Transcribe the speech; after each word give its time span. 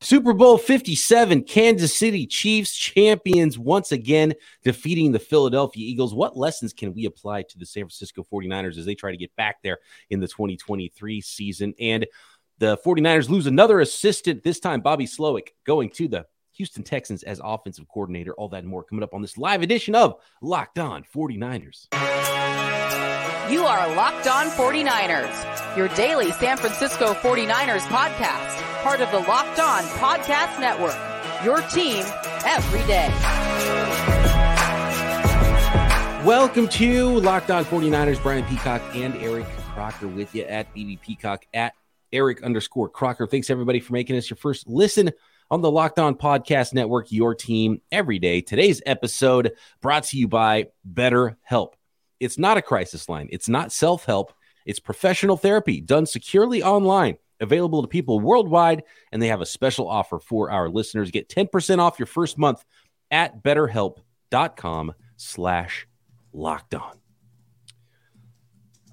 Super 0.00 0.32
Bowl 0.32 0.58
57, 0.58 1.42
Kansas 1.42 1.92
City 1.92 2.24
Chiefs 2.24 2.72
champions 2.72 3.58
once 3.58 3.90
again 3.90 4.32
defeating 4.62 5.10
the 5.10 5.18
Philadelphia 5.18 5.84
Eagles. 5.84 6.14
What 6.14 6.36
lessons 6.36 6.72
can 6.72 6.94
we 6.94 7.04
apply 7.06 7.42
to 7.42 7.58
the 7.58 7.66
San 7.66 7.82
Francisco 7.82 8.24
49ers 8.32 8.78
as 8.78 8.86
they 8.86 8.94
try 8.94 9.10
to 9.10 9.16
get 9.16 9.34
back 9.34 9.56
there 9.62 9.78
in 10.10 10.20
the 10.20 10.28
2023 10.28 11.20
season? 11.20 11.74
And 11.80 12.06
the 12.58 12.78
49ers 12.78 13.28
lose 13.28 13.48
another 13.48 13.80
assistant, 13.80 14.44
this 14.44 14.60
time 14.60 14.82
Bobby 14.82 15.06
Slowik, 15.06 15.48
going 15.66 15.90
to 15.90 16.06
the 16.06 16.26
Houston 16.52 16.84
Texans 16.84 17.24
as 17.24 17.40
offensive 17.42 17.88
coordinator. 17.88 18.34
All 18.34 18.48
that 18.50 18.58
and 18.58 18.68
more 18.68 18.84
coming 18.84 19.02
up 19.02 19.14
on 19.14 19.22
this 19.22 19.36
live 19.36 19.62
edition 19.62 19.96
of 19.96 20.20
Locked 20.40 20.78
On 20.78 21.02
49ers. 21.02 21.88
You 23.50 23.64
are 23.64 23.96
Locked 23.96 24.28
On 24.28 24.46
49ers, 24.46 25.76
your 25.76 25.88
daily 25.88 26.30
San 26.32 26.56
Francisco 26.56 27.14
49ers 27.14 27.80
podcast 27.88 28.67
part 28.82 29.00
of 29.00 29.10
the 29.10 29.18
Locked 29.18 29.58
On 29.58 29.82
Podcast 29.82 30.60
Network. 30.60 30.96
Your 31.44 31.62
team 31.62 32.04
every 32.44 32.80
day. 32.86 33.08
Welcome 36.24 36.68
to 36.68 37.18
Locked 37.18 37.50
On 37.50 37.64
49ers. 37.64 38.22
Brian 38.22 38.44
Peacock 38.44 38.80
and 38.94 39.16
Eric 39.16 39.46
Crocker 39.74 40.06
with 40.06 40.32
you 40.32 40.44
at 40.44 40.72
BB 40.76 41.00
Peacock 41.00 41.44
at 41.52 41.74
Eric 42.12 42.44
underscore 42.44 42.88
Crocker. 42.88 43.26
Thanks 43.26 43.50
everybody 43.50 43.80
for 43.80 43.94
making 43.94 44.16
us 44.16 44.30
your 44.30 44.36
first 44.36 44.68
listen 44.68 45.10
on 45.50 45.60
the 45.60 45.70
Locked 45.70 45.98
On 45.98 46.14
Podcast 46.14 46.72
Network, 46.72 47.10
your 47.10 47.34
team 47.34 47.80
every 47.90 48.20
day. 48.20 48.40
Today's 48.40 48.80
episode 48.86 49.54
brought 49.80 50.04
to 50.04 50.18
you 50.18 50.28
by 50.28 50.68
BetterHelp. 50.88 51.72
It's 52.20 52.38
not 52.38 52.58
a 52.58 52.62
crisis 52.62 53.08
line, 53.08 53.28
it's 53.32 53.48
not 53.48 53.72
self 53.72 54.04
help, 54.04 54.32
it's 54.64 54.78
professional 54.78 55.36
therapy 55.36 55.80
done 55.80 56.06
securely 56.06 56.62
online 56.62 57.18
available 57.40 57.82
to 57.82 57.88
people 57.88 58.20
worldwide, 58.20 58.82
and 59.12 59.22
they 59.22 59.28
have 59.28 59.40
a 59.40 59.46
special 59.46 59.88
offer 59.88 60.18
for 60.18 60.50
our 60.50 60.68
listeners. 60.68 61.10
Get 61.10 61.28
10% 61.28 61.78
off 61.78 61.98
your 61.98 62.06
first 62.06 62.38
month 62.38 62.64
at 63.10 63.42
betterhelp.com 63.42 64.94
slash 65.16 65.86
locked 66.32 66.74
on. 66.74 66.98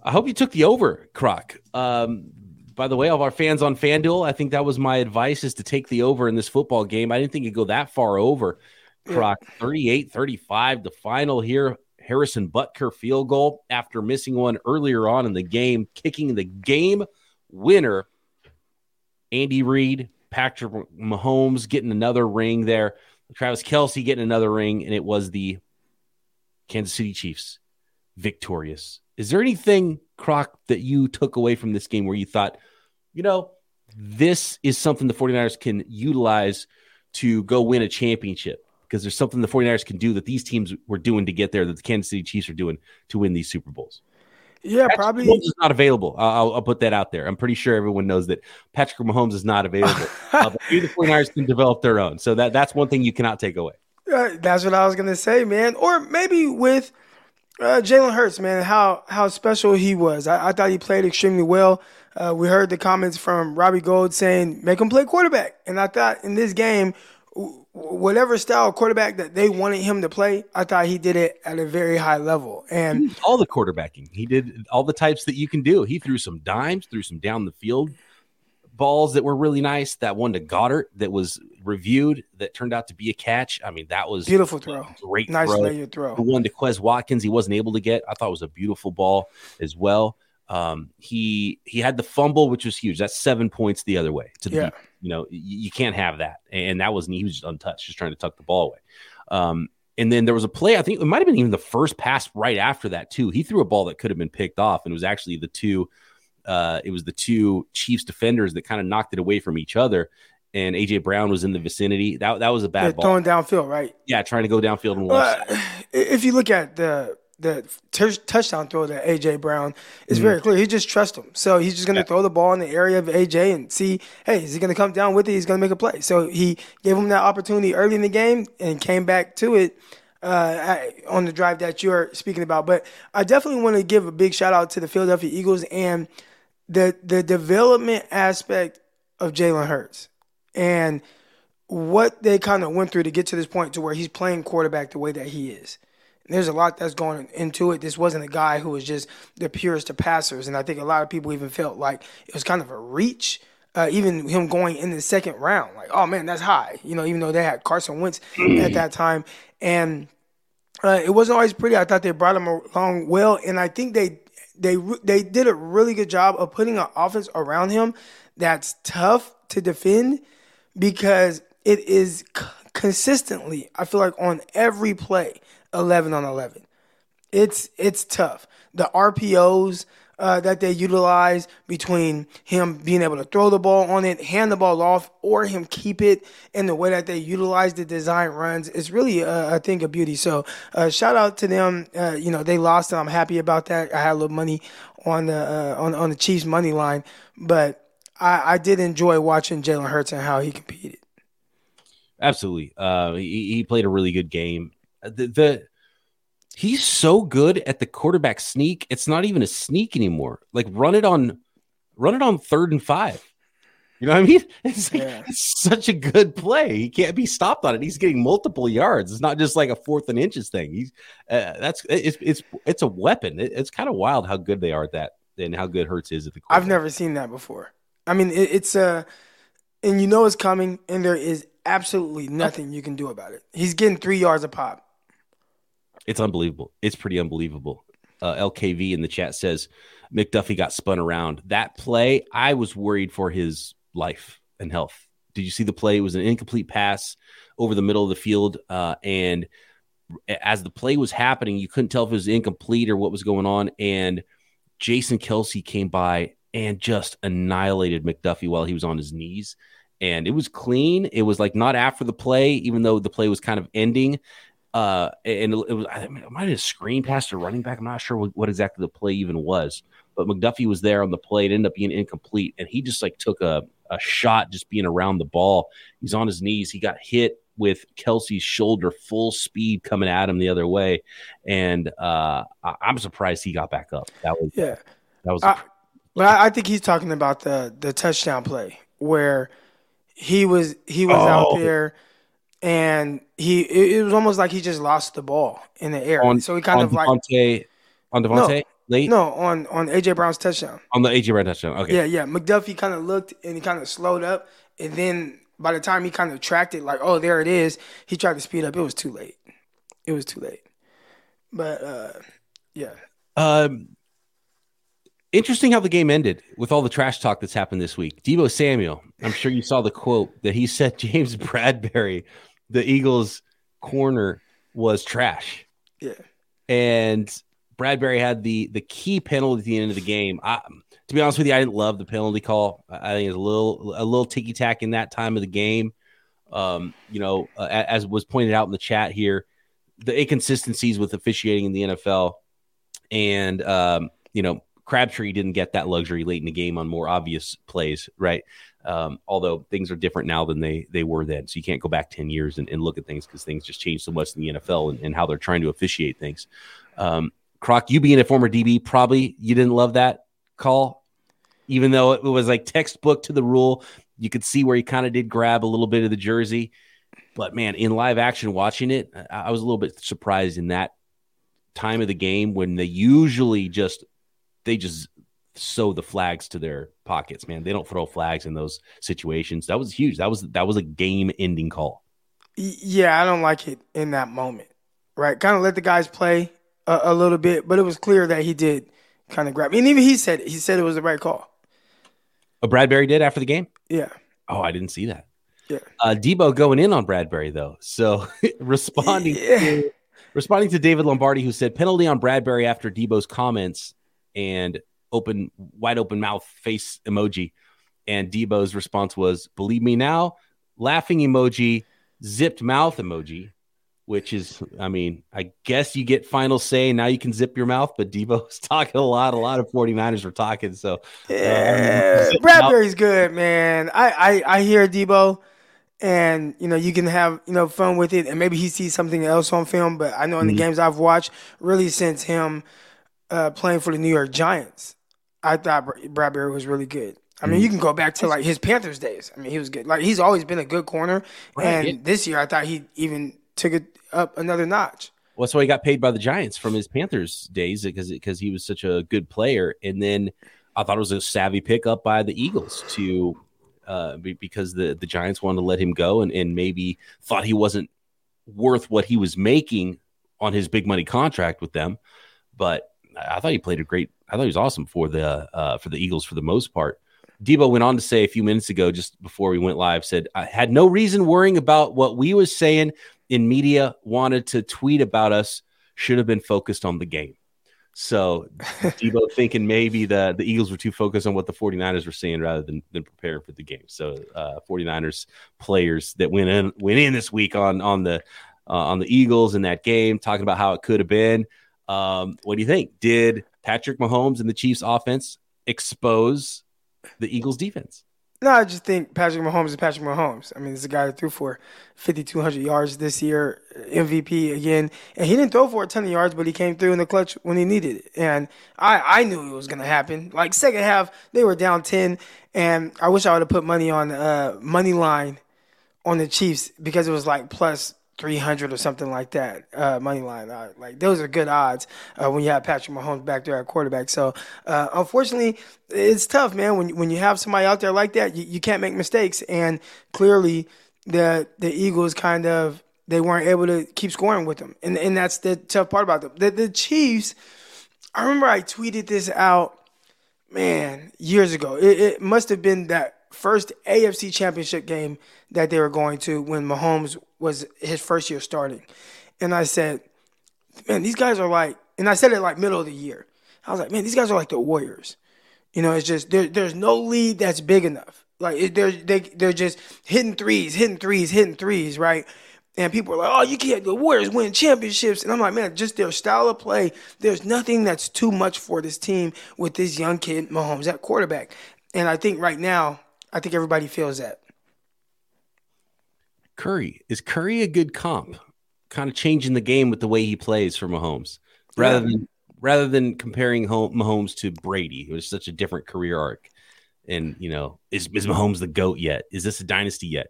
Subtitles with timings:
[0.03, 1.57] I hope you took the over, Croc.
[1.73, 2.31] Um,
[2.75, 5.55] by the way, of our fans on FanDuel, I think that was my advice is
[5.55, 7.11] to take the over in this football game.
[7.11, 8.59] I didn't think it'd go that far over.
[9.07, 11.77] Croc, 38 35, the final here.
[11.99, 17.03] Harrison Butker field goal after missing one earlier on in the game, kicking the game
[17.51, 18.07] winner
[19.41, 22.95] Andy Reid, Patrick Mahomes getting another ring there,
[23.33, 25.57] Travis Kelce getting another ring, and it was the
[26.67, 27.59] Kansas City Chiefs
[28.17, 28.99] victorious.
[29.17, 32.57] Is there anything, Croc, that you took away from this game where you thought,
[33.13, 33.51] you know,
[33.97, 36.67] this is something the 49ers can utilize
[37.13, 38.65] to go win a championship?
[38.83, 41.65] Because there's something the 49ers can do that these teams were doing to get there,
[41.65, 42.77] that the Kansas City Chiefs are doing
[43.09, 44.01] to win these Super Bowls.
[44.65, 45.25] Yeah, Patrick probably.
[45.27, 46.15] Mahomes is not available.
[46.17, 47.27] I'll, I'll, put that out there.
[47.27, 48.41] I'm pretty sure everyone knows that
[48.73, 50.07] Patrick Mahomes is not available.
[50.33, 52.17] uh, but the 49ers can develop their own.
[52.17, 53.73] So that that's one thing you cannot take away.
[54.11, 55.75] Uh, that's what I was gonna say, man.
[55.75, 56.91] Or maybe with
[57.59, 60.25] uh, Jalen Hurts, man, how how special he was.
[60.25, 61.81] I, I thought he played extremely well.
[62.15, 65.87] Uh, we heard the comments from Robbie Gould saying make him play quarterback, and I
[65.87, 66.93] thought in this game
[67.75, 71.59] whatever style quarterback that they wanted him to play, I thought he did it at
[71.59, 72.65] a very high level.
[72.71, 75.83] And all the quarterbacking, he did all the types that you can do.
[75.83, 77.91] He threw some dimes, threw some down the field
[78.75, 79.95] balls that were really nice.
[79.95, 83.59] That one to Goedert that was reviewed that turned out to be a catch.
[83.63, 84.87] I mean, that was beautiful throw.
[85.01, 85.85] Great nice throw.
[85.87, 86.15] throw.
[86.15, 88.03] The one to Quez Watkins he wasn't able to get.
[88.07, 90.17] I thought was a beautiful ball as well.
[90.47, 92.99] Um, he he had the fumble, which was huge.
[92.99, 94.69] That's seven points the other way to the yeah.
[95.01, 96.37] You know, you, you can't have that.
[96.51, 98.79] And that wasn't he was just untouched, just trying to tuck the ball away.
[99.29, 101.57] Um, and then there was a play, I think it might have been even the
[101.57, 103.29] first pass right after that, too.
[103.29, 105.47] He threw a ball that could have been picked off, and it was actually the
[105.47, 105.89] two
[106.45, 109.75] uh, it was the two Chiefs defenders that kind of knocked it away from each
[109.75, 110.09] other.
[110.53, 112.17] And AJ Brown was in the vicinity.
[112.17, 113.03] That that was a bad yeah, ball.
[113.03, 113.93] Throwing downfield, right?
[114.05, 115.43] Yeah, trying to go downfield and uh,
[115.91, 119.73] If you look at the the t- touchdown throw to AJ Brown
[120.07, 120.27] is mm-hmm.
[120.27, 120.57] very clear.
[120.57, 122.05] He just trusts him, so he's just going to yeah.
[122.05, 124.75] throw the ball in the area of AJ and see, hey, is he going to
[124.75, 125.33] come down with it?
[125.33, 125.99] He's going to make a play.
[125.99, 129.77] So he gave him that opportunity early in the game and came back to it
[130.23, 132.65] uh, on the drive that you're speaking about.
[132.65, 136.07] But I definitely want to give a big shout out to the Philadelphia Eagles and
[136.67, 138.79] the the development aspect
[139.19, 140.09] of Jalen Hurts
[140.55, 141.01] and
[141.67, 144.43] what they kind of went through to get to this point to where he's playing
[144.43, 145.77] quarterback the way that he is.
[146.27, 147.81] There's a lot that's going into it.
[147.81, 150.85] This wasn't a guy who was just the purest of passers, and I think a
[150.85, 153.41] lot of people even felt like it was kind of a reach.
[153.75, 156.79] Uh, even him going in the second round, like, oh man, that's high.
[156.81, 159.25] You know, even though they had Carson Wentz at that time,
[159.59, 160.07] and
[160.81, 161.75] uh, it wasn't always pretty.
[161.75, 164.19] I thought they brought him along well, and I think they
[164.57, 167.93] they they did a really good job of putting an offense around him
[168.37, 170.21] that's tough to defend
[170.77, 172.23] because it is
[172.73, 173.69] consistently.
[173.75, 175.41] I feel like on every play
[175.73, 176.65] 11 on 11.
[177.31, 178.47] It's it's tough.
[178.73, 179.85] The RPOs
[180.17, 184.51] uh, that they utilize between him being able to throw the ball on it, hand
[184.51, 188.29] the ball off, or him keep it in the way that they utilize the design
[188.29, 190.15] runs is really, uh, think, a beauty.
[190.15, 191.87] So, uh, shout out to them.
[191.95, 193.93] Uh, you know, they lost, and I'm happy about that.
[193.93, 194.61] I had a little money
[195.05, 195.35] on the
[195.77, 197.03] uh, on on the Chiefs money line,
[197.37, 197.89] but
[198.19, 200.99] I, I did enjoy watching Jalen Hurts and how he competed.
[202.21, 204.71] Absolutely, uh, he, he played a really good game
[205.09, 205.67] the, the
[206.55, 208.87] he's so good at the quarterback sneak.
[208.89, 210.39] It's not even a sneak anymore.
[210.53, 211.39] Like run it on,
[211.95, 213.23] run it on third and five.
[213.99, 214.43] You know what I mean?
[214.63, 215.23] It's, like, yeah.
[215.27, 216.77] it's such a good play.
[216.77, 217.81] He can't be stopped on it.
[217.81, 219.11] He's getting multiple yards.
[219.11, 220.73] It's not just like a fourth and inches thing.
[220.73, 220.91] He's
[221.29, 223.39] uh, that's it's it's it's a weapon.
[223.39, 226.11] It, it's kind of wild how good they are at that and how good Hurts
[226.11, 226.41] is at the.
[226.49, 227.73] I've never seen that before.
[228.07, 229.05] I mean, it, it's a
[229.81, 233.43] and you know it's coming, and there is absolutely nothing you can do about it.
[233.53, 234.84] He's getting three yards a pop.
[236.05, 236.71] It's unbelievable.
[236.81, 237.85] It's pretty unbelievable.
[238.21, 239.67] Uh, LKV in the chat says
[240.13, 241.41] McDuffie got spun around.
[241.45, 244.95] That play, I was worried for his life and health.
[245.33, 245.97] Did you see the play?
[245.97, 247.17] It was an incomplete pass
[247.57, 249.47] over the middle of the field, uh, and
[250.41, 253.23] as the play was happening, you couldn't tell if it was incomplete or what was
[253.23, 253.71] going on.
[253.79, 254.23] And
[254.79, 259.55] Jason Kelce came by and just annihilated McDuffie while he was on his knees.
[260.01, 261.05] And it was clean.
[261.05, 264.19] It was like not after the play, even though the play was kind of ending.
[264.75, 267.77] Uh, and it was, I mean, might have screen pass to running back.
[267.77, 269.83] I'm not sure what, what, exactly the play even was,
[270.17, 271.45] but McDuffie was there on the play.
[271.45, 272.55] It ended up being incomplete.
[272.57, 275.69] And he just like took a, a shot just being around the ball.
[276.01, 276.71] He's on his knees.
[276.71, 281.03] He got hit with Kelce's shoulder full speed coming at him the other way.
[281.47, 284.11] And uh, I- am surprised he got back up.
[284.23, 284.75] That was, yeah,
[285.23, 285.57] that was, I,
[286.15, 289.51] well, I think he's talking about the, the touchdown play where
[290.15, 291.27] he was, he was oh.
[291.27, 291.95] out there
[292.61, 296.23] and he it, it, was almost like he just lost the ball in the air.
[296.23, 297.69] On, so he kind of DeVonta, like
[298.11, 299.09] on DeVonta no, late.
[299.09, 300.79] No, on on AJ Brown's touchdown.
[300.91, 301.77] On the AJ Brown touchdown.
[301.77, 301.95] Okay.
[301.95, 302.25] Yeah, yeah.
[302.25, 304.47] McDuffie kind of looked and he kind of slowed up,
[304.79, 307.77] and then by the time he kind of tracked it, like, oh, there it is.
[308.05, 308.75] He tried to speed up.
[308.75, 309.35] It was too late.
[310.05, 310.63] It was too late.
[311.51, 312.11] But uh,
[312.73, 312.93] yeah.
[313.37, 313.95] Um,
[315.35, 318.23] Interesting how the game ended with all the trash talk that's happened this week.
[318.23, 322.23] Deebo Samuel, I'm sure you saw the quote that he said James Bradberry
[322.69, 323.41] the Eagles
[323.81, 324.41] corner
[324.73, 325.65] was trash.
[325.99, 326.13] Yeah.
[326.67, 327.27] And
[327.77, 330.39] Bradberry had the the key penalty at the end of the game.
[330.41, 330.61] I,
[331.07, 332.85] to be honest with you, I didn't love the penalty call.
[332.89, 335.93] I think it's a little a little ticky tack in that time of the game.
[336.51, 339.45] Um, you know, uh, as was pointed out in the chat here,
[339.97, 342.33] the inconsistencies with officiating in the NFL,
[343.11, 347.07] and um, you know, Crabtree didn't get that luxury late in the game on more
[347.07, 348.43] obvious plays, right?
[348.85, 351.89] Um, although things are different now than they they were then, so you can't go
[351.89, 354.41] back ten years and, and look at things because things just change so much in
[354.41, 356.47] the NFL and, and how they're trying to officiate things.
[356.97, 361.03] Um, Croc, you being a former DB, probably you didn't love that call,
[361.67, 363.83] even though it was like textbook to the rule.
[364.19, 366.71] You could see where he kind of did grab a little bit of the jersey,
[367.35, 370.67] but man, in live action watching it, I, I was a little bit surprised in
[370.67, 370.93] that
[371.73, 374.05] time of the game when they usually just
[374.65, 375.07] they just
[375.55, 377.63] sew the flags to their pockets, man.
[377.63, 379.67] They don't throw flags in those situations.
[379.67, 380.17] That was huge.
[380.17, 382.03] That was that was a game ending call.
[382.57, 384.69] Yeah, I don't like it in that moment.
[385.17, 386.51] Right, kind of let the guys play
[386.87, 388.89] a, a, little bit, but it was clear that he did
[389.29, 389.73] kind of grab.
[389.73, 391.49] And even he said he said it was the right call.
[392.61, 393.67] Oh, Bradberry did after the game.
[393.89, 394.09] Yeah.
[394.49, 395.27] Oh, I didn't see that.
[395.69, 395.79] Yeah.
[395.99, 398.27] Uh, Deebo going in on Bradberry though, so
[398.59, 399.59] responding yeah.
[399.59, 399.91] to,
[400.33, 403.93] responding to David Lombardi, who said penalty on Bradberry after Deebo's comments
[404.35, 404.79] and
[405.11, 407.53] open, wide open mouth face emoji.
[408.07, 410.35] And Deebo's response was, believe me now,
[410.77, 411.85] laughing emoji,
[412.23, 413.51] zipped mouth emoji,
[414.05, 416.93] which is, I mean, I guess you get final say.
[416.93, 419.33] Now you can zip your mouth, but Deebo's talking a lot.
[419.33, 420.75] A lot of 49ers were talking.
[420.75, 423.89] So, yeah, uh, Bradberry's good, man.
[423.93, 425.39] I, I, I hear Deebo
[426.01, 428.93] and you know you can have you know fun with it and maybe he sees
[428.93, 430.57] something else on film but i know in the mm-hmm.
[430.57, 432.63] games i've watched really since him
[433.35, 434.95] uh, playing for the New York Giants,
[435.43, 437.17] I thought Bradberry was really good.
[437.41, 437.63] I mean, mm.
[437.63, 439.31] you can go back to like his Panthers days.
[439.35, 439.85] I mean, he was good.
[439.85, 441.21] Like he's always been a good corner,
[441.55, 441.93] right, and yeah.
[442.01, 445.11] this year I thought he even took it up another notch.
[445.35, 448.39] Well, that's why he got paid by the Giants from his Panthers days because because
[448.39, 449.75] he was such a good player.
[449.83, 450.31] And then
[450.77, 453.37] I thought it was a savvy pickup by the Eagles to
[453.85, 457.53] uh, because the the Giants wanted to let him go and, and maybe thought he
[457.53, 457.89] wasn't
[458.47, 459.99] worth what he was making
[460.39, 461.97] on his big money contract with them.
[462.55, 464.09] But I thought he played a great.
[464.29, 466.99] I thought he was awesome for the uh, for the Eagles for the most part.
[467.43, 470.27] Deebo went on to say a few minutes ago, just before we went live, said
[470.33, 472.91] I had no reason worrying about what we was saying
[473.29, 473.95] in media.
[474.03, 475.61] Wanted to tweet about us.
[475.95, 477.35] Should have been focused on the game.
[477.93, 482.11] So Deebo thinking maybe the, the Eagles were too focused on what the 49ers were
[482.11, 483.83] saying rather than, than preparing for the game.
[483.87, 485.27] So uh, 49ers
[485.59, 488.21] players that went in went in this week on on the
[488.67, 491.45] uh, on the Eagles in that game, talking about how it could have been.
[491.87, 492.99] Um, what do you think?
[492.99, 495.37] Did Patrick Mahomes and the Chiefs offense
[495.67, 496.63] expose
[497.19, 498.03] the Eagles defense?
[498.41, 500.51] No, I just think Patrick Mahomes is Patrick Mahomes.
[500.55, 501.57] I mean, it's a guy that threw for
[501.95, 504.91] 5,200 yards this year, MVP again.
[505.15, 507.05] And he didn't throw for a ton of yards, but he came through in the
[507.05, 508.11] clutch when he needed it.
[508.15, 510.31] And I, I knew it was going to happen.
[510.33, 512.19] Like, second half, they were down 10.
[512.53, 515.39] And I wish I would have put money on uh, money line
[516.05, 520.21] on the Chiefs because it was like plus 300 or something like that uh, money
[520.21, 520.49] line.
[520.49, 523.67] Uh, like those are good odds uh, when you have Patrick Mahomes back there at
[523.67, 524.09] quarterback.
[524.09, 524.33] So
[524.65, 525.57] uh, unfortunately,
[525.89, 526.77] it's tough, man.
[526.77, 529.41] When when you have somebody out there like that, you, you can't make mistakes.
[529.43, 529.79] And
[530.13, 530.67] clearly,
[531.05, 535.17] the the Eagles kind of they weren't able to keep scoring with them, and and
[535.17, 536.31] that's the tough part about them.
[536.37, 537.35] The, the Chiefs.
[538.13, 539.77] I remember I tweeted this out,
[540.49, 541.75] man, years ago.
[541.75, 545.17] It, it must have been that first AFC Championship game
[545.51, 548.81] that they were going to when Mahomes was his first year starting.
[549.39, 550.01] And I said,
[550.87, 553.25] man, these guys are like, and I said it like middle of the year.
[553.67, 555.17] I was like, man, these guys are like the Warriors.
[555.73, 558.25] You know, it's just there, there's no lead that's big enough.
[558.39, 562.25] Like they're they they're just hitting threes, hitting threes, hitting threes, right?
[562.77, 563.83] And people are like, oh, you can't.
[563.83, 566.91] The Warriors win championships, and I'm like, man, just their style of play.
[567.19, 571.55] There's nothing that's too much for this team with this young kid Mahomes at quarterback.
[571.93, 572.99] And I think right now,
[573.35, 574.39] I think everybody feels that.
[576.55, 578.37] Curry is Curry a good comp?
[578.89, 581.39] Kind of changing the game with the way he plays for Mahomes,
[581.75, 582.11] rather yeah.
[582.11, 582.27] than
[582.61, 586.47] rather than comparing Mahomes to Brady, who is such a different career arc.
[587.09, 589.23] And you know, is is Mahomes the goat yet?
[589.33, 590.27] Is this a dynasty yet?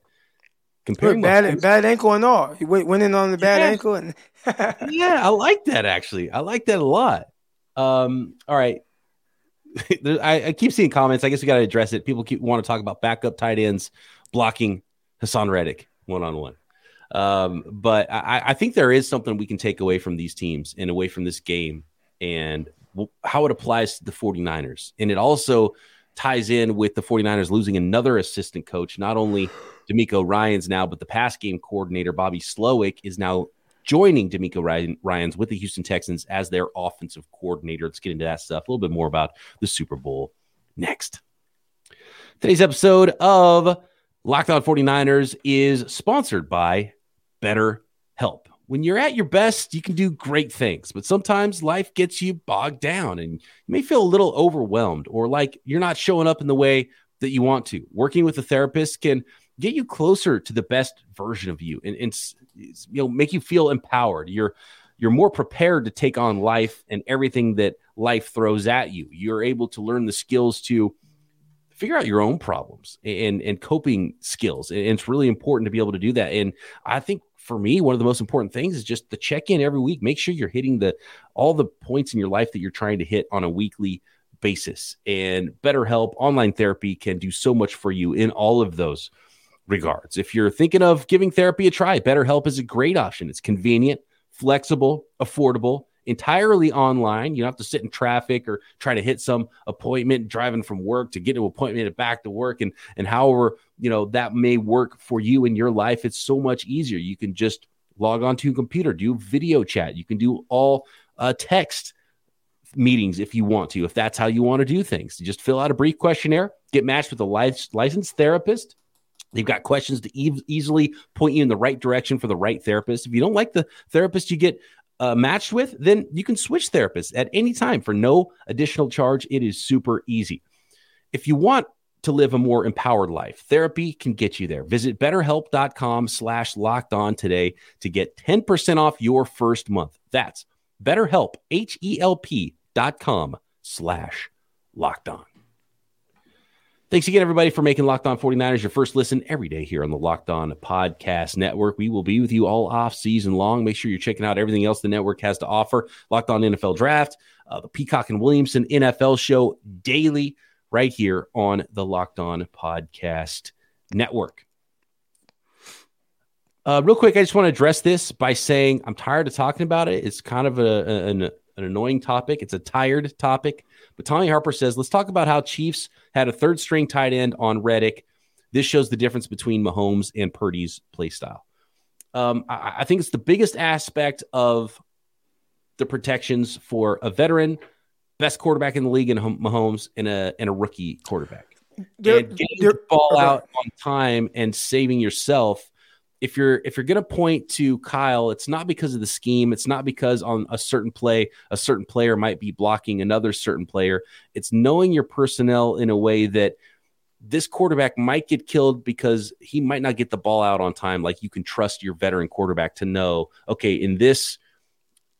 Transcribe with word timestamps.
Comparing 0.87 1.21
bad 1.21 1.43
Mahomes, 1.43 1.61
bad 1.61 1.85
ankle 1.85 2.13
and 2.13 2.25
all, 2.25 2.55
he 2.55 2.65
went, 2.65 2.87
went 2.87 3.03
in 3.03 3.13
on 3.13 3.29
the 3.29 3.37
bad 3.37 3.59
yeah. 3.59 3.67
ankle 3.67 3.93
and 3.93 4.15
yeah, 4.89 5.19
I 5.21 5.27
like 5.27 5.65
that 5.65 5.85
actually. 5.85 6.31
I 6.31 6.39
like 6.39 6.65
that 6.65 6.79
a 6.79 6.83
lot. 6.83 7.27
Um, 7.75 8.33
all 8.47 8.57
right, 8.57 8.81
I, 10.05 10.47
I, 10.47 10.53
keep 10.53 10.71
seeing 10.71 10.89
comments. 10.89 11.23
I 11.23 11.29
guess 11.29 11.41
we 11.41 11.47
got 11.47 11.55
to 11.55 11.63
address 11.63 11.93
it. 11.93 12.05
People 12.05 12.23
keep 12.23 12.41
want 12.41 12.63
to 12.63 12.67
talk 12.67 12.79
about 12.79 13.01
backup 13.01 13.37
tight 13.37 13.59
ends 13.59 13.91
blocking 14.31 14.81
Haason 15.21 15.49
Reddick 15.49 15.87
one 16.05 16.23
on 16.23 16.35
one. 16.35 16.55
But 17.11 18.11
I, 18.11 18.41
I, 18.47 18.53
think 18.53 18.73
there 18.73 18.91
is 18.91 19.07
something 19.07 19.37
we 19.37 19.45
can 19.45 19.57
take 19.57 19.79
away 19.79 19.99
from 19.99 20.15
these 20.15 20.33
teams 20.33 20.75
and 20.77 20.89
away 20.89 21.07
from 21.07 21.23
this 21.23 21.39
game 21.39 21.83
and 22.21 22.69
how 23.23 23.45
it 23.45 23.51
applies 23.51 23.97
to 23.97 24.05
the 24.05 24.11
49ers. 24.11 24.93
And 24.99 25.11
it 25.11 25.17
also 25.17 25.73
ties 26.15 26.49
in 26.49 26.75
with 26.75 26.95
the 26.95 27.03
49ers 27.03 27.49
losing 27.49 27.77
another 27.77 28.17
assistant 28.17 28.65
coach. 28.65 28.97
Not 28.97 29.17
only 29.17 29.49
DeMeco 29.89 30.23
Ryans 30.25 30.69
now, 30.69 30.87
but 30.87 30.99
the 30.99 31.05
pass 31.05 31.37
game 31.37 31.59
coordinator, 31.59 32.13
Bobby 32.13 32.39
Slowik, 32.39 32.99
is 33.03 33.17
now 33.17 33.47
joining 33.85 34.29
Ryan, 34.55 34.97
Ryans 35.03 35.37
with 35.37 35.49
the 35.49 35.57
Houston 35.57 35.83
Texans 35.83 36.25
as 36.25 36.49
their 36.49 36.67
offensive 36.75 37.25
coordinator. 37.31 37.85
Let's 37.85 37.99
get 37.99 38.11
into 38.11 38.25
that 38.25 38.41
stuff. 38.41 38.67
A 38.67 38.71
little 38.71 38.79
bit 38.79 38.91
more 38.91 39.07
about 39.07 39.31
the 39.61 39.67
Super 39.67 39.95
Bowl 39.95 40.33
next. 40.75 41.21
Today's 42.41 42.61
episode 42.61 43.11
of 43.19 43.77
Locked 44.23 44.49
On 44.49 44.61
49ers 44.61 45.35
is 45.43 45.85
sponsored 45.87 46.49
by 46.49 46.93
Better 47.41 47.85
Help. 48.15 48.49
When 48.67 48.83
you're 48.83 48.97
at 48.97 49.15
your 49.15 49.25
best, 49.25 49.75
you 49.75 49.81
can 49.83 49.93
do 49.93 50.09
great 50.09 50.51
things, 50.51 50.91
but 50.91 51.05
sometimes 51.05 51.61
life 51.61 51.93
gets 51.93 52.21
you 52.21 52.33
bogged 52.33 52.79
down 52.79 53.19
and 53.19 53.33
you 53.33 53.39
may 53.67 53.83
feel 53.83 54.01
a 54.01 54.03
little 54.03 54.33
overwhelmed 54.33 55.07
or 55.07 55.27
like 55.27 55.61
you're 55.63 55.79
not 55.79 55.97
showing 55.97 56.27
up 56.27 56.41
in 56.41 56.47
the 56.47 56.55
way 56.55 56.89
that 57.21 57.29
you 57.29 57.43
want 57.43 57.67
to. 57.67 57.85
Working 57.91 58.25
with 58.25 58.37
a 58.39 58.41
therapist 58.41 59.01
can 59.01 59.23
get 59.59 59.73
you 59.73 59.85
closer 59.85 60.39
to 60.39 60.53
the 60.53 60.61
best 60.61 61.03
version 61.15 61.51
of 61.51 61.61
you 61.61 61.79
and, 61.83 61.95
and 61.95 62.33
you 62.55 62.73
know 62.91 63.07
make 63.07 63.33
you 63.33 63.41
feel 63.41 63.69
empowered. 63.69 64.29
You're 64.29 64.55
you're 64.97 65.11
more 65.11 65.29
prepared 65.29 65.85
to 65.85 65.91
take 65.91 66.17
on 66.17 66.39
life 66.39 66.83
and 66.89 67.03
everything 67.07 67.55
that 67.55 67.75
life 67.97 68.33
throws 68.33 68.67
at 68.67 68.91
you. 68.91 69.07
You're 69.11 69.43
able 69.43 69.67
to 69.69 69.81
learn 69.81 70.05
the 70.05 70.13
skills 70.13 70.61
to 70.61 70.95
figure 71.69 71.97
out 71.97 72.05
your 72.05 72.21
own 72.21 72.39
problems 72.39 72.97
and 73.03 73.41
and 73.41 73.59
coping 73.59 74.15
skills. 74.19 74.71
And 74.71 74.79
it's 74.79 75.07
really 75.07 75.27
important 75.27 75.65
to 75.65 75.71
be 75.71 75.79
able 75.79 75.91
to 75.91 75.99
do 75.99 76.13
that. 76.13 76.31
And 76.31 76.53
I 76.85 76.99
think 76.99 77.21
for 77.35 77.59
me, 77.59 77.79
one 77.79 77.93
of 77.93 77.99
the 77.99 78.05
most 78.05 78.21
important 78.21 78.53
things 78.53 78.75
is 78.75 78.83
just 78.83 79.09
the 79.09 79.17
check 79.17 79.49
in 79.49 79.61
every 79.61 79.79
week. 79.79 80.01
Make 80.01 80.17
sure 80.17 80.33
you're 80.33 80.47
hitting 80.47 80.79
the 80.79 80.95
all 81.33 81.53
the 81.53 81.65
points 81.65 82.13
in 82.13 82.19
your 82.19 82.29
life 82.29 82.51
that 82.51 82.59
you're 82.59 82.71
trying 82.71 82.99
to 82.99 83.05
hit 83.05 83.27
on 83.31 83.43
a 83.43 83.49
weekly 83.49 84.01
basis. 84.41 84.97
And 85.05 85.49
BetterHelp 85.63 86.13
online 86.17 86.53
therapy 86.53 86.95
can 86.95 87.19
do 87.19 87.31
so 87.31 87.53
much 87.53 87.75
for 87.75 87.91
you 87.91 88.13
in 88.13 88.31
all 88.31 88.61
of 88.61 88.75
those 88.75 89.11
regards. 89.67 90.17
If 90.17 90.35
you're 90.35 90.51
thinking 90.51 90.81
of 90.81 91.07
giving 91.07 91.31
therapy 91.31 91.67
a 91.67 91.71
try, 91.71 91.99
BetterHelp 91.99 92.47
is 92.47 92.59
a 92.59 92.63
great 92.63 92.97
option. 92.97 93.29
It's 93.29 93.41
convenient, 93.41 94.01
flexible, 94.31 95.05
affordable 95.19 95.85
entirely 96.05 96.71
online. 96.71 97.35
You 97.35 97.43
don't 97.43 97.51
have 97.51 97.57
to 97.57 97.63
sit 97.63 97.81
in 97.81 97.89
traffic 97.89 98.47
or 98.47 98.61
try 98.79 98.93
to 98.93 99.01
hit 99.01 99.19
some 99.21 99.49
appointment 99.67 100.27
driving 100.27 100.63
from 100.63 100.83
work 100.83 101.11
to 101.11 101.19
get 101.19 101.37
an 101.37 101.43
appointment 101.43 101.87
and 101.87 101.95
back 101.95 102.23
to 102.23 102.29
work. 102.29 102.61
And, 102.61 102.73
and 102.97 103.07
however, 103.07 103.57
you 103.79 103.89
know, 103.89 104.05
that 104.05 104.33
may 104.33 104.57
work 104.57 104.99
for 104.99 105.19
you 105.19 105.45
in 105.45 105.55
your 105.55 105.71
life, 105.71 106.05
it's 106.05 106.17
so 106.17 106.39
much 106.39 106.65
easier. 106.65 106.97
You 106.97 107.17
can 107.17 107.33
just 107.33 107.67
log 107.97 108.23
onto 108.23 108.47
your 108.47 108.55
computer, 108.55 108.93
do 108.93 109.15
video 109.15 109.63
chat. 109.63 109.95
You 109.95 110.05
can 110.05 110.17
do 110.17 110.45
all 110.49 110.85
uh, 111.17 111.33
text 111.37 111.93
meetings 112.75 113.19
if 113.19 113.33
you 113.33 113.45
want 113.45 113.69
to, 113.71 113.85
if 113.85 113.93
that's 113.93 114.17
how 114.17 114.27
you 114.27 114.43
want 114.43 114.59
to 114.59 114.65
do 114.65 114.83
things. 114.83 115.19
You 115.19 115.25
just 115.25 115.41
fill 115.41 115.59
out 115.59 115.71
a 115.71 115.75
brief 115.75 115.97
questionnaire, 115.97 116.51
get 116.71 116.83
matched 116.83 117.09
with 117.09 117.21
a 117.21 117.25
licensed 117.73 118.17
therapist. 118.17 118.75
They've 119.35 119.45
got 119.45 119.63
questions 119.63 119.99
to 120.01 120.17
e- 120.17 120.41
easily 120.47 120.95
point 121.13 121.35
you 121.35 121.43
in 121.43 121.49
the 121.49 121.57
right 121.57 121.79
direction 121.79 122.17
for 122.17 122.27
the 122.27 122.35
right 122.37 122.63
therapist. 122.63 123.05
If 123.05 123.13
you 123.13 123.19
don't 123.19 123.33
like 123.33 123.51
the 123.51 123.67
therapist 123.89 124.31
you 124.31 124.37
get 124.37 124.59
uh, 124.99 125.13
matched 125.13 125.51
with, 125.51 125.75
then 125.77 126.07
you 126.13 126.23
can 126.23 126.37
switch 126.37 126.71
therapists 126.71 127.11
at 127.15 127.29
any 127.33 127.53
time 127.53 127.81
for 127.81 127.93
no 127.93 128.31
additional 128.47 128.89
charge. 128.89 129.27
It 129.29 129.43
is 129.43 129.61
super 129.61 130.03
easy. 130.07 130.41
If 131.11 131.27
you 131.27 131.35
want 131.35 131.67
to 132.03 132.13
live 132.13 132.33
a 132.33 132.37
more 132.37 132.65
empowered 132.65 133.09
life, 133.09 133.43
therapy 133.49 133.91
can 133.91 134.13
get 134.13 134.39
you 134.39 134.47
there. 134.47 134.63
Visit 134.63 134.99
betterhelp.com 134.99 136.07
slash 136.07 136.55
locked 136.55 136.93
on 136.93 137.15
today 137.15 137.55
to 137.81 137.89
get 137.89 138.15
10% 138.15 138.77
off 138.77 139.01
your 139.01 139.25
first 139.25 139.69
month. 139.69 139.97
That's 140.11 140.45
betterhelp, 140.81 141.35
H-E-L-P 141.51 142.55
dot 142.73 142.99
com 142.99 143.37
slash 143.63 144.29
locked 144.75 145.09
on. 145.09 145.25
Thanks 146.95 147.09
again, 147.09 147.21
everybody, 147.21 147.49
for 147.49 147.61
making 147.61 147.83
Locked 147.83 148.07
On 148.07 148.17
49ers 148.17 148.63
your 148.63 148.69
first 148.69 148.95
listen 148.95 149.21
every 149.27 149.49
day 149.49 149.65
here 149.65 149.83
on 149.83 149.91
the 149.91 149.97
Locked 149.97 150.29
On 150.29 150.49
Podcast 150.53 151.35
Network. 151.35 151.77
We 151.77 151.89
will 151.89 152.03
be 152.03 152.21
with 152.21 152.31
you 152.31 152.47
all 152.47 152.67
off 152.67 152.95
season 152.95 153.33
long. 153.33 153.65
Make 153.65 153.75
sure 153.75 153.91
you're 153.91 153.99
checking 153.99 154.25
out 154.25 154.37
everything 154.37 154.63
else 154.63 154.79
the 154.79 154.87
network 154.87 155.19
has 155.19 155.37
to 155.39 155.45
offer. 155.45 155.89
Locked 156.09 156.29
On 156.29 156.39
NFL 156.39 156.77
Draft, 156.77 157.17
uh, 157.47 157.59
the 157.59 157.67
Peacock 157.67 158.11
and 158.11 158.21
Williamson 158.21 158.63
NFL 158.71 159.19
show 159.19 159.59
daily 159.81 160.37
right 160.71 160.89
here 160.89 161.27
on 161.35 161.65
the 161.73 161.83
Locked 161.83 162.19
On 162.19 162.45
Podcast 162.45 163.51
Network. 163.93 164.45
Uh, 166.65 166.81
real 166.81 166.95
quick, 166.95 167.17
I 167.17 167.23
just 167.23 167.35
want 167.35 167.43
to 167.43 167.49
address 167.49 167.81
this 167.81 168.13
by 168.13 168.31
saying 168.31 168.83
I'm 168.85 168.95
tired 168.95 169.27
of 169.27 169.33
talking 169.33 169.63
about 169.63 169.89
it. 169.89 170.05
It's 170.05 170.21
kind 170.21 170.47
of 170.47 170.59
a, 170.59 171.07
an, 171.07 171.29
an 171.57 171.63
annoying 171.63 172.01
topic. 172.01 172.41
It's 172.41 172.53
a 172.53 172.59
tired 172.59 173.17
topic. 173.17 173.65
But 173.95 174.05
Tommy 174.05 174.27
Harper 174.27 174.51
says, 174.51 174.77
let's 174.77 174.89
talk 174.89 175.07
about 175.07 175.27
how 175.27 175.41
Chiefs 175.41 175.89
had 176.13 176.27
a 176.27 176.31
third 176.31 176.59
string 176.59 176.87
tight 176.87 177.13
end 177.13 177.35
on 177.39 177.61
Reddick. 177.61 178.05
This 178.51 178.65
shows 178.65 178.89
the 178.89 178.97
difference 178.97 179.27
between 179.27 179.63
Mahomes 179.63 180.11
and 180.15 180.33
Purdy's 180.33 180.81
play 180.93 181.09
style. 181.09 181.45
Um, 182.13 182.45
I, 182.47 182.75
I 182.79 182.83
think 182.85 183.01
it's 183.01 183.09
the 183.09 183.17
biggest 183.17 183.57
aspect 183.57 184.23
of 184.31 184.81
the 185.77 185.85
protections 185.85 186.57
for 186.57 186.99
a 187.01 187.09
veteran, 187.09 187.57
best 188.19 188.39
quarterback 188.39 188.77
in 188.77 188.83
the 188.83 188.89
league 188.89 189.09
in 189.09 189.17
Mahomes, 189.17 189.89
and 189.97 190.07
a 190.07 190.33
and 190.39 190.49
a 190.49 190.53
rookie 190.53 190.99
quarterback. 191.03 191.47
They're, 191.99 192.19
and 192.19 192.29
getting 192.29 192.57
the 192.61 192.79
ball 192.89 193.17
out 193.19 193.49
on 193.57 193.69
time 193.83 194.29
and 194.33 194.55
saving 194.55 195.01
yourself 195.01 195.69
if 196.21 196.37
you're 196.37 196.61
if 196.63 196.77
you're 196.77 196.85
going 196.85 196.95
to 196.95 197.03
point 197.03 197.49
to 197.49 197.77
Kyle, 197.79 198.31
it's 198.31 198.47
not 198.47 198.67
because 198.67 198.93
of 198.93 199.01
the 199.01 199.07
scheme. 199.07 199.53
It's 199.53 199.67
not 199.67 199.85
because 199.85 200.23
on 200.23 200.45
a 200.49 200.57
certain 200.57 200.91
play, 200.91 201.29
a 201.51 201.57
certain 201.57 201.85
player 201.85 202.15
might 202.15 202.39
be 202.39 202.51
blocking 202.51 203.01
another 203.01 203.33
certain 203.33 203.65
player. 203.65 204.01
It's 204.33 204.51
knowing 204.51 204.91
your 204.91 205.03
personnel 205.03 205.75
in 205.75 205.89
a 205.89 205.97
way 205.97 206.27
that 206.27 206.55
this 207.19 207.47
quarterback 207.47 207.97
might 207.97 208.27
get 208.27 208.47
killed 208.47 208.83
because 208.83 209.33
he 209.39 209.59
might 209.59 209.81
not 209.81 209.97
get 209.97 210.09
the 210.09 210.17
ball 210.17 210.43
out 210.43 210.61
on 210.61 210.73
time. 210.73 211.03
Like 211.03 211.21
you 211.23 211.29
can 211.29 211.43
trust 211.43 211.83
your 211.83 211.95
veteran 211.95 212.27
quarterback 212.27 212.75
to 212.75 212.85
know, 212.85 213.29
okay, 213.47 213.73
in 213.73 213.97
this 213.97 214.37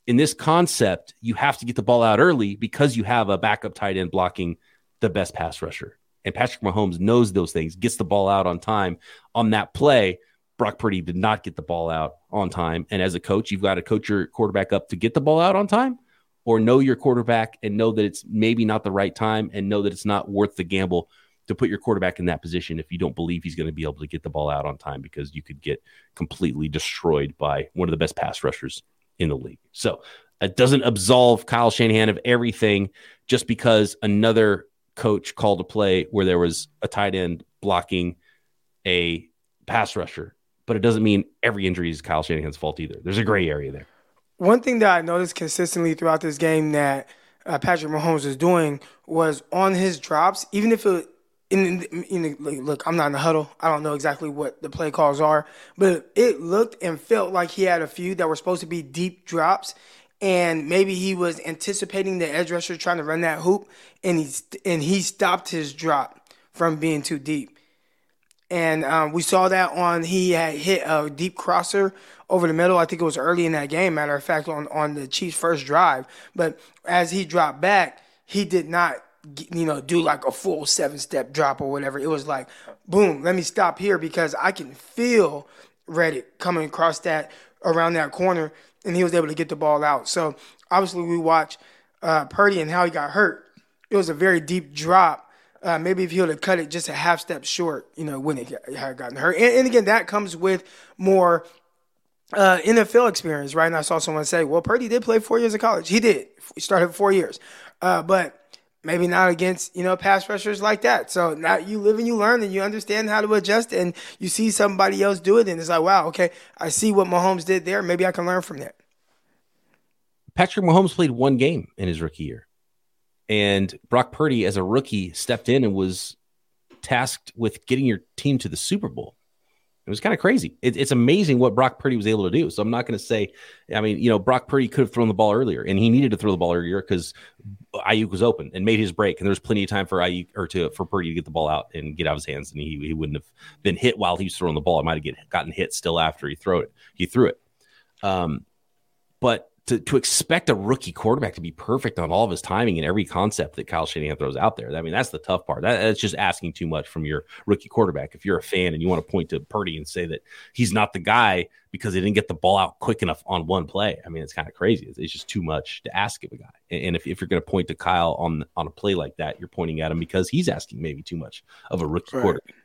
in 0.08 0.18
this 0.18 0.34
concept, 0.34 1.16
you 1.20 1.34
have 1.34 1.58
to 1.58 1.66
get 1.66 1.76
the 1.76 1.84
ball 1.84 2.04
out 2.04 2.20
early 2.20 2.56
because 2.56 2.96
you 2.96 3.04
have 3.04 3.30
a 3.30 3.38
backup 3.38 3.74
tight 3.74 3.98
end 3.98 4.12
blocking 4.12 4.58
the 5.02 5.10
best 5.10 5.34
pass 5.34 5.62
rusher. 5.62 5.98
And 6.24 6.34
Patrick 6.34 6.62
Mahomes 6.62 7.00
knows 7.00 7.34
those 7.34 7.52
things, 7.52 7.76
gets 7.76 7.98
the 7.98 8.04
ball 8.06 8.30
out 8.30 8.48
on 8.48 8.60
time 8.60 8.98
on 9.34 9.52
that 9.52 9.74
play 9.74 10.20
Brock 10.58 10.80
Purdy 10.80 11.02
did 11.02 11.16
not 11.16 11.44
get 11.44 11.56
the 11.56 11.62
ball 11.62 11.90
out 11.90 12.16
on 12.32 12.50
time. 12.50 12.86
And 12.90 13.02
as 13.02 13.16
a 13.16 13.20
coach, 13.20 13.52
you've 13.52 13.62
got 13.62 13.76
to 13.76 13.82
coach 13.82 14.10
your 14.10 14.28
quarterback 14.28 14.72
up 14.72 14.90
to 14.90 14.96
get 14.96 15.14
the 15.14 15.22
ball 15.22 15.40
out 15.40 15.56
on 15.56 15.68
time 15.68 16.00
or 16.46 16.60
know 16.60 16.80
your 16.80 16.96
quarterback 16.96 17.58
and 17.62 17.76
know 17.76 17.92
that 17.92 18.06
it's 18.06 18.24
maybe 18.28 18.64
not 18.66 18.84
the 18.84 18.92
right 18.92 19.14
time 19.14 19.50
and 19.54 19.68
know 19.68 19.82
that 19.82 19.92
it's 19.92 20.06
not 20.06 20.30
worth 20.30 20.56
the 20.56 20.64
gamble 20.64 21.10
to 21.48 21.56
put 21.56 21.70
your 21.70 21.78
quarterback 21.78 22.20
in 22.20 22.26
that 22.26 22.42
position 22.42 22.80
if 22.80 22.92
you 22.92 22.98
don't 22.98 23.16
believe 23.16 23.44
he's 23.44 23.56
going 23.56 23.68
to 23.68 23.74
be 23.74 23.84
able 23.84 23.94
to 23.94 24.08
get 24.08 24.24
the 24.24 24.30
ball 24.30 24.50
out 24.50 24.66
on 24.66 24.78
time 24.78 25.02
because 25.02 25.36
you 25.36 25.44
could 25.44 25.62
get 25.62 25.84
completely 26.16 26.68
destroyed 26.68 27.36
by 27.38 27.68
one 27.74 27.88
of 27.88 27.92
the 27.92 27.98
best 27.98 28.16
pass 28.16 28.44
rushers 28.44 28.82
in 29.20 29.30
the 29.30 29.38
league. 29.38 29.60
So 29.72 30.02
it 30.42 30.56
doesn't 30.56 30.84
absolve 30.84 31.46
Kyle 31.46 31.72
Shanahan 31.72 32.10
of 32.10 32.20
everything 32.26 32.90
just 33.28 33.48
because 33.48 33.96
another 34.02 34.66
coach 34.96 35.36
called 35.36 35.60
a 35.62 35.64
play 35.64 36.08
where 36.10 36.26
there 36.26 36.40
was 36.40 36.68
a 36.82 36.88
tight 36.88 37.16
end 37.16 37.44
blocking 37.62 38.16
a 38.86 39.28
pass 39.66 39.96
rusher. 39.96 40.36
But 40.66 40.76
it 40.76 40.80
doesn't 40.80 41.04
mean 41.04 41.26
every 41.44 41.68
injury 41.68 41.90
is 41.90 42.02
Kyle 42.02 42.24
Shanahan's 42.24 42.58
fault 42.58 42.80
either. 42.80 42.96
There's 43.04 43.18
a 43.18 43.24
gray 43.24 43.48
area 43.50 43.72
there. 43.72 43.88
One 44.38 44.62
thing 44.62 44.80
that 44.80 44.98
I 44.98 45.02
noticed 45.02 45.36
consistently 45.36 45.94
throughout 45.94 46.22
this 46.22 46.38
game 46.38 46.72
that 46.74 47.08
uh, 47.46 47.60
Patrick 47.60 47.92
Mahomes 47.92 48.26
was 48.26 48.36
doing 48.36 48.80
was 49.06 49.44
on 49.52 49.74
his 49.74 50.00
drops, 50.00 50.46
even 50.52 50.72
if 50.72 50.86
it 50.86 51.08
in, 51.50 51.84
in, 51.84 52.04
in, 52.06 52.36
look, 52.40 52.88
I'm 52.88 52.96
not 52.96 53.08
in 53.08 53.12
the 53.12 53.20
huddle. 53.20 53.50
I 53.60 53.70
don't 53.70 53.84
know 53.84 53.94
exactly 53.94 54.30
what 54.30 54.62
the 54.62 54.70
play 54.70 54.92
calls 54.92 55.22
are, 55.22 55.46
but 55.78 56.12
it 56.16 56.42
looked 56.42 56.82
and 56.84 57.00
felt 57.00 57.32
like 57.32 57.52
he 57.52 57.64
had 57.64 57.82
a 57.82 57.88
few 57.88 58.16
that 58.16 58.28
were 58.28 58.36
supposed 58.36 58.62
to 58.62 58.68
be 58.68 58.82
deep 58.82 59.26
drops, 59.26 59.76
and 60.22 60.68
maybe 60.68 60.96
he 60.96 61.14
was 61.14 61.40
anticipating 61.46 62.18
the 62.18 62.28
edge 62.28 62.52
rusher 62.52 62.78
trying 62.78 62.98
to 62.98 63.04
run 63.04 63.22
that 63.22 63.40
hoop, 63.40 63.70
and 64.04 64.20
he 64.20 64.28
and 64.66 64.82
he 64.82 65.02
stopped 65.02 65.50
his 65.50 65.74
drop 65.74 66.30
from 66.52 66.78
being 66.78 67.02
too 67.02 67.20
deep. 67.20 67.55
And 68.56 68.86
um, 68.86 69.12
we 69.12 69.22
saw 69.22 69.50
that 69.50 69.74
on 69.74 70.06
he 70.06 70.32
had 70.32 70.56
hit 70.56 70.82
a 70.86 71.10
deep 71.10 71.36
crosser 71.36 71.94
over 72.30 72.48
the 72.48 72.54
middle. 72.54 72.78
I 72.78 72.86
think 72.86 73.02
it 73.02 73.06
was 73.06 73.18
early 73.18 73.46
in 73.46 73.52
that 73.52 73.68
game. 73.68 73.96
Matter 73.96 74.16
of 74.16 74.24
fact, 74.24 74.48
on 74.48 74.70
on 74.70 74.94
the 74.94 75.08
Chiefs' 75.08 75.38
first 75.38 75.66
drive. 75.66 76.08
But 76.34 76.58
as 76.86 77.12
he 77.12 77.26
dropped 77.26 77.60
back, 77.60 78.02
he 78.26 78.46
did 78.46 78.70
not 78.70 78.96
you 79.52 79.66
know, 79.66 79.82
do 79.82 80.02
like 80.02 80.26
a 80.26 80.32
full 80.32 80.66
seven 80.66 81.00
step 81.00 81.34
drop 81.34 81.60
or 81.60 81.70
whatever. 81.70 82.00
It 82.00 82.08
was 82.08 82.28
like, 82.28 82.48
boom, 82.88 83.24
let 83.24 83.36
me 83.36 83.42
stop 83.42 83.78
here 83.78 83.98
because 83.98 84.34
I 84.40 84.54
can 84.54 84.74
feel 84.74 85.50
Reddick 85.86 86.38
coming 86.38 86.66
across 86.66 87.00
that 87.00 87.32
around 87.66 87.94
that 87.94 88.12
corner, 88.12 88.54
and 88.86 88.96
he 88.96 89.04
was 89.04 89.14
able 89.14 89.28
to 89.28 89.34
get 89.34 89.50
the 89.50 89.58
ball 89.58 89.84
out. 89.84 90.08
So 90.08 90.36
obviously, 90.72 91.04
we 91.04 91.18
watch 91.18 91.58
uh, 92.02 92.24
Purdy 92.26 92.62
and 92.62 92.72
how 92.72 92.86
he 92.86 92.92
got 92.92 93.12
hurt. 93.12 93.44
It 93.90 93.98
was 93.98 94.08
a 94.08 94.14
very 94.14 94.40
deep 94.40 94.74
drop. 94.74 95.25
Uh, 95.66 95.80
maybe 95.80 96.04
if 96.04 96.12
he 96.12 96.22
would 96.22 96.30
have 96.30 96.42
cut 96.42 96.60
it 96.60 96.70
just 96.70 96.88
a 96.88 96.94
half 96.94 97.20
step 97.20 97.44
short, 97.44 97.88
you 97.96 98.06
know, 98.06 98.20
wouldn't 98.20 98.54
have 98.78 98.96
gotten 98.96 99.18
hurt. 99.18 99.36
And, 99.36 99.58
and 99.58 99.68
again, 99.68 99.86
that 99.86 100.06
comes 100.06 100.38
with 100.38 100.64
more 100.98 101.46
uh, 102.34 102.60
NFL 102.60 103.10
experience, 103.10 103.56
right? 103.56 103.66
And 103.66 103.76
I 103.76 103.82
saw 103.82 103.98
someone 103.98 104.26
say, 104.26 104.44
well, 104.44 104.62
Purdy 104.62 104.88
did 104.88 105.02
play 105.02 105.20
four 105.20 105.40
years 105.40 105.54
of 105.56 105.62
college. 105.62 105.90
He 105.90 106.00
did. 106.00 106.28
He 106.54 106.62
started 106.62 106.94
four 106.94 107.12
years. 107.12 107.40
Uh, 107.82 108.04
but 108.04 108.40
maybe 108.86 109.08
not 109.08 109.30
against 109.30 109.76
you 109.76 109.84
know 109.84 109.98
pass 109.98 110.30
rushers 110.30 110.62
like 110.62 110.82
that. 110.82 111.12
So 111.12 111.34
now 111.34 111.58
you 111.58 111.80
live 111.80 111.98
and 111.98 112.08
you 112.08 112.16
learn 112.16 112.44
and 112.44 112.54
you 112.54 112.62
understand 112.62 113.10
how 113.10 113.22
to 113.22 113.34
adjust 113.34 113.74
and 113.74 113.94
you 114.20 114.30
see 114.30 114.52
somebody 114.52 115.02
else 115.02 115.20
do 115.20 115.40
it 115.40 115.48
and 115.50 115.60
it's 115.60 115.70
like 115.70 115.82
wow 115.82 116.08
okay 116.08 116.30
I 116.58 116.70
see 116.70 116.92
what 116.92 117.08
Mahomes 117.08 117.46
did 117.46 117.66
there 117.66 117.82
maybe 117.82 118.06
I 118.06 118.12
can 118.12 118.26
learn 118.26 118.44
from 118.44 118.60
that. 118.60 118.76
Patrick 120.36 120.66
Mahomes 120.66 120.94
played 120.94 121.12
one 121.12 121.38
game 121.38 121.70
in 121.78 121.88
his 121.88 122.02
rookie 122.02 122.26
year, 122.26 122.45
and 123.30 123.74
Brock 123.90 124.12
Purdy 124.12 124.46
as 124.46 124.58
a 124.58 124.64
rookie 124.64 125.14
stepped 125.14 125.50
in 125.50 125.64
and 125.64 125.74
was 125.74 126.16
tasked 126.82 127.34
with 127.36 127.66
getting 127.66 127.86
your 127.86 128.02
team 128.16 128.38
to 128.40 128.50
the 128.50 128.58
Super 128.58 128.90
Bowl. 128.90 129.16
It 129.86 129.92
was 129.92 130.00
kind 130.00 130.14
of 130.14 130.20
crazy. 130.20 130.58
It, 130.64 130.78
it's 130.78 130.92
amazing 130.92 131.38
what 131.38 131.54
Brock 131.54 131.78
Purdy 131.78 131.96
was 131.96 132.08
able 132.08 132.24
to 132.24 132.32
do. 132.32 132.50
So 132.50 132.64
I'm 132.64 132.72
not 132.72 132.88
going 132.88 132.98
to 132.98 133.04
say, 133.04 133.34
I 133.74 133.82
mean, 133.82 134.00
you 134.00 134.10
know, 134.10 134.18
Brock 134.18 134.48
Purdy 134.48 134.68
could 134.68 134.82
have 134.82 134.92
thrown 134.92 135.08
the 135.08 135.14
ball 135.14 135.32
earlier, 135.32 135.62
and 135.62 135.78
he 135.78 135.92
needed 135.92 136.10
to 136.10 136.18
throw 136.18 136.32
the 136.32 136.38
ball 136.38 136.56
earlier 136.56 136.82
because 136.82 137.14
Aiyuk 137.76 138.10
was 138.10 138.24
open 138.24 138.50
and 138.56 138.66
made 138.66 138.80
his 138.80 138.92
break, 138.92 139.20
and 139.20 139.28
there 139.28 139.32
was 139.32 139.38
plenty 139.38 139.64
of 139.64 139.70
time 139.70 139.86
for 139.86 140.00
Aiyuk 140.00 140.30
or 140.36 140.48
to 140.48 140.72
for 140.72 140.88
Purdy 140.88 141.10
to 141.10 141.14
get 141.14 141.26
the 141.26 141.32
ball 141.32 141.48
out 141.48 141.68
and 141.76 141.96
get 141.96 142.08
out 142.08 142.14
of 142.14 142.18
his 142.18 142.26
hands, 142.26 142.52
and 142.52 142.62
he 142.62 142.80
he 142.82 142.94
wouldn't 142.94 143.18
have 143.18 143.32
been 143.62 143.76
hit 143.76 143.96
while 143.96 144.18
he 144.18 144.24
was 144.24 144.36
throwing 144.36 144.56
the 144.56 144.62
ball. 144.62 144.80
It 144.80 144.86
might 144.86 144.96
have 144.96 145.04
get, 145.04 145.18
gotten 145.30 145.52
hit 145.52 145.72
still 145.72 146.00
after 146.00 146.28
he 146.28 146.36
threw 146.36 146.62
it. 146.62 146.74
He 146.96 147.06
threw 147.06 147.28
it. 147.28 147.40
Um, 148.02 148.44
but 149.20 149.52
to, 149.68 149.80
to 149.80 149.98
expect 149.98 150.50
a 150.50 150.56
rookie 150.56 150.92
quarterback 150.92 151.34
to 151.36 151.42
be 151.42 151.52
perfect 151.52 151.98
on 151.98 152.12
all 152.12 152.24
of 152.24 152.30
his 152.30 152.42
timing 152.42 152.78
and 152.78 152.86
every 152.86 153.04
concept 153.04 153.56
that 153.56 153.66
Kyle 153.66 153.88
Shanahan 153.88 154.16
throws 154.16 154.38
out 154.38 154.58
there. 154.58 154.76
I 154.76 154.82
mean, 154.84 154.94
that's 154.94 155.10
the 155.10 155.18
tough 155.18 155.48
part. 155.48 155.64
That, 155.64 155.82
that's 155.82 156.00
just 156.00 156.14
asking 156.16 156.54
too 156.54 156.68
much 156.68 156.88
from 156.88 157.04
your 157.04 157.26
rookie 157.48 157.70
quarterback. 157.70 158.14
If 158.14 158.26
you're 158.26 158.38
a 158.38 158.44
fan 158.44 158.74
and 158.74 158.82
you 158.82 158.88
want 158.88 159.06
to 159.06 159.12
point 159.12 159.30
to 159.30 159.40
Purdy 159.40 159.78
and 159.78 159.88
say 159.88 160.06
that 160.06 160.22
he's 160.54 160.72
not 160.72 160.94
the 160.94 161.00
guy 161.00 161.48
because 161.72 161.96
he 161.96 162.00
didn't 162.00 162.14
get 162.14 162.28
the 162.28 162.36
ball 162.36 162.58
out 162.58 162.80
quick 162.80 163.02
enough 163.02 163.24
on 163.26 163.48
one 163.48 163.66
play, 163.66 163.98
I 164.06 164.10
mean, 164.10 164.22
it's 164.22 164.34
kind 164.34 164.48
of 164.48 164.54
crazy. 164.54 164.86
It's, 164.86 165.00
it's 165.00 165.12
just 165.12 165.28
too 165.28 165.42
much 165.42 165.82
to 165.84 165.98
ask 165.98 166.24
of 166.24 166.32
a 166.32 166.38
guy. 166.38 166.46
And, 166.70 166.96
if, 166.96 167.08
if 167.08 167.20
you're 167.20 167.28
going 167.28 167.42
to 167.42 167.46
point 167.46 167.68
to 167.70 167.76
Kyle 167.76 168.14
on 168.20 168.46
on 168.56 168.68
a 168.68 168.72
play 168.72 168.94
like 168.94 169.18
that, 169.18 169.40
you're 169.40 169.48
pointing 169.48 169.82
at 169.82 169.92
him 169.92 170.00
because 170.00 170.30
he's 170.30 170.48
asking 170.48 170.80
maybe 170.80 171.02
too 171.02 171.18
much 171.18 171.44
of 171.72 171.82
a 171.82 171.88
rookie 171.88 172.18
right. 172.18 172.22
quarterback. 172.22 172.56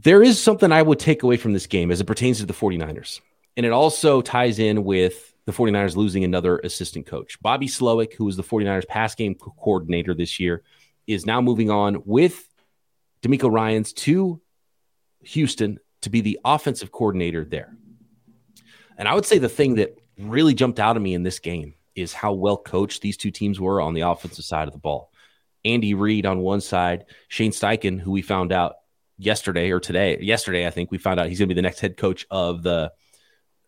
There 0.00 0.22
is 0.22 0.40
something 0.40 0.70
I 0.70 0.80
would 0.80 1.00
take 1.00 1.24
away 1.24 1.36
from 1.36 1.52
this 1.52 1.66
game 1.66 1.90
as 1.90 2.00
it 2.00 2.04
pertains 2.06 2.38
to 2.38 2.46
the 2.46 2.52
49ers. 2.52 3.20
And 3.56 3.66
it 3.66 3.72
also 3.72 4.20
ties 4.22 4.60
in 4.60 4.84
with 4.84 5.34
the 5.44 5.52
49ers 5.52 5.96
losing 5.96 6.22
another 6.22 6.58
assistant 6.58 7.06
coach. 7.06 7.40
Bobby 7.42 7.66
Slowik, 7.66 8.14
who 8.14 8.24
was 8.24 8.36
the 8.36 8.44
49ers 8.44 8.86
pass 8.86 9.16
game 9.16 9.34
coordinator 9.34 10.14
this 10.14 10.38
year, 10.38 10.62
is 11.08 11.26
now 11.26 11.40
moving 11.40 11.68
on 11.70 12.02
with 12.04 12.48
DeMeco 13.22 13.50
Ryans 13.50 13.92
to 13.94 14.40
Houston 15.22 15.80
to 16.02 16.10
be 16.10 16.20
the 16.20 16.38
offensive 16.44 16.92
coordinator 16.92 17.44
there. 17.44 17.76
And 18.96 19.08
I 19.08 19.14
would 19.14 19.26
say 19.26 19.38
the 19.38 19.48
thing 19.48 19.76
that 19.76 19.98
really 20.16 20.54
jumped 20.54 20.78
out 20.78 20.94
at 20.94 21.02
me 21.02 21.14
in 21.14 21.24
this 21.24 21.40
game 21.40 21.74
is 21.96 22.12
how 22.12 22.34
well 22.34 22.56
coached 22.56 23.02
these 23.02 23.16
two 23.16 23.32
teams 23.32 23.58
were 23.58 23.80
on 23.80 23.94
the 23.94 24.02
offensive 24.02 24.44
side 24.44 24.68
of 24.68 24.74
the 24.74 24.78
ball. 24.78 25.10
Andy 25.64 25.94
Reid 25.94 26.24
on 26.24 26.38
one 26.38 26.60
side, 26.60 27.06
Shane 27.26 27.50
Steichen, 27.50 27.98
who 27.98 28.12
we 28.12 28.22
found 28.22 28.52
out 28.52 28.76
yesterday 29.18 29.70
or 29.70 29.80
today, 29.80 30.18
yesterday, 30.20 30.66
I 30.66 30.70
think 30.70 30.90
we 30.90 30.98
found 30.98 31.20
out 31.20 31.28
he's 31.28 31.38
going 31.38 31.48
to 31.48 31.54
be 31.54 31.58
the 31.58 31.62
next 31.62 31.80
head 31.80 31.96
coach 31.96 32.26
of 32.30 32.62
the 32.62 32.92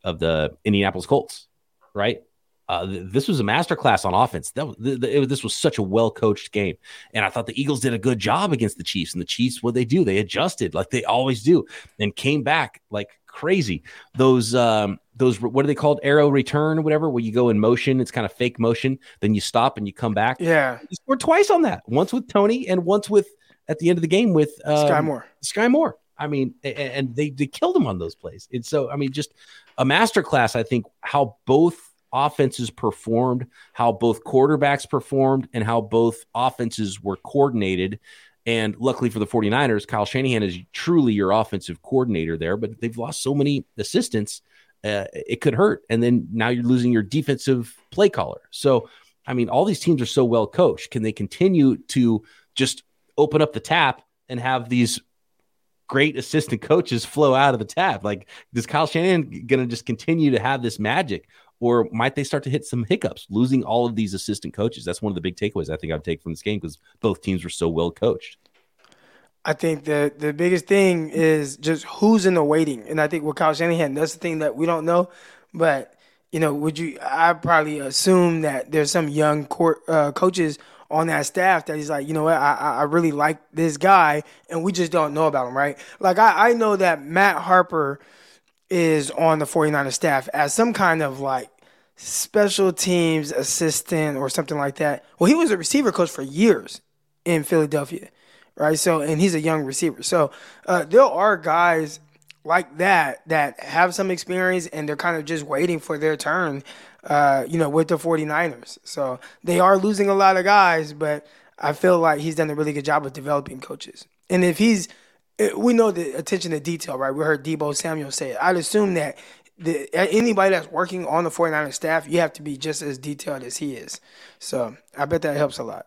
of 0.03 0.19
the 0.19 0.57
Indianapolis 0.65 1.07
Colts, 1.07 1.49
right? 1.93 2.23
Uh, 2.69 2.87
th- 2.87 3.03
this 3.07 3.27
was 3.27 3.41
a 3.41 3.43
masterclass 3.43 4.05
on 4.05 4.15
offense. 4.15 4.53
That 4.53 4.65
was, 4.65 4.77
th- 4.77 5.01
th- 5.01 5.29
this 5.29 5.43
was 5.43 5.55
such 5.57 5.79
a 5.79 5.83
well 5.83 6.11
coached 6.11 6.53
game, 6.53 6.77
and 7.13 7.25
I 7.25 7.29
thought 7.29 7.47
the 7.47 7.61
Eagles 7.61 7.81
did 7.81 7.93
a 7.93 7.99
good 7.99 8.21
job 8.21 8.53
against 8.53 8.79
the 8.79 8.85
Chiefs. 8.85 9.13
And 9.13 9.21
the 9.21 9.27
Chiefs, 9.27 9.61
what 9.61 9.75
they 9.75 9.85
do, 9.85 10.05
they 10.05 10.19
adjusted 10.19 10.73
like 10.73 10.91
they 10.91 11.03
always 11.03 11.43
do, 11.43 11.67
and 11.99 12.15
came 12.15 12.45
back 12.45 12.81
like 12.89 13.09
crazy. 13.27 13.83
Those 14.15 14.55
um, 14.55 15.01
those 15.17 15.41
what 15.41 15.65
are 15.65 15.67
they 15.67 15.75
called? 15.75 15.99
Arrow 16.05 16.29
return 16.29 16.79
or 16.79 16.83
whatever, 16.83 17.11
where 17.11 17.23
you 17.23 17.33
go 17.33 17.49
in 17.49 17.59
motion. 17.59 18.01
It's 18.01 18.13
kind 18.13 18.25
of 18.25 18.33
fake 18.33 18.61
motion. 18.61 19.01
Then 19.19 19.35
you 19.35 19.41
stop 19.41 19.77
and 19.77 19.85
you 19.85 19.93
come 19.93 20.15
back. 20.15 20.37
Yeah, 20.39 20.79
he 20.89 20.95
scored 20.95 21.19
twice 21.19 21.51
on 21.51 21.63
that. 21.63 21.83
Once 21.87 22.13
with 22.13 22.29
Toney 22.29 22.69
and 22.69 22.85
once 22.85 23.11
with 23.11 23.29
at 23.71 23.79
the 23.79 23.89
end 23.89 23.97
of 23.97 24.03
the 24.03 24.09
game 24.09 24.35
with 24.35 24.61
um, 24.65 24.77
Skyy 24.77 25.05
Moore. 25.05 25.27
Skyy 25.43 25.71
Moore. 25.71 25.97
I 26.19 26.27
mean, 26.27 26.55
and 26.63 27.15
they, 27.17 27.31
they 27.31 27.47
killed 27.47 27.77
him 27.77 27.87
on 27.87 27.99
those 27.99 28.15
plays. 28.15 28.47
And 28.53 28.67
so, 28.67 28.91
I 28.91 28.97
mean, 28.97 29.13
just 29.13 29.33
a 29.79 29.85
masterclass, 29.87 30.55
I 30.55 30.65
think, 30.65 30.85
how 31.01 31.37
both 31.47 31.79
offenses 32.13 32.69
performed, 32.69 33.47
how 33.73 33.93
both 33.93 34.25
quarterbacks 34.25 34.91
performed, 34.91 35.49
and 35.55 35.65
how 35.65 35.81
both 35.81 36.27
offenses 36.35 37.01
were 37.01 37.17
coordinated. 37.17 38.01
And 38.45 38.77
luckily 38.79 39.09
for 39.09 39.21
the 39.21 39.27
49ers, 39.27 39.87
Kyle 39.87 40.05
Shanahan 40.05 40.43
is 40.43 40.59
truly 40.73 41.15
your 41.15 41.31
offensive 41.31 41.81
coordinator 41.81 42.37
there, 42.37 42.59
but 42.59 42.81
they've 42.81 42.99
lost 42.99 43.23
so 43.23 43.35
many 43.35 43.65
assistants, 43.79 44.43
uh, 44.83 45.05
it 45.13 45.41
could 45.41 45.55
hurt. 45.55 45.85
And 45.89 46.03
then 46.03 46.27
now 46.33 46.49
you're 46.49 46.65
losing 46.65 46.93
your 46.93 47.03
defensive 47.03 47.75
play 47.91 48.09
caller. 48.09 48.43
So, 48.51 48.91
I 49.27 49.33
mean, 49.33 49.49
all 49.49 49.65
these 49.65 49.81
teams 49.81 50.03
are 50.03 50.07
so 50.07 50.25
well 50.25 50.47
coached. 50.47 50.91
Can 50.91 51.03
they 51.03 51.13
continue 51.13 51.77
to 51.89 52.25
just 52.55 52.83
open 53.21 53.43
up 53.43 53.53
the 53.53 53.61
tap 53.61 54.03
and 54.29 54.41
have 54.41 54.69
these 54.69 55.01
great 55.89 56.17
assistant 56.17 56.63
coaches 56.63 57.05
flow 57.05 57.35
out 57.35 57.55
of 57.55 57.61
the 57.61 57.67
tap? 57.67 58.05
Like, 58.05 58.29
is 58.55 58.67
Kyle 58.67 58.87
Shanahan 58.87 59.47
going 59.47 59.61
to 59.61 59.67
just 59.67 59.87
continue 59.87 60.31
to 60.31 60.41
have 60.41 60.63
this 60.63 60.79
magic, 60.79 61.29
or 61.59 61.89
might 61.93 62.15
they 62.15 62.25
start 62.25 62.45
to 62.45 62.51
hit 62.51 62.65
some 62.65 62.85
hiccups, 62.85 63.27
losing 63.29 63.65
all 63.65 63.87
of 63.87 63.97
these 63.97 64.15
assistant 64.15 64.55
coaches? 64.55 64.85
That's 64.85 65.03
one 65.03 65.11
of 65.11 65.15
the 65.15 65.21
big 65.21 65.37
takeaways 65.37 65.71
I 65.71 65.77
think 65.77 65.93
I'd 65.93 66.05
take 66.05 66.23
from 66.23 66.33
this 66.33 66.43
game 66.43 66.59
because 66.59 66.79
both 67.01 67.21
teams 67.21 67.45
were 67.45 67.51
so 67.51 67.69
well 67.69 67.91
coached. 67.91 68.39
I 69.45 69.55
think 69.55 69.85
the 69.85 70.13
the 70.17 70.33
biggest 70.33 70.67
thing 70.67 71.09
is 71.11 71.57
just 71.57 71.85
who's 71.85 72.27
in 72.27 72.35
the 72.35 72.45
waiting, 72.45 72.83
and 72.87 73.01
I 73.01 73.09
think 73.09 73.25
with 73.25 73.37
Kyle 73.37 73.55
Shanahan, 73.55 73.95
that's 73.95 74.13
the 74.13 74.19
thing 74.19 74.41
that 74.41 74.55
we 74.55 74.67
don't 74.67 74.85
know. 74.85 75.09
But 75.55 75.95
you 76.31 76.41
know, 76.41 76.55
would 76.55 76.79
you? 76.79 76.99
I 77.03 77.33
probably 77.33 77.79
assume 77.79 78.43
that 78.43 78.71
there's 78.71 78.91
some 78.91 79.09
young 79.09 79.47
court, 79.47 79.79
uh, 79.89 80.13
coaches 80.13 80.59
on 80.91 81.07
that 81.07 81.27
staff 81.27 81.67
that 81.67 81.77
he's 81.77 81.91
like, 81.91 82.09
you 82.09 82.15
know 82.15 82.25
what, 82.25 82.35
I, 82.35 82.79
I 82.79 82.83
really 82.83 83.13
like 83.13 83.39
this 83.53 83.77
guy, 83.77 84.23
and 84.49 84.65
we 84.65 84.73
just 84.73 84.91
don't 84.91 85.15
know 85.15 85.27
about 85.27 85.49
him, 85.49 85.57
right? 85.57 85.79
Like, 86.01 86.19
I, 86.19 86.51
I 86.51 86.53
know 86.53 86.77
that 86.77 87.03
Matt 87.03 87.37
Harper 87.37 88.01
is 88.69 89.11
on 89.13 89.39
the 89.39 89.45
49ers 89.45 89.93
staff 89.93 90.29
as 90.33 90.55
some 90.55 90.73
kind 90.73 91.03
of 91.03 91.21
like 91.21 91.51
special 91.97 92.73
teams 92.73 93.31
assistant 93.33 94.17
or 94.17 94.29
something 94.31 94.57
like 94.57 94.77
that. 94.77 95.05
Well, 95.19 95.29
he 95.29 95.35
was 95.35 95.51
a 95.51 95.57
receiver 95.57 95.93
coach 95.93 96.11
for 96.11 96.23
years 96.23 96.81
in 97.25 97.43
Philadelphia. 97.45 98.09
right? 98.57 98.79
So, 98.79 99.01
and 99.01 99.21
he's 99.21 99.35
a 99.35 99.41
young 99.41 99.65
receiver. 99.65 100.03
So, 100.03 100.31
uh, 100.67 100.85
there 100.85 101.03
are 101.03 101.37
guys 101.37 102.01
like 102.45 102.79
that 102.79 103.27
that 103.29 103.61
have 103.61 103.95
some 103.95 104.11
experience 104.11 104.67
and 104.69 104.89
they're 104.89 104.97
kind 104.97 105.17
of 105.17 105.25
just 105.25 105.45
waiting 105.45 105.79
for 105.79 105.99
their 105.99 106.17
turn, 106.17 106.63
uh, 107.05 107.45
you 107.49 107.59
know, 107.59 107.69
with 107.69 107.89
the 107.89 107.97
49ers. 107.97 108.79
So 108.85 109.21
they 109.43 109.61
are 109.61 109.79
losing 109.79 110.09
a 110.09 110.15
lot 110.15 110.37
of 110.37 110.45
guys, 110.45 110.93
but 110.93 111.27
I 111.59 111.73
feel 111.73 111.99
like 111.99 112.21
he's 112.21 112.35
done 112.35 112.51
a 112.51 112.55
really 112.55 112.73
good 112.73 112.85
job 112.85 113.07
of 113.07 113.13
developing 113.13 113.61
coaches. 113.61 114.07
And 114.29 114.45
if 114.45 114.59
he's, 114.59 114.89
eh, 115.39 115.51
we 115.57 115.73
know 115.73 115.91
the 115.91 116.13
attention 116.13 116.51
to 116.53 116.61
detail, 116.61 116.99
right? 116.99 117.11
We 117.11 117.25
heard 117.25 117.45
Deebo 117.45 117.75
Samuel 117.75 118.11
say 118.11 118.31
it. 118.31 118.39
I'd 118.41 118.57
assume 118.57 118.95
that 118.95 119.19
the, 119.59 119.89
anybody 119.95 120.55
that's 120.55 120.71
working 120.71 121.07
on 121.07 121.25
the 121.25 121.31
49ers 121.31 121.75
staff, 121.75 122.09
you 122.09 122.21
have 122.21 122.33
to 122.35 122.43
be 122.43 122.57
just 122.57 122.83
as 122.83 122.99
detailed 122.99 123.43
as 123.43 123.59
he 123.59 123.75
is. 123.75 124.01
So 124.39 124.77
I 124.97 125.05
bet 125.05 125.23
that 125.23 125.37
helps 125.37 125.59
a 125.59 125.65
lot. 125.65 125.87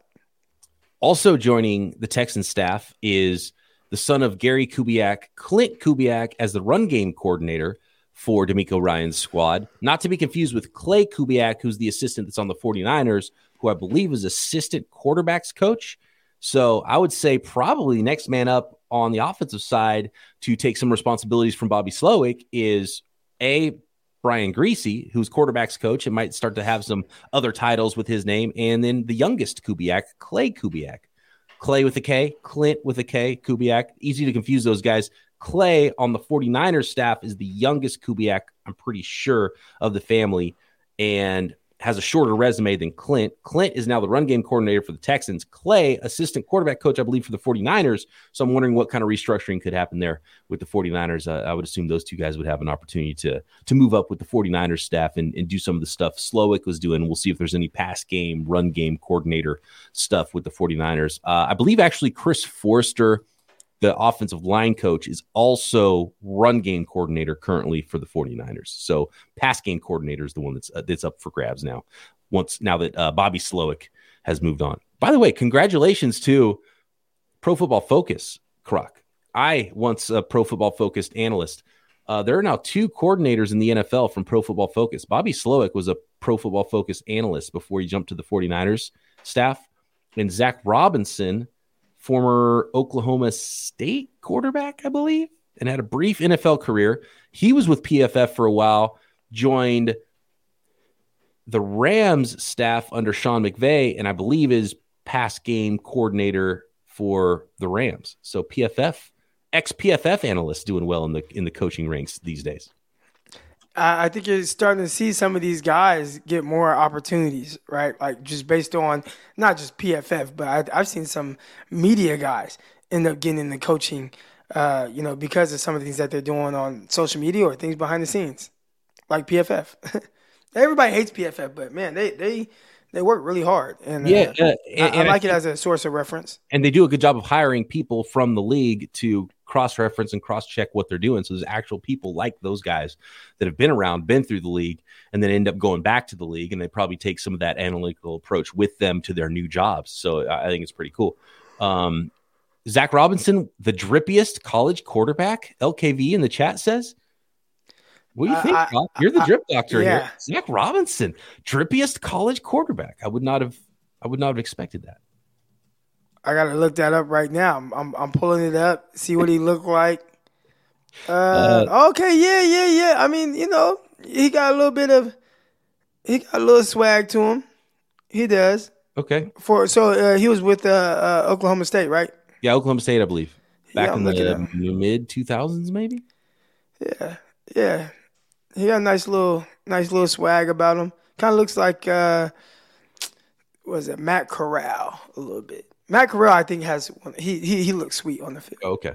Also 1.00 1.36
joining 1.36 1.96
the 2.00 2.08
Texan 2.08 2.44
staff 2.44 2.94
is 3.02 3.52
the 3.90 3.98
son 3.98 4.24
of 4.24 4.38
Gary 4.38 4.68
Kubiak, 4.68 5.24
Klint 5.36 5.80
Kubiak, 5.80 6.34
as 6.40 6.54
the 6.54 6.62
run 6.62 6.88
game 6.88 7.14
coordinator 7.14 7.78
for 8.14 8.46
DeMeco 8.46 8.82
Ryans 8.82 9.18
squad. 9.18 9.68
Not 9.82 10.02
to 10.02 10.10
be 10.10 10.18
confused 10.18 10.54
with 10.54 10.74
Klay 10.74 11.06
Kubiak, 11.12 11.62
who's 11.62 11.78
the 11.78 11.88
assistant 11.88 12.28
that's 12.28 12.38
on 12.38 12.48
the 12.48 12.56
49ers, 12.56 13.32
who 13.60 13.70
I 13.70 13.74
believe 13.74 14.14
is 14.14 14.24
assistant 14.24 14.88
quarterbacks 14.90 15.54
coach. 15.54 16.00
So 16.40 16.82
I 16.82 16.98
would 16.98 17.14
say 17.14 17.38
probably 17.38 18.02
next 18.02 18.30
man 18.30 18.48
up 18.48 18.80
on 18.92 19.12
the 19.12 19.20
offensive 19.20 19.62
side 19.62 20.12
to 20.42 20.56
take 20.56 20.78
some 20.78 20.92
responsibilities 20.92 21.56
from 21.56 21.70
Bobby 21.70 21.92
Slowik 21.92 22.46
is 22.52 23.02
a 23.42 23.74
Brian 24.22 24.54
Griese, 24.54 25.12
who's 25.12 25.30
quarterbacks 25.30 25.80
coach 25.80 26.06
and 26.06 26.16
might 26.16 26.34
start 26.34 26.56
to 26.56 26.64
have 26.64 26.86
some 26.86 27.04
other 27.34 27.52
titles 27.52 27.98
with 27.98 28.08
his 28.08 28.26
name, 28.26 28.54
and 28.56 28.84
then 28.84 29.06
the 29.06 29.14
youngest 29.14 29.64
Kubiak, 29.64 30.04
Klay 30.20 30.58
Kubiak. 30.58 31.00
Klay 31.62 31.84
with 31.84 31.96
a 31.96 32.02
K, 32.02 32.36
Klint 32.44 32.78
with 32.84 33.00
a 33.00 33.04
K, 33.04 33.40
Kubiak. 33.42 33.86
Easy 34.00 34.26
to 34.26 34.34
confuse 34.34 34.64
those 34.64 34.82
guys. 34.82 35.10
Klay 35.44 35.92
on 35.98 36.14
the 36.14 36.20
49ers 36.20 36.86
staff 36.86 37.24
is 37.24 37.36
the 37.36 37.46
youngest 37.46 38.02
Kubiak, 38.02 38.42
I'm 38.66 38.74
pretty 38.74 39.02
sure, 39.02 39.54
of 39.82 39.94
the 39.94 40.00
family. 40.00 40.56
And 40.98 41.54
has 41.84 41.98
a 41.98 42.02
shorter 42.02 42.34
resume 42.34 42.78
than 42.78 42.92
Klint. 42.92 43.32
Klint 43.44 43.74
is 43.74 43.90
now 43.90 44.00
the 44.00 44.08
run 44.08 44.26
game 44.26 44.42
coordinator 44.42 44.82
for 44.82 44.94
the 44.94 44.98
Texans. 44.98 45.44
Klay, 45.44 46.00
assistant 46.02 46.48
quarterback 46.48 46.80
coach, 46.80 46.98
I 46.98 47.04
believe, 47.04 47.26
for 47.26 47.34
the 47.34 47.38
49ers. 47.38 48.06
So 48.32 48.46
I'm 48.46 48.54
wondering 48.54 48.74
what 48.74 48.90
kind 48.90 49.04
of 49.04 49.10
restructuring 49.10 49.62
could 49.62 49.74
happen 49.74 50.00
there 50.00 50.22
with 50.48 50.62
the 50.62 50.66
49ers. 50.66 51.28
Uh, 51.28 51.46
I 51.46 51.54
would 51.54 51.66
assume 51.66 51.90
those 51.90 52.06
two 52.06 52.16
guys 52.16 52.38
would 52.38 52.48
have 52.48 52.62
an 52.62 52.70
opportunity 52.70 53.14
to 53.16 53.44
to 53.66 53.76
move 53.76 53.94
up 53.94 54.10
with 54.10 54.20
the 54.20 54.26
49ers 54.26 54.80
staff 54.80 55.18
and, 55.18 55.36
and 55.36 55.50
do 55.50 55.60
some 55.60 55.76
of 55.76 55.82
the 55.82 55.88
stuff 55.88 56.16
Slowik 56.16 56.66
was 56.66 56.80
doing. 56.80 57.06
We'll 57.06 57.18
see 57.18 57.32
if 57.32 57.38
there's 57.38 57.56
any 57.56 57.68
pass 57.68 58.06
game, 58.06 58.46
run 58.48 58.72
game 58.72 58.98
coordinator 58.98 59.60
stuff 59.92 60.34
with 60.34 60.46
the 60.46 60.52
49ers. 60.52 61.20
Uh, 61.26 61.48
I 61.50 61.54
believe 61.54 61.82
actually 61.82 62.12
Chris 62.12 62.46
Foerster 62.46 63.26
the 63.84 63.94
offensive 63.98 64.46
line 64.46 64.74
coach 64.74 65.10
is 65.10 65.24
also 65.34 66.14
run 66.22 66.62
game 66.62 66.86
coordinator 66.86 67.36
currently 67.36 67.82
for 67.82 67.98
the 67.98 68.06
49ers. 68.06 68.68
So 68.68 69.12
pass 69.36 69.60
game 69.60 69.82
coordinator 69.82 70.24
is 70.24 70.32
the 70.32 70.40
one 70.40 70.54
that's 70.54 70.72
uh, 70.74 70.84
that's 70.88 71.04
up 71.04 71.20
for 71.20 71.32
grabs 71.32 71.66
now. 71.66 71.84
Once 72.32 72.62
now 72.62 72.78
that 72.78 72.98
uh, 72.98 73.12
Bobby 73.12 73.40
Slowik 73.40 73.90
has 74.24 74.42
moved 74.42 74.62
on. 74.62 74.80
By 75.02 75.12
the 75.12 75.20
way, 75.20 75.34
congratulations 75.34 76.22
to 76.22 76.62
Pro 77.42 77.58
Football 77.58 77.82
Focus, 77.82 78.40
Croc. 78.64 79.04
I 79.36 79.70
once 79.74 80.10
a 80.10 80.24
Pro 80.24 80.46
Football 80.46 80.72
Focused 80.72 81.14
analyst. 81.18 81.64
Uh, 82.08 82.24
there 82.24 82.38
are 82.38 82.44
now 82.44 82.62
two 82.64 82.88
coordinators 82.88 83.52
in 83.52 83.60
the 83.60 83.70
NFL 83.72 84.14
from 84.14 84.24
Pro 84.24 84.42
Football 84.42 84.70
Focus. 84.70 85.04
Bobby 85.04 85.34
Slowik 85.34 85.74
was 85.74 85.90
a 85.90 85.98
Pro 86.22 86.38
Football 86.38 86.64
Focus 86.64 87.04
analyst 87.10 87.52
before 87.52 87.82
he 87.82 87.88
jumped 87.88 88.08
to 88.10 88.16
the 88.16 88.24
49ers 88.24 88.92
staff. 89.24 89.60
And 90.16 90.32
Zach 90.32 90.62
Robinson 90.64 91.50
former 92.04 92.70
Oklahoma 92.76 93.32
State 93.32 94.10
quarterback, 94.20 94.82
I 94.84 94.90
believe, 94.90 95.30
and 95.58 95.70
had 95.70 95.80
a 95.80 95.84
brief 95.84 96.20
NFL 96.20 96.60
career. 96.60 97.04
He 97.32 97.54
was 97.54 97.66
with 97.66 97.82
PFF 97.82 98.32
for 98.32 98.46
a 98.46 98.52
while, 98.52 99.00
joined 99.32 99.96
the 101.48 101.62
Rams 101.62 102.44
staff 102.44 102.92
under 102.92 103.14
Sean 103.14 103.42
McVay, 103.42 103.98
and 103.98 104.06
I 104.06 104.12
believe 104.12 104.52
is 104.52 104.76
pass 105.06 105.40
game 105.40 105.78
coordinator 105.78 106.66
for 106.88 107.48
the 107.60 107.70
Rams. 107.70 108.18
So 108.22 108.44
PFF, 108.44 108.98
ex 109.54 109.72
PFF 109.72 110.26
analyst 110.26 110.68
doing 110.68 110.86
well 110.86 111.06
in 111.06 111.14
the 111.14 111.24
in 111.32 111.46
the 111.46 111.52
coaching 111.52 111.88
ranks 111.88 112.20
these 112.20 112.44
days. 112.44 112.70
I 113.76 114.10
think 114.10 114.28
you're 114.28 114.44
starting 114.44 114.84
to 114.84 114.90
see 114.90 115.14
some 115.14 115.36
of 115.36 115.42
these 115.42 115.62
guys 115.62 116.20
get 116.28 116.44
more 116.44 116.74
opportunities, 116.74 117.58
right? 117.68 118.00
Like 118.00 118.22
just 118.22 118.46
based 118.46 118.76
on 118.76 119.04
not 119.36 119.58
just 119.58 119.78
PFF, 119.78 120.36
but 120.36 120.70
I, 120.72 120.78
have 120.78 120.88
seen 120.88 121.06
some 121.06 121.38
media 121.72 122.18
guys 122.18 122.60
end 122.92 123.08
up 123.08 123.20
getting 123.20 123.40
into 123.40 123.58
coaching, 123.58 124.12
uh, 124.54 124.88
you 124.92 125.02
know, 125.02 125.16
because 125.16 125.52
of 125.54 125.60
some 125.60 125.74
of 125.74 125.82
the 125.82 125.86
things 125.86 125.98
that 125.98 126.12
they're 126.12 126.22
doing 126.22 126.54
on 126.54 126.88
social 126.90 127.20
media 127.20 127.46
or 127.46 127.56
things 127.56 127.76
behind 127.76 128.04
the 128.04 128.08
scenes, 128.08 128.52
like 129.10 129.26
PFF. 129.26 130.04
Everybody 130.56 130.94
hates 130.94 131.10
PFF, 131.10 131.56
but 131.56 131.74
man, 131.74 131.96
they 131.96 132.12
they 132.12 132.50
they 132.92 133.02
work 133.02 133.24
really 133.24 133.42
hard, 133.42 133.78
and 133.84 134.08
yeah, 134.08 134.32
uh, 134.40 134.44
uh, 134.46 134.56
and, 134.78 134.96
I, 134.96 135.04
I, 135.04 135.08
like 135.08 135.26
I 135.26 135.30
it 135.30 135.32
as 135.32 135.46
a 135.46 135.58
source 135.58 135.84
of 135.84 135.94
reference. 135.94 136.38
And 136.52 136.64
they 136.64 136.70
do 136.70 136.84
a 136.84 136.88
good 136.88 137.02
job 137.02 137.18
of 137.18 137.26
hiring 137.26 137.66
people 137.66 138.04
from 138.04 138.36
the 138.36 138.42
league 138.44 138.94
to 138.94 139.30
cross 139.54 139.78
reference 139.78 140.14
and 140.14 140.22
cross 140.22 140.48
check 140.48 140.70
what 140.72 140.90
they're 140.90 140.98
doing. 140.98 141.24
So 141.24 141.36
there's 141.36 141.46
actual 141.48 141.78
people 141.78 142.16
like 142.16 142.34
those 142.42 142.64
guys 142.64 142.98
that 143.38 143.46
have 143.46 143.56
been 143.56 143.70
around, 143.70 144.08
been 144.08 144.24
through 144.24 144.42
the 144.42 144.50
league, 144.50 144.82
and 145.14 145.22
then 145.22 145.30
end 145.30 145.48
up 145.48 145.60
going 145.60 145.84
back 145.84 146.08
to 146.08 146.16
the 146.16 146.26
league. 146.26 146.52
And 146.52 146.60
they 146.60 146.68
probably 146.68 146.98
take 146.98 147.20
some 147.20 147.36
of 147.36 147.42
that 147.42 147.60
analytical 147.60 148.16
approach 148.16 148.52
with 148.52 148.76
them 148.80 149.00
to 149.04 149.14
their 149.14 149.30
new 149.30 149.48
jobs. 149.48 149.92
So 149.92 150.28
I 150.28 150.48
think 150.48 150.64
it's 150.64 150.72
pretty 150.72 150.90
cool. 150.90 151.18
Um, 151.60 152.10
Zach 152.68 152.94
Robinson, 152.94 153.48
the 153.60 153.72
drippiest 153.72 154.42
college 154.42 154.84
quarterback, 154.86 155.56
LKV 155.62 156.14
in 156.14 156.22
the 156.22 156.30
chat 156.30 156.60
says. 156.60 156.96
What 158.16 158.26
do 158.26 158.34
you 158.34 158.42
think? 158.42 158.90
You're 159.00 159.12
the 159.12 159.24
drip 159.26 159.44
doctor 159.48 159.84
yeah. 159.84 160.00
here. 160.00 160.12
Zach 160.20 160.50
Robinson, 160.50 161.14
drippiest 161.46 162.02
college 162.02 162.42
quarterback. 162.42 162.98
I 163.04 163.08
would 163.08 163.24
not 163.24 163.42
have 163.42 163.56
I 164.02 164.08
would 164.08 164.20
not 164.20 164.30
have 164.30 164.40
expected 164.40 164.84
that. 164.84 164.98
I 166.24 166.34
gotta 166.34 166.56
look 166.56 166.76
that 166.76 166.94
up 166.94 167.10
right 167.10 167.32
now. 167.32 167.58
I'm 167.58 167.74
I'm, 167.74 167.96
I'm 167.96 168.12
pulling 168.12 168.46
it 168.46 168.56
up, 168.56 168.98
see 168.98 169.16
what 169.16 169.30
he 169.30 169.40
looked 169.40 169.66
like. 169.66 170.02
Uh, 171.10 171.66
uh, 171.70 171.88
okay, 171.90 172.18
yeah, 172.18 172.42
yeah, 172.44 172.68
yeah. 172.68 172.96
I 172.98 173.08
mean, 173.08 173.36
you 173.36 173.50
know, 173.50 173.80
he 174.06 174.30
got 174.30 174.54
a 174.54 174.56
little 174.56 174.72
bit 174.72 174.90
of 174.90 175.16
he 176.04 176.20
got 176.20 176.34
a 176.34 176.40
little 176.40 176.64
swag 176.64 177.10
to 177.10 177.22
him. 177.22 177.44
He 178.10 178.28
does. 178.28 178.72
Okay. 178.96 179.32
For 179.40 179.68
so 179.68 179.90
uh, 179.90 180.18
he 180.18 180.28
was 180.28 180.42
with 180.42 180.66
uh, 180.66 180.70
uh, 180.70 181.32
Oklahoma 181.32 181.66
State, 181.66 181.88
right? 181.88 182.12
Yeah, 182.42 182.54
Oklahoma 182.54 182.82
State, 182.82 183.02
I 183.02 183.06
believe. 183.06 183.36
Back 183.74 183.88
yeah, 183.88 183.96
in 183.96 184.04
the 184.04 184.72
mid 184.72 185.10
two 185.10 185.24
thousands, 185.24 185.72
maybe. 185.72 186.04
Yeah, 186.80 187.16
yeah. 187.56 187.90
He 188.56 188.68
got 188.68 188.78
a 188.78 188.84
nice 188.84 189.08
little, 189.08 189.48
nice 189.66 189.92
little 189.92 190.08
swag 190.08 190.50
about 190.50 190.78
him. 190.78 190.94
Kind 191.18 191.34
of 191.34 191.40
looks 191.40 191.58
like, 191.58 191.88
uh, 191.88 192.30
was 193.66 193.88
it 193.88 193.98
Matt 193.98 194.30
Corral 194.30 195.00
a 195.16 195.20
little 195.20 195.42
bit? 195.42 195.73
Matt 195.90 196.10
Corral, 196.10 196.34
I 196.34 196.44
think, 196.44 196.64
has 196.64 196.88
one. 196.88 197.14
He 197.18 197.40
he 197.40 197.64
he 197.64 197.74
looks 197.74 197.96
sweet 197.96 198.22
on 198.22 198.34
the 198.34 198.42
field. 198.42 198.62
Okay. 198.64 198.94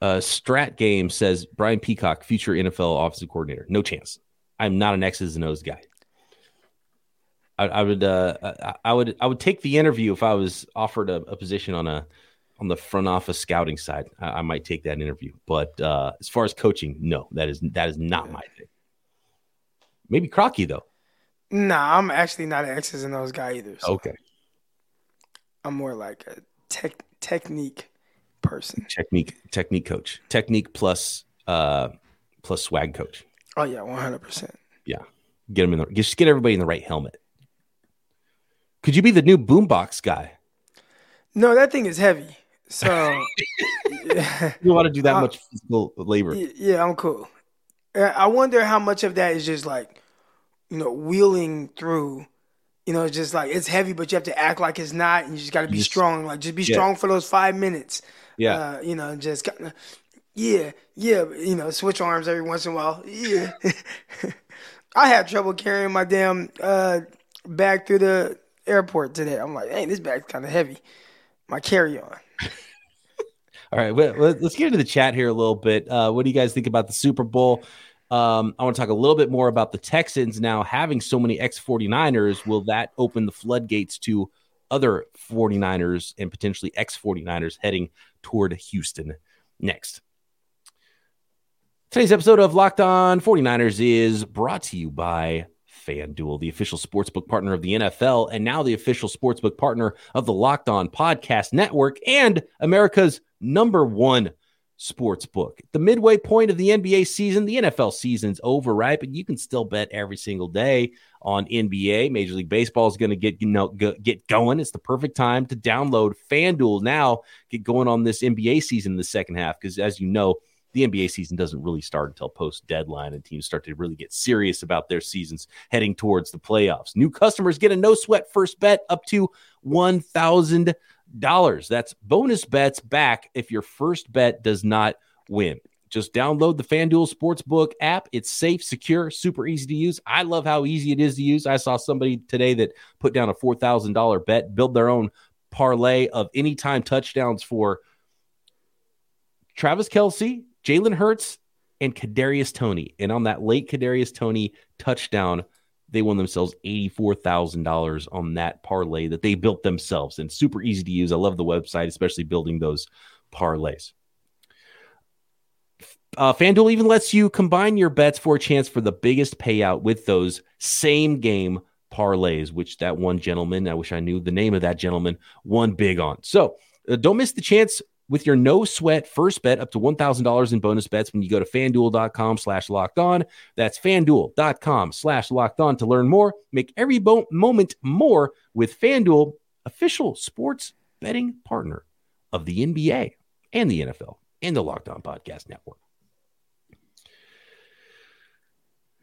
Uh, 0.00 0.16
Strat 0.16 0.76
Game 0.76 1.08
says 1.08 1.46
Brian 1.46 1.80
Peacock, 1.80 2.22
future 2.22 2.52
NFL 2.52 3.06
offensive 3.06 3.30
coordinator. 3.30 3.66
No 3.68 3.82
chance. 3.82 4.18
I'm 4.58 4.78
not 4.78 4.94
an 4.94 5.02
X's 5.02 5.36
and 5.36 5.44
O's 5.44 5.62
guy. 5.62 5.80
I, 7.58 7.68
I 7.68 7.82
would 7.82 8.04
uh, 8.04 8.74
I 8.84 8.92
would 8.92 9.16
I 9.20 9.26
would 9.26 9.40
take 9.40 9.62
the 9.62 9.78
interview 9.78 10.12
if 10.12 10.22
I 10.22 10.34
was 10.34 10.66
offered 10.76 11.08
a, 11.08 11.16
a 11.16 11.36
position 11.36 11.74
on 11.74 11.86
a 11.86 12.06
on 12.58 12.68
the 12.68 12.76
front 12.76 13.08
office 13.08 13.38
scouting 13.38 13.78
side. 13.78 14.06
I, 14.20 14.26
I 14.28 14.42
might 14.42 14.64
take 14.64 14.84
that 14.84 15.00
interview, 15.00 15.32
but 15.46 15.78
uh, 15.80 16.12
as 16.20 16.28
far 16.28 16.44
as 16.44 16.52
coaching, 16.52 16.96
no, 17.00 17.28
that 17.32 17.48
is 17.48 17.60
that 17.60 17.88
is 17.88 17.96
not 17.96 18.30
my 18.30 18.42
thing. 18.56 18.66
Maybe 20.10 20.28
Crocky 20.28 20.66
though. 20.66 20.84
Nah, 21.50 21.98
I'm 21.98 22.10
actually 22.10 22.46
not 22.46 22.64
an 22.64 22.76
X's 22.76 23.04
and 23.04 23.14
O's 23.14 23.32
guy 23.32 23.54
either. 23.54 23.76
So. 23.78 23.94
Okay. 23.94 24.14
I'm 25.66 25.74
more 25.74 25.94
like 25.94 26.24
a 26.28 26.40
tech 26.68 27.02
technique 27.20 27.90
person. 28.40 28.86
Technique 28.88 29.50
technique 29.50 29.84
coach. 29.84 30.22
Technique 30.28 30.72
plus 30.72 31.24
uh 31.48 31.88
plus 32.42 32.62
swag 32.62 32.94
coach. 32.94 33.24
Oh 33.56 33.64
yeah, 33.64 33.82
100. 33.82 34.20
percent 34.20 34.54
Yeah, 34.84 34.98
get 35.52 35.62
them 35.62 35.72
in 35.72 35.80
the 35.80 35.86
just 35.86 36.16
get 36.16 36.28
everybody 36.28 36.54
in 36.54 36.60
the 36.60 36.66
right 36.66 36.84
helmet. 36.84 37.20
Could 38.84 38.94
you 38.94 39.02
be 39.02 39.10
the 39.10 39.22
new 39.22 39.36
boombox 39.36 40.00
guy? 40.00 40.34
No, 41.34 41.56
that 41.56 41.72
thing 41.72 41.86
is 41.86 41.98
heavy. 41.98 42.36
So 42.68 42.86
you 44.04 44.14
don't 44.14 44.62
want 44.62 44.86
to 44.86 44.92
do 44.92 45.02
that 45.02 45.20
much 45.20 45.38
physical 45.50 45.92
labor? 45.96 46.36
Yeah, 46.36 46.84
I'm 46.84 46.94
cool. 46.94 47.28
I 47.96 48.28
wonder 48.28 48.64
how 48.64 48.78
much 48.78 49.02
of 49.02 49.16
that 49.16 49.34
is 49.34 49.44
just 49.44 49.66
like, 49.66 50.00
you 50.70 50.78
know, 50.78 50.92
wheeling 50.92 51.70
through 51.76 52.26
you 52.86 52.92
know, 52.92 53.04
it's 53.04 53.16
just 53.16 53.34
like 53.34 53.50
it's 53.50 53.66
heavy, 53.66 53.92
but 53.92 54.10
you 54.10 54.16
have 54.16 54.24
to 54.24 54.38
act 54.38 54.60
like 54.60 54.78
it's 54.78 54.92
not, 54.92 55.24
and 55.24 55.32
you 55.32 55.38
just 55.38 55.52
got 55.52 55.62
to 55.62 55.68
be 55.68 55.78
just, 55.78 55.90
strong. 55.90 56.24
Like 56.24 56.38
just 56.38 56.54
be 56.54 56.62
yeah. 56.62 56.76
strong 56.76 56.94
for 56.94 57.08
those 57.08 57.28
five 57.28 57.56
minutes. 57.56 58.00
Yeah, 58.36 58.56
uh, 58.56 58.80
you 58.80 58.94
know, 58.94 59.16
just 59.16 59.44
kind 59.44 59.66
of, 59.68 59.74
yeah, 60.34 60.70
yeah, 60.94 61.24
you 61.36 61.56
know, 61.56 61.70
switch 61.70 62.00
arms 62.00 62.28
every 62.28 62.42
once 62.42 62.64
in 62.64 62.72
a 62.72 62.74
while. 62.76 63.02
Yeah, 63.04 63.52
I 64.96 65.08
had 65.08 65.26
trouble 65.26 65.52
carrying 65.52 65.92
my 65.92 66.04
damn 66.04 66.48
uh, 66.62 67.00
bag 67.44 67.86
through 67.86 67.98
the 67.98 68.38
airport 68.68 69.14
today. 69.14 69.36
I'm 69.36 69.52
like, 69.52 69.70
hey, 69.70 69.86
this 69.86 70.00
bag's 70.00 70.26
kind 70.26 70.44
of 70.44 70.50
heavy. 70.50 70.78
my 71.48 71.58
carry 71.58 71.98
on. 71.98 72.16
All 73.72 73.80
right, 73.80 73.90
well, 73.90 74.14
let's 74.14 74.54
get 74.54 74.66
into 74.66 74.78
the 74.78 74.84
chat 74.84 75.14
here 75.14 75.28
a 75.28 75.32
little 75.32 75.56
bit. 75.56 75.90
Uh, 75.90 76.12
what 76.12 76.24
do 76.24 76.30
you 76.30 76.34
guys 76.34 76.54
think 76.54 76.68
about 76.68 76.86
the 76.86 76.92
Super 76.92 77.24
Bowl? 77.24 77.64
Um, 78.10 78.54
I 78.58 78.64
want 78.64 78.76
to 78.76 78.82
talk 78.82 78.90
a 78.90 78.94
little 78.94 79.16
bit 79.16 79.30
more 79.30 79.48
about 79.48 79.72
the 79.72 79.78
Texans 79.78 80.40
now 80.40 80.62
having 80.62 81.00
so 81.00 81.18
many 81.18 81.40
ex 81.40 81.58
49ers. 81.58 82.46
Will 82.46 82.62
that 82.64 82.92
open 82.96 83.26
the 83.26 83.32
floodgates 83.32 83.98
to 84.00 84.30
other 84.70 85.06
49ers 85.30 86.14
and 86.18 86.30
potentially 86.30 86.72
ex 86.76 86.96
49ers 86.96 87.58
heading 87.60 87.90
toward 88.22 88.52
Houston 88.52 89.16
next? 89.58 90.00
Today's 91.90 92.12
episode 92.12 92.38
of 92.38 92.54
Locked 92.54 92.80
On 92.80 93.20
49ers 93.20 93.80
is 93.80 94.24
brought 94.24 94.64
to 94.64 94.76
you 94.76 94.90
by 94.90 95.46
FanDuel, 95.86 96.40
the 96.40 96.48
official 96.48 96.78
sportsbook 96.78 97.26
partner 97.26 97.52
of 97.52 97.62
the 97.62 97.74
NFL, 97.74 98.28
and 98.32 98.44
now 98.44 98.62
the 98.62 98.74
official 98.74 99.08
sportsbook 99.08 99.56
partner 99.56 99.94
of 100.14 100.26
the 100.26 100.32
Locked 100.32 100.68
On 100.68 100.88
Podcast 100.88 101.52
Network 101.52 101.98
and 102.06 102.42
America's 102.60 103.20
number 103.40 103.84
one 103.84 104.30
sports 104.76 105.24
book. 105.26 105.60
The 105.72 105.78
midway 105.78 106.18
point 106.18 106.50
of 106.50 106.58
the 106.58 106.68
NBA 106.68 107.06
season, 107.06 107.46
the 107.46 107.56
NFL 107.56 107.92
season's 107.92 108.40
over, 108.42 108.74
right? 108.74 109.00
But 109.00 109.14
you 109.14 109.24
can 109.24 109.36
still 109.36 109.64
bet 109.64 109.88
every 109.90 110.16
single 110.16 110.48
day 110.48 110.92
on 111.22 111.46
NBA. 111.46 112.10
Major 112.10 112.34
League 112.34 112.48
Baseball 112.48 112.86
is 112.86 112.96
going 112.96 113.10
to 113.10 113.16
get 113.16 113.40
you 113.40 113.48
know 113.48 113.68
get 113.68 114.26
going. 114.26 114.60
It's 114.60 114.70
the 114.70 114.78
perfect 114.78 115.16
time 115.16 115.46
to 115.46 115.56
download 115.56 116.14
FanDuel 116.30 116.82
now. 116.82 117.22
Get 117.50 117.64
going 117.64 117.88
on 117.88 118.02
this 118.02 118.22
NBA 118.22 118.62
season 118.62 118.92
in 118.92 118.96
the 118.96 119.04
second 119.04 119.36
half 119.36 119.60
because, 119.60 119.78
as 119.78 120.00
you 120.00 120.08
know. 120.08 120.36
The 120.72 120.86
NBA 120.86 121.10
season 121.10 121.38
doesn't 121.38 121.62
really 121.62 121.80
start 121.80 122.10
until 122.10 122.28
post 122.28 122.66
deadline, 122.66 123.14
and 123.14 123.24
teams 123.24 123.46
start 123.46 123.64
to 123.64 123.74
really 123.76 123.96
get 123.96 124.12
serious 124.12 124.62
about 124.62 124.90
their 124.90 125.00
seasons 125.00 125.48
heading 125.70 125.94
towards 125.94 126.30
the 126.30 126.38
playoffs. 126.38 126.94
New 126.94 127.08
customers 127.08 127.56
get 127.56 127.72
a 127.72 127.76
no 127.76 127.94
sweat 127.94 128.30
first 128.30 128.60
bet 128.60 128.80
up 128.90 129.02
to 129.06 129.30
one 129.62 130.00
thousand 130.00 130.64
dollars. 130.66 130.80
That's 131.12 131.94
bonus 132.02 132.44
bets 132.44 132.80
back 132.80 133.30
if 133.34 133.50
your 133.50 133.62
first 133.62 134.10
bet 134.10 134.42
does 134.42 134.64
not 134.64 134.96
win. 135.28 135.60
Just 135.88 136.12
download 136.12 136.56
the 136.56 136.64
FanDuel 136.64 137.12
Sportsbook 137.12 137.72
app. 137.80 138.08
It's 138.12 138.30
safe, 138.30 138.62
secure, 138.62 139.10
super 139.10 139.46
easy 139.46 139.66
to 139.66 139.74
use. 139.74 140.00
I 140.04 140.22
love 140.22 140.44
how 140.44 140.64
easy 140.64 140.90
it 140.92 141.00
is 141.00 141.14
to 141.16 141.22
use. 141.22 141.46
I 141.46 141.58
saw 141.58 141.76
somebody 141.76 142.16
today 142.16 142.54
that 142.54 142.72
put 142.98 143.14
down 143.14 143.28
a 143.28 143.34
$4,000 143.34 144.26
bet, 144.26 144.54
build 144.54 144.74
their 144.74 144.88
own 144.88 145.10
parlay 145.50 146.08
of 146.08 146.28
anytime 146.34 146.82
touchdowns 146.82 147.42
for 147.42 147.80
Travis 149.54 149.88
Kelce, 149.88 150.42
Jalen 150.64 150.94
Hurts, 150.94 151.38
and 151.80 151.94
Kadarius 151.94 152.52
Toney. 152.52 152.94
And 152.98 153.12
on 153.12 153.22
that 153.22 153.42
late 153.42 153.70
Kadarius 153.70 154.14
Toney 154.14 154.54
touchdown, 154.78 155.44
they 155.88 156.02
won 156.02 156.16
themselves 156.16 156.54
$84,000 156.64 158.08
on 158.12 158.34
that 158.34 158.62
parlay 158.62 159.08
that 159.08 159.22
they 159.22 159.34
built 159.34 159.62
themselves 159.62 160.18
and 160.18 160.30
super 160.30 160.62
easy 160.62 160.82
to 160.84 160.90
use. 160.90 161.12
I 161.12 161.16
love 161.16 161.36
the 161.36 161.44
website, 161.44 161.86
especially 161.86 162.24
building 162.24 162.58
those 162.58 162.86
parlays. 163.32 163.92
Uh, 166.16 166.32
FanDuel 166.32 166.72
even 166.72 166.86
lets 166.86 167.12
you 167.12 167.28
combine 167.28 167.76
your 167.76 167.90
bets 167.90 168.18
for 168.18 168.36
a 168.36 168.38
chance 168.38 168.68
for 168.68 168.80
the 168.80 168.92
biggest 168.92 169.38
payout 169.38 169.82
with 169.82 170.06
those 170.06 170.42
same 170.58 171.20
game 171.20 171.60
parlays, 171.92 172.50
which 172.50 172.78
that 172.78 172.96
one 172.96 173.18
gentleman, 173.18 173.68
I 173.68 173.74
wish 173.74 173.92
I 173.92 174.00
knew 174.00 174.18
the 174.18 174.32
name 174.32 174.54
of 174.54 174.62
that 174.62 174.78
gentleman, 174.78 175.18
won 175.44 175.72
big 175.72 176.00
on. 176.00 176.22
So 176.22 176.56
uh, 176.88 176.96
don't 176.96 177.18
miss 177.18 177.32
the 177.32 177.42
chance 177.42 177.82
with 178.08 178.26
your 178.26 178.36
no 178.36 178.64
sweat 178.64 179.08
first 179.08 179.42
bet 179.42 179.60
up 179.60 179.70
to 179.72 179.80
$1,000 179.80 180.52
in 180.52 180.60
bonus 180.60 180.88
bets 180.88 181.12
when 181.12 181.22
you 181.22 181.28
go 181.28 181.38
to 181.38 181.44
fanduel.com 181.44 182.38
slash 182.38 182.70
locked 182.70 182.98
on. 182.98 183.24
That's 183.56 183.78
fanduel.com 183.78 184.92
slash 184.92 185.30
locked 185.30 185.60
on 185.60 185.76
to 185.78 185.86
learn 185.86 186.08
more. 186.08 186.34
Make 186.52 186.72
every 186.76 186.98
bo- 186.98 187.26
moment 187.30 187.74
more 187.82 188.32
with 188.54 188.78
Fanduel, 188.80 189.32
official 189.64 190.14
sports 190.14 190.72
betting 191.00 191.36
partner 191.44 191.84
of 192.32 192.44
the 192.44 192.66
NBA 192.66 193.12
and 193.52 193.70
the 193.70 193.82
NFL 193.82 194.16
and 194.42 194.54
the 194.54 194.62
Locked 194.62 194.88
On 194.88 195.02
Podcast 195.02 195.48
Network. 195.48 195.78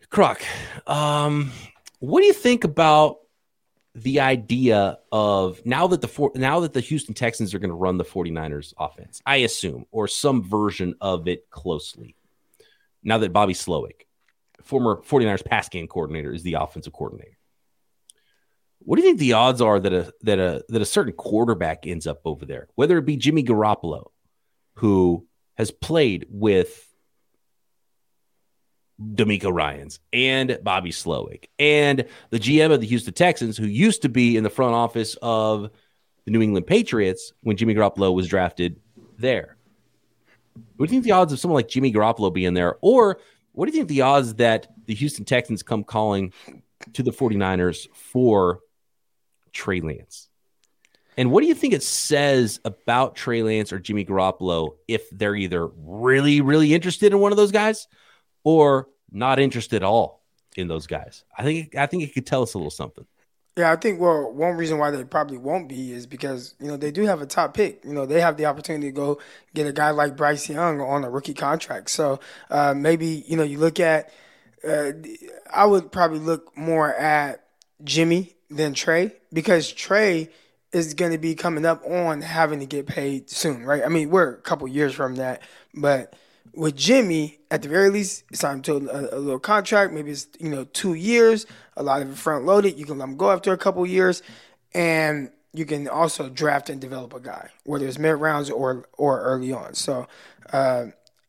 Croc, 0.10 0.42
um, 0.86 1.52
what 2.00 2.20
do 2.20 2.28
you 2.28 2.34
think 2.34 2.64
about 2.64 3.18
the 3.96 4.22
idea 4.22 4.98
of 5.12 5.64
now 5.66 5.88
that 5.88 6.02
the 6.02 6.08
four, 6.08 6.32
now 6.36 6.62
that 6.62 6.74
the 6.74 6.80
Houston 6.80 7.14
Texans 7.14 7.54
are 7.54 7.60
going 7.60 7.70
to 7.70 7.76
run 7.76 7.98
the 7.98 8.04
49ers 8.04 8.74
offense, 8.78 9.22
I 9.26 9.38
assume, 9.38 9.86
or 9.92 10.08
some 10.08 10.44
version 10.44 10.96
of 11.00 11.28
it 11.28 11.50
closely. 11.50 12.16
Now 13.04 13.20
that 13.20 13.34
Bobby 13.34 13.54
Slowik, 13.54 14.06
former 14.64 15.02
49ers 15.04 15.46
pass 15.46 15.70
game 15.70 15.88
coordinator, 15.88 16.34
is 16.34 16.44
the 16.44 16.56
offensive 16.56 16.94
coordinator. 16.94 17.38
What 18.80 18.98
do 18.98 19.04
you 19.04 19.10
think 19.10 19.20
the 19.20 19.34
odds 19.34 19.62
are 19.62 19.80
that 19.80 19.94
a 19.94 20.14
that 20.22 20.40
a 20.40 20.64
that 20.70 20.82
a 20.82 20.86
certain 20.86 21.14
quarterback 21.14 21.86
ends 21.86 22.08
up 22.08 22.22
over 22.26 22.46
there? 22.46 22.68
Whether 22.76 22.98
it 22.98 23.06
be 23.06 23.16
Jimmy 23.16 23.44
Garoppolo, 23.44 24.08
who 24.76 25.28
has 25.56 25.72
played 25.72 26.26
with 26.30 26.93
DeMeco 29.02 29.52
Ryans 29.52 30.00
and 30.12 30.60
Bobby 30.64 30.92
Slowik 30.92 31.46
and 31.58 32.06
the 32.30 32.40
GM 32.40 32.72
of 32.72 32.80
the 32.80 32.88
Houston 32.88 33.14
Texans, 33.14 33.58
who 33.58 33.66
used 33.66 34.04
to 34.04 34.10
be 34.10 34.38
in 34.38 34.44
the 34.44 34.50
front 34.50 34.76
office 34.76 35.18
of 35.22 35.70
the 36.26 36.32
New 36.32 36.42
England 36.42 36.68
Patriots 36.68 37.34
when 37.42 37.58
Jimmy 37.58 37.74
Garoppolo 37.74 38.14
was 38.14 38.28
drafted 38.28 38.80
there. 39.18 39.58
What 40.78 40.88
do 40.88 40.96
you 40.96 41.02
think 41.02 41.06
the 41.06 41.12
odds 41.12 41.34
of 41.34 41.40
someone 41.40 41.56
like 41.56 41.68
Jimmy 41.68 41.92
Garoppolo 41.92 42.32
being 42.32 42.54
there? 42.54 42.78
Or 42.82 43.20
what 43.54 43.66
do 43.66 43.72
you 43.72 43.78
think 43.78 43.90
the 43.90 44.02
odds 44.02 44.36
that 44.36 44.68
the 44.86 44.94
Houston 44.94 45.26
Texans 45.26 45.64
come 45.64 45.84
calling 45.84 46.32
to 46.94 47.04
the 47.04 47.12
49ers 47.12 47.88
for 47.94 48.60
Trey 49.52 49.82
Lance? 49.82 50.30
And 51.18 51.32
what 51.32 51.42
do 51.42 51.48
you 51.48 51.54
think 51.56 51.74
it 51.74 51.84
says 51.84 52.60
about 52.66 53.16
Trey 53.16 53.44
Lance 53.44 53.72
or 53.72 53.80
Jimmy 53.80 54.06
Garoppolo 54.06 54.76
if 54.88 55.10
they're 55.12 55.36
either 55.36 55.68
really, 55.68 56.42
really 56.42 56.74
interested 56.74 57.12
in 57.12 57.20
one 57.20 57.32
of 57.32 57.38
those 57.38 57.52
guys 57.52 57.88
or 58.44 58.88
not 59.12 59.40
interested 59.40 59.78
at 59.78 59.84
all 59.84 60.24
in 60.56 60.68
those 60.68 60.88
guys. 60.88 61.24
I 61.38 61.44
think 61.44 61.76
I 61.76 61.86
think 61.86 62.04
it 62.04 62.14
could 62.14 62.26
tell 62.26 62.44
us 62.44 62.54
a 62.54 62.58
little 62.58 62.72
something. 62.72 63.06
Yeah, 63.56 63.72
I 63.72 63.76
think 63.76 64.00
well, 64.00 64.32
one 64.32 64.58
reason 64.58 64.80
why 64.80 64.90
they 64.90 65.04
probably 65.04 65.38
won't 65.38 65.70
be 65.70 65.92
is 65.92 66.08
because 66.08 66.56
you 66.60 66.68
know 66.68 66.78
they 66.78 66.92
do 66.92 67.04
have 67.04 67.22
a 67.22 67.26
top 67.26 67.54
pick. 67.54 67.84
You 67.86 67.94
know 67.94 68.06
they 68.06 68.20
have 68.20 68.38
the 68.38 68.46
opportunity 68.46 68.88
to 68.88 68.92
go 68.92 69.20
get 69.54 69.68
a 69.68 69.74
guy 69.74 69.92
like 69.92 70.18
Bryce 70.18 70.50
Young 70.50 70.82
on 70.82 71.04
a 71.04 71.10
rookie 71.10 71.36
contract. 71.36 71.90
So 71.92 72.20
uh, 72.50 72.74
maybe 72.74 73.24
you 73.28 73.38
know 73.38 73.44
you 73.44 73.60
look 73.60 73.80
at. 73.80 74.12
Uh, 74.68 74.94
I 75.54 75.66
would 75.66 75.92
probably 75.92 76.20
look 76.20 76.58
more 76.58 76.94
at 76.96 77.44
Jimmy 77.84 78.34
than 78.50 78.74
Trey 78.74 79.12
because 79.34 79.70
Trey 79.72 80.30
is 80.72 80.94
going 80.94 81.12
to 81.12 81.18
be 81.18 81.36
coming 81.36 81.66
up 81.66 81.84
on 81.86 82.22
having 82.22 82.60
to 82.60 82.66
get 82.66 82.88
paid 82.88 83.30
soon, 83.30 83.64
right? 83.66 83.84
I 83.86 83.90
mean, 83.90 84.10
we're 84.10 84.30
a 84.30 84.42
couple 84.42 84.68
years 84.68 84.94
from 84.94 85.16
that, 85.16 85.42
but 85.74 86.16
with 86.54 86.76
Jimmy, 86.76 87.40
at 87.50 87.62
the 87.62 87.70
very 87.70 87.90
least, 87.90 88.24
it's 88.30 88.42
time 88.42 88.62
to 88.64 88.76
a, 88.76 89.18
a, 89.18 89.20
little 89.20 89.40
contract. 89.40 89.94
Maybe 89.94 90.12
it's 90.12 90.28
you 90.40 90.50
know 90.50 90.66
two 90.66 90.94
years. 90.94 91.46
A 91.76 91.84
lot 91.84 92.02
of 92.02 92.12
it 92.12 92.18
front 92.18 92.46
loaded. 92.46 92.78
You 92.78 92.86
can 92.86 92.98
let 92.98 93.06
him 93.06 93.18
go 93.18 93.32
after 93.32 93.52
a 93.54 93.58
couple 93.58 93.86
years, 93.86 94.22
and 94.74 95.32
you 95.54 95.66
can 95.66 95.88
also 95.88 96.30
draft 96.30 96.70
and 96.70 96.80
develop 96.80 97.14
a 97.14 97.20
guy, 97.20 97.50
whether 97.64 97.88
it's 97.88 97.98
mid 97.98 98.18
rounds 98.18 98.50
or 98.50 98.88
or 98.98 99.22
early 99.22 99.52
on. 99.52 99.74
So, 99.74 100.08
uh, 100.52 100.86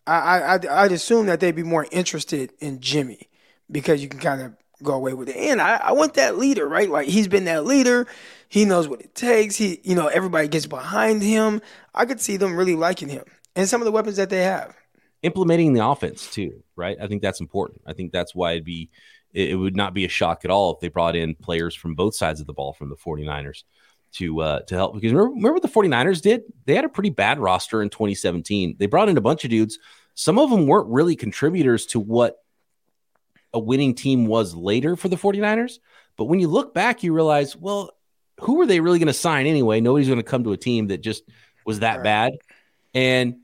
I, 0.07 0.15
I 0.15 0.55
I'd, 0.55 0.67
I'd 0.67 0.93
assume 0.93 1.27
that 1.27 1.41
they'd 1.41 1.57
be 1.57 1.63
more 1.63 1.87
interested 1.91 2.53
in 2.61 2.81
Jimmy 2.81 3.29
because 3.71 4.03
you 4.03 4.09
can 4.09 4.21
kind 4.21 4.43
of 4.43 4.55
go 4.83 4.93
away 4.93 5.15
with 5.15 5.31
it. 5.31 5.37
And 5.37 5.63
I, 5.63 5.77
I 5.77 5.93
want 5.93 6.15
that 6.15 6.37
leader, 6.37 6.69
right? 6.69 6.91
Like 6.91 7.09
he's 7.09 7.29
been 7.29 7.45
that 7.45 7.65
leader. 7.65 8.07
He 8.49 8.67
knows 8.67 8.89
what 8.89 9.01
it 9.01 9.15
takes. 9.15 9.57
He, 9.57 9.81
you 9.83 9.95
know, 9.95 10.09
everybody 10.09 10.49
gets 10.49 10.67
behind 10.67 11.23
him. 11.23 11.63
I 11.95 12.05
could 12.05 12.21
see 12.21 12.37
them 12.37 12.57
really 12.57 12.75
liking 12.75 13.09
him 13.09 13.25
and 13.57 13.69
some 13.69 13.81
of 13.81 13.87
the 13.87 13.93
weapons 13.93 14.17
that 14.17 14.31
they 14.31 14.43
have 14.43 14.77
implementing 15.25 15.73
the 15.73 15.85
offense 15.85 16.31
too, 16.31 16.63
right? 16.77 16.97
I 17.01 17.09
think 17.09 17.23
that's 17.23 17.41
important. 17.41 17.81
I 17.87 17.95
think 17.95 18.13
that's 18.13 18.35
why 18.35 18.53
it'd 18.53 18.65
be 18.65 18.91
it, 19.33 19.59
would 19.59 19.75
not 19.75 19.95
be 19.95 20.05
a 20.05 20.09
shock 20.09 20.45
at 20.45 20.51
all 20.51 20.75
if 20.75 20.81
they 20.81 20.89
brought 20.89 21.17
in 21.17 21.35
players 21.35 21.75
from 21.75 21.95
both 21.95 22.15
sides 22.15 22.41
of 22.41 22.47
the 22.47 22.53
ball 22.53 22.73
from 22.73 22.91
the 22.91 22.97
49ers 22.97 23.65
to 24.13 24.41
uh 24.43 24.61
to 24.61 24.77
help 24.77 24.95
because 24.95 25.13
remember, 25.13 25.31
remember 25.31 25.55
what 25.55 25.63
the 25.63 25.69
49ers 25.69 26.23
did? 26.23 26.43
They 26.67 26.77
had 26.77 26.85
a 26.85 26.91
pretty 26.91 27.11
bad 27.11 27.41
roster 27.41 27.83
in 27.83 27.89
2017. 27.89 28.77
They 28.79 28.87
brought 28.87 29.09
in 29.09 29.17
a 29.17 29.23
bunch 29.23 29.45
of 29.45 29.51
dudes. 29.51 29.79
Some 30.15 30.39
of 30.39 30.51
them 30.51 30.67
weren't 30.67 30.89
really 30.89 31.17
contributors 31.17 31.87
to 31.87 31.99
what 31.99 32.37
a 33.53 33.59
winning 33.59 33.95
team 33.95 34.27
was 34.27 34.55
later 34.55 34.95
for 34.95 35.09
the 35.09 35.17
49ers, 35.17 35.79
but 36.17 36.27
when 36.27 36.39
you 36.39 36.49
look 36.49 36.75
back 36.75 37.03
you 37.03 37.15
realize, 37.15 37.57
well, 37.57 37.91
who 38.41 38.57
were 38.57 38.67
they 38.67 38.81
really 38.81 38.99
going 38.99 39.07
to 39.07 39.13
sign 39.15 39.47
anyway? 39.47 39.81
Nobody's 39.81 40.09
going 40.09 40.19
to 40.19 40.23
come 40.23 40.45
to 40.45 40.53
a 40.53 40.57
team 40.57 40.89
that 40.89 40.99
just 40.99 41.25
was 41.65 41.81
that 41.81 41.97
right. 41.97 42.05
bad. 42.05 42.33
And 42.93 43.37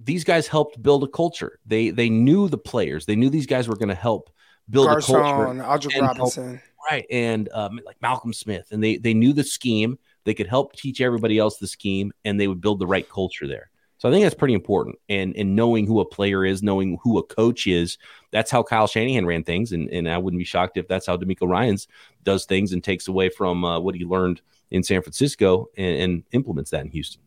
these 0.00 0.24
guys 0.24 0.46
helped 0.46 0.80
build 0.82 1.04
a 1.04 1.08
culture. 1.08 1.58
They 1.66 1.90
they 1.90 2.08
knew 2.08 2.48
the 2.48 2.58
players. 2.58 3.06
They 3.06 3.16
knew 3.16 3.30
these 3.30 3.46
guys 3.46 3.68
were 3.68 3.76
going 3.76 3.88
to 3.88 3.94
help 3.94 4.30
build 4.70 4.86
Garcon, 4.86 5.60
a 5.60 5.64
culture. 5.64 5.88
Aldrick 5.88 6.00
Robinson, 6.00 6.48
help, 6.54 6.62
right? 6.90 7.06
And 7.10 7.48
um, 7.52 7.80
like 7.84 8.00
Malcolm 8.00 8.32
Smith, 8.32 8.68
and 8.70 8.82
they 8.82 8.96
they 8.96 9.14
knew 9.14 9.32
the 9.32 9.44
scheme. 9.44 9.98
They 10.24 10.34
could 10.34 10.46
help 10.46 10.74
teach 10.74 11.00
everybody 11.00 11.38
else 11.38 11.58
the 11.58 11.66
scheme, 11.66 12.12
and 12.24 12.38
they 12.38 12.48
would 12.48 12.60
build 12.60 12.78
the 12.78 12.86
right 12.86 13.08
culture 13.08 13.46
there. 13.46 13.70
So 13.98 14.08
I 14.08 14.12
think 14.12 14.22
that's 14.22 14.34
pretty 14.34 14.54
important. 14.54 14.96
And 15.08 15.34
and 15.36 15.56
knowing 15.56 15.86
who 15.86 16.00
a 16.00 16.04
player 16.04 16.44
is, 16.44 16.62
knowing 16.62 16.98
who 17.02 17.18
a 17.18 17.22
coach 17.22 17.66
is, 17.66 17.98
that's 18.30 18.50
how 18.50 18.62
Kyle 18.62 18.86
Shanahan 18.86 19.26
ran 19.26 19.42
things. 19.42 19.72
And 19.72 19.88
and 19.90 20.08
I 20.08 20.18
wouldn't 20.18 20.38
be 20.38 20.44
shocked 20.44 20.76
if 20.76 20.86
that's 20.86 21.06
how 21.06 21.16
DeMeco 21.16 21.48
Ryans 21.48 21.88
does 22.22 22.44
things 22.44 22.72
and 22.72 22.82
takes 22.82 23.08
away 23.08 23.28
from 23.28 23.64
uh, 23.64 23.80
what 23.80 23.96
he 23.96 24.04
learned 24.04 24.40
in 24.70 24.82
San 24.82 25.02
Francisco 25.02 25.68
and, 25.76 26.00
and 26.00 26.22
implements 26.32 26.70
that 26.70 26.84
in 26.84 26.90
Houston. 26.90 27.22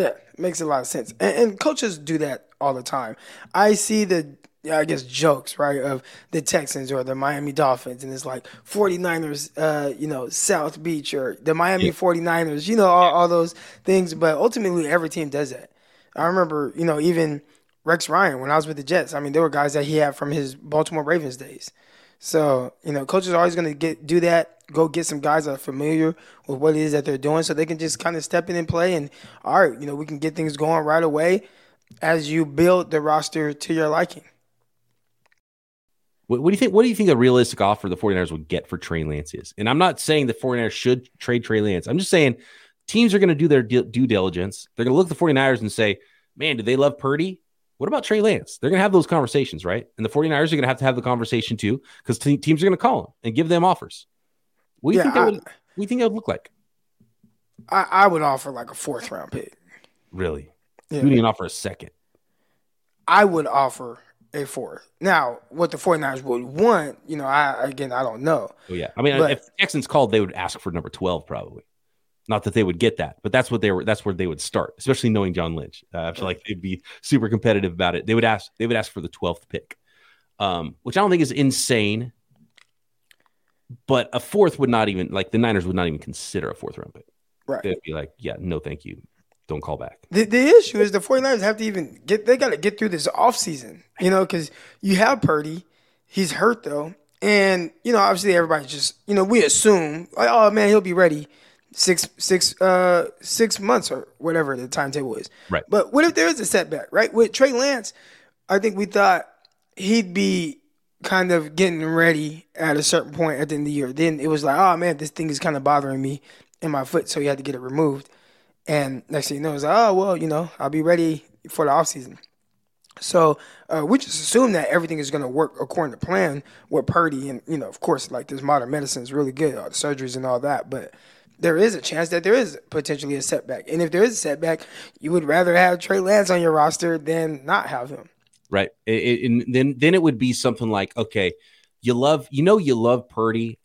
Yeah, 0.00 0.12
makes 0.38 0.62
a 0.62 0.64
lot 0.64 0.80
of 0.80 0.86
sense. 0.86 1.12
And, 1.20 1.36
and, 1.36 1.60
coaches 1.60 1.98
do 1.98 2.16
that 2.18 2.46
all 2.58 2.72
the 2.72 2.82
time. 2.82 3.16
I 3.54 3.74
see 3.74 4.04
the, 4.04 4.34
I 4.72 4.86
guess, 4.86 5.02
jokes, 5.02 5.58
right, 5.58 5.82
of 5.82 6.02
the 6.30 6.40
Texans 6.40 6.90
or 6.90 7.04
the 7.04 7.14
Miami 7.14 7.52
Dolphins, 7.52 8.02
and 8.02 8.10
it's 8.10 8.24
like 8.24 8.46
49ers, 8.64 9.50
uh, 9.58 9.94
you 9.98 10.06
know, 10.06 10.30
South 10.30 10.82
Beach 10.82 11.12
or 11.12 11.36
the 11.42 11.54
Miami 11.54 11.86
yeah. 11.86 11.92
49ers, 11.92 12.66
you 12.66 12.76
know, 12.76 12.86
all, 12.86 13.12
all 13.12 13.28
those 13.28 13.52
things. 13.84 14.14
But 14.14 14.36
ultimately, 14.38 14.86
every 14.86 15.10
team 15.10 15.28
does 15.28 15.50
that. 15.50 15.70
I 16.16 16.24
remember, 16.24 16.72
you 16.74 16.86
know, 16.86 16.98
even 16.98 17.42
Rex 17.84 18.08
Ryan 18.08 18.40
when 18.40 18.50
I 18.50 18.56
was 18.56 18.66
with 18.66 18.78
the 18.78 18.82
Jets. 18.82 19.12
I 19.12 19.20
mean, 19.20 19.32
there 19.32 19.42
were 19.42 19.50
guys 19.50 19.74
that 19.74 19.84
he 19.84 19.96
had 19.96 20.16
from 20.16 20.32
his 20.32 20.54
Baltimore 20.54 21.04
Ravens 21.04 21.36
days. 21.36 21.72
So, 22.20 22.74
you 22.84 22.92
know, 22.92 23.04
coaches 23.04 23.32
are 23.32 23.38
always 23.38 23.56
going 23.56 23.66
to 23.66 23.74
get 23.74 24.06
do 24.06 24.20
that 24.20 24.60
go 24.70 24.88
get 24.88 25.06
some 25.06 25.20
guys 25.20 25.44
that 25.44 25.52
are 25.52 25.58
familiar 25.58 26.16
with 26.46 26.58
what 26.58 26.76
it 26.76 26.80
is 26.80 26.92
that 26.92 27.04
they're 27.04 27.18
doing 27.18 27.42
so 27.42 27.54
they 27.54 27.66
can 27.66 27.78
just 27.78 27.98
kind 27.98 28.16
of 28.16 28.24
step 28.24 28.48
in 28.48 28.56
and 28.56 28.68
play 28.68 28.94
and 28.94 29.10
all 29.44 29.68
right, 29.68 29.80
you 29.80 29.86
know, 29.86 29.94
we 29.94 30.06
can 30.06 30.18
get 30.18 30.34
things 30.34 30.56
going 30.56 30.84
right 30.84 31.02
away 31.02 31.42
as 32.00 32.30
you 32.30 32.46
build 32.46 32.90
the 32.90 33.00
roster 33.00 33.52
to 33.52 33.74
your 33.74 33.88
liking. 33.88 34.24
What, 36.28 36.40
what 36.40 36.50
do 36.50 36.54
you 36.54 36.58
think? 36.58 36.72
What 36.72 36.84
do 36.84 36.88
you 36.88 36.94
think 36.94 37.10
a 37.10 37.16
realistic 37.16 37.60
offer 37.60 37.88
the 37.88 37.96
49ers 37.96 38.30
would 38.30 38.46
get 38.46 38.68
for 38.68 38.78
Trey 38.78 39.02
Lance 39.02 39.34
is? 39.34 39.52
And 39.58 39.68
I'm 39.68 39.78
not 39.78 39.98
saying 39.98 40.26
the 40.26 40.34
49ers 40.34 40.70
should 40.70 41.08
trade 41.18 41.44
Trey 41.44 41.60
Lance. 41.60 41.88
I'm 41.88 41.98
just 41.98 42.10
saying 42.10 42.36
teams 42.86 43.12
are 43.14 43.18
going 43.18 43.30
to 43.30 43.34
do 43.34 43.48
their 43.48 43.62
due 43.62 44.06
diligence. 44.06 44.68
They're 44.76 44.84
going 44.84 44.92
to 44.92 44.96
look 44.96 45.10
at 45.10 45.18
the 45.18 45.24
49ers 45.24 45.60
and 45.60 45.72
say, 45.72 45.98
man, 46.36 46.56
do 46.56 46.62
they 46.62 46.76
love 46.76 46.98
Purdy? 46.98 47.39
What 47.80 47.88
about 47.88 48.04
Trey 48.04 48.20
Lance? 48.20 48.58
They're 48.58 48.68
going 48.68 48.76
to 48.76 48.82
have 48.82 48.92
those 48.92 49.06
conversations, 49.06 49.64
right? 49.64 49.86
And 49.96 50.04
the 50.04 50.10
49ers 50.10 50.48
are 50.48 50.56
going 50.56 50.60
to 50.60 50.68
have 50.68 50.76
to 50.80 50.84
have 50.84 50.96
the 50.96 51.02
conversation 51.02 51.56
too 51.56 51.80
because 52.02 52.18
te- 52.18 52.36
teams 52.36 52.62
are 52.62 52.66
going 52.66 52.74
to 52.74 52.76
call 52.76 53.02
them 53.04 53.12
and 53.24 53.34
give 53.34 53.48
them 53.48 53.64
offers. 53.64 54.06
What 54.80 54.92
do 54.92 54.98
you 54.98 54.98
yeah, 54.98 55.04
think 55.04 55.14
that 55.14 55.20
I, 55.20 55.24
would? 55.24 55.34
What 55.36 55.44
do 55.44 55.80
you 55.80 55.86
think 55.86 56.00
that 56.02 56.10
would 56.10 56.14
look 56.14 56.28
like? 56.28 56.50
I, 57.70 57.86
I 57.90 58.06
would 58.06 58.20
offer 58.20 58.50
like 58.50 58.70
a 58.70 58.74
fourth 58.74 59.10
round 59.10 59.32
pick. 59.32 59.56
Really? 60.12 60.50
Yeah. 60.90 61.00
You 61.00 61.08
didn't 61.08 61.24
offer 61.24 61.46
a 61.46 61.48
second. 61.48 61.88
I 63.08 63.24
would 63.24 63.46
offer 63.46 63.98
a 64.34 64.44
fourth. 64.44 64.86
Now, 65.00 65.38
what 65.48 65.70
the 65.70 65.78
49ers 65.78 66.22
would 66.22 66.42
want, 66.42 66.98
you 67.06 67.16
know, 67.16 67.24
I 67.24 67.64
again 67.64 67.92
I 67.92 68.02
don't 68.02 68.20
know. 68.20 68.50
Oh 68.68 68.74
yeah. 68.74 68.90
I 68.94 69.00
mean 69.00 69.16
but, 69.16 69.30
if 69.30 69.56
Texans 69.58 69.86
called, 69.86 70.12
they 70.12 70.20
would 70.20 70.34
ask 70.34 70.60
for 70.60 70.70
number 70.70 70.90
12 70.90 71.26
probably. 71.26 71.62
Not 72.30 72.44
that 72.44 72.54
they 72.54 72.62
would 72.62 72.78
get 72.78 72.96
that, 72.96 73.16
but 73.22 73.32
that's 73.32 73.50
what 73.50 73.60
they 73.60 73.70
were 73.70 73.84
that's 73.84 74.04
where 74.04 74.14
they 74.14 74.26
would 74.26 74.40
start, 74.40 74.74
especially 74.78 75.10
knowing 75.10 75.34
John 75.34 75.54
Lynch. 75.54 75.84
Uh, 75.92 76.04
I 76.04 76.12
feel 76.12 76.24
like 76.24 76.42
they'd 76.46 76.62
be 76.62 76.82
super 77.02 77.28
competitive 77.28 77.72
about 77.72 77.94
it. 77.94 78.06
They 78.06 78.14
would 78.14 78.24
ask 78.24 78.50
they 78.58 78.66
would 78.66 78.76
ask 78.76 78.90
for 78.90 79.02
the 79.02 79.10
12th 79.10 79.48
pick. 79.48 79.76
Um, 80.38 80.76
which 80.84 80.96
I 80.96 81.02
don't 81.02 81.10
think 81.10 81.20
is 81.20 81.32
insane 81.32 82.14
but 83.86 84.10
a 84.12 84.20
fourth 84.20 84.58
would 84.58 84.70
not 84.70 84.88
even 84.88 85.08
like 85.08 85.30
the 85.30 85.38
Niners 85.38 85.66
would 85.66 85.76
not 85.76 85.86
even 85.86 85.98
consider 85.98 86.50
a 86.50 86.54
fourth 86.54 86.78
round 86.78 86.94
pick. 86.94 87.06
Right. 87.46 87.62
They'd 87.62 87.80
be 87.84 87.92
like, 87.92 88.12
yeah, 88.18 88.36
no, 88.38 88.58
thank 88.58 88.84
you. 88.84 89.00
Don't 89.48 89.60
call 89.60 89.76
back. 89.76 89.98
The, 90.10 90.24
the 90.24 90.46
issue 90.46 90.78
is 90.78 90.92
the 90.92 91.00
49ers 91.00 91.40
have 91.40 91.56
to 91.56 91.64
even 91.64 92.00
get, 92.06 92.24
they 92.24 92.36
got 92.36 92.50
to 92.50 92.56
get 92.56 92.78
through 92.78 92.90
this 92.90 93.08
offseason, 93.08 93.82
you 93.98 94.10
know, 94.10 94.20
because 94.20 94.50
you 94.80 94.96
have 94.96 95.22
Purdy. 95.22 95.64
He's 96.06 96.32
hurt, 96.32 96.62
though. 96.62 96.94
And, 97.20 97.72
you 97.82 97.92
know, 97.92 97.98
obviously 97.98 98.34
everybody 98.34 98.66
just, 98.66 98.94
you 99.06 99.14
know, 99.14 99.24
we 99.24 99.44
assume, 99.44 100.08
like, 100.16 100.28
oh, 100.30 100.50
man, 100.50 100.68
he'll 100.68 100.80
be 100.80 100.92
ready 100.92 101.28
six, 101.72 102.08
six, 102.16 102.60
uh, 102.60 103.08
six 103.20 103.60
months 103.60 103.90
or 103.90 104.08
whatever 104.18 104.56
the 104.56 104.68
timetable 104.68 105.14
is. 105.16 105.30
Right. 105.48 105.64
But 105.68 105.92
what 105.92 106.04
if 106.04 106.14
there 106.14 106.28
is 106.28 106.40
a 106.40 106.46
setback, 106.46 106.86
right? 106.90 107.12
With 107.12 107.32
Trey 107.32 107.52
Lance, 107.52 107.92
I 108.48 108.58
think 108.58 108.76
we 108.76 108.86
thought 108.86 109.26
he'd 109.76 110.12
be 110.12 110.60
kind 111.02 111.32
of 111.32 111.56
getting 111.56 111.84
ready 111.84 112.46
at 112.54 112.76
a 112.76 112.82
certain 112.82 113.12
point 113.12 113.40
at 113.40 113.48
the 113.48 113.54
end 113.54 113.62
of 113.62 113.66
the 113.66 113.72
year. 113.72 113.92
Then 113.92 114.20
it 114.20 114.28
was 114.28 114.44
like, 114.44 114.58
oh 114.58 114.76
man, 114.76 114.96
this 114.96 115.10
thing 115.10 115.30
is 115.30 115.38
kind 115.38 115.56
of 115.56 115.64
bothering 115.64 116.00
me 116.02 116.20
in 116.60 116.70
my 116.70 116.84
foot, 116.84 117.08
so 117.08 117.20
he 117.20 117.26
had 117.26 117.38
to 117.38 117.44
get 117.44 117.54
it 117.54 117.60
removed. 117.60 118.08
And 118.66 119.02
next 119.08 119.28
thing 119.28 119.38
you 119.38 119.42
know, 119.42 119.54
it's 119.54 119.64
like, 119.64 119.76
oh 119.76 119.94
well, 119.94 120.16
you 120.16 120.26
know, 120.26 120.50
I'll 120.58 120.70
be 120.70 120.82
ready 120.82 121.24
for 121.48 121.64
the 121.64 121.70
off 121.70 121.86
season. 121.86 122.18
So 123.00 123.38
uh, 123.70 123.84
we 123.86 123.96
just 123.96 124.20
assume 124.20 124.52
that 124.52 124.68
everything 124.68 124.98
is 124.98 125.10
going 125.10 125.22
to 125.22 125.28
work 125.28 125.54
according 125.58 125.98
to 125.98 126.06
plan 126.06 126.42
with 126.68 126.86
Purdy, 126.86 127.30
and 127.30 127.40
you 127.46 127.56
know, 127.56 127.68
of 127.68 127.80
course, 127.80 128.10
like 128.10 128.26
this 128.26 128.42
modern 128.42 128.70
medicine 128.70 129.02
is 129.02 129.12
really 129.12 129.32
good, 129.32 129.56
all 129.56 129.64
the 129.64 129.70
surgeries 129.70 130.16
and 130.16 130.26
all 130.26 130.40
that, 130.40 130.68
but. 130.68 130.92
There 131.40 131.56
is 131.56 131.74
a 131.74 131.80
chance 131.80 132.10
that 132.10 132.22
there 132.22 132.34
is 132.34 132.58
potentially 132.70 133.16
a 133.16 133.22
setback. 133.22 133.64
And 133.68 133.82
if 133.82 133.90
there 133.90 134.02
is 134.02 134.12
a 134.12 134.16
setback, 134.16 134.66
you 135.00 135.10
would 135.12 135.24
rather 135.24 135.56
have 135.56 135.78
Trey 135.78 135.98
Lance 135.98 136.30
on 136.30 136.40
your 136.40 136.52
roster 136.52 136.98
than 136.98 137.44
not 137.44 137.66
have 137.66 137.90
him 137.90 138.08
right? 138.50 138.70
It, 138.84 138.92
it, 138.92 139.24
and 139.24 139.54
then 139.54 139.74
then 139.78 139.94
it 139.94 140.02
would 140.02 140.18
be 140.18 140.32
something 140.32 140.68
like, 140.68 140.96
okay, 140.96 141.32
you 141.80 141.94
love, 141.94 142.28
you 142.30 142.42
know, 142.42 142.58
you 142.58 142.74
love 142.74 143.08
Purdy, 143.08 143.58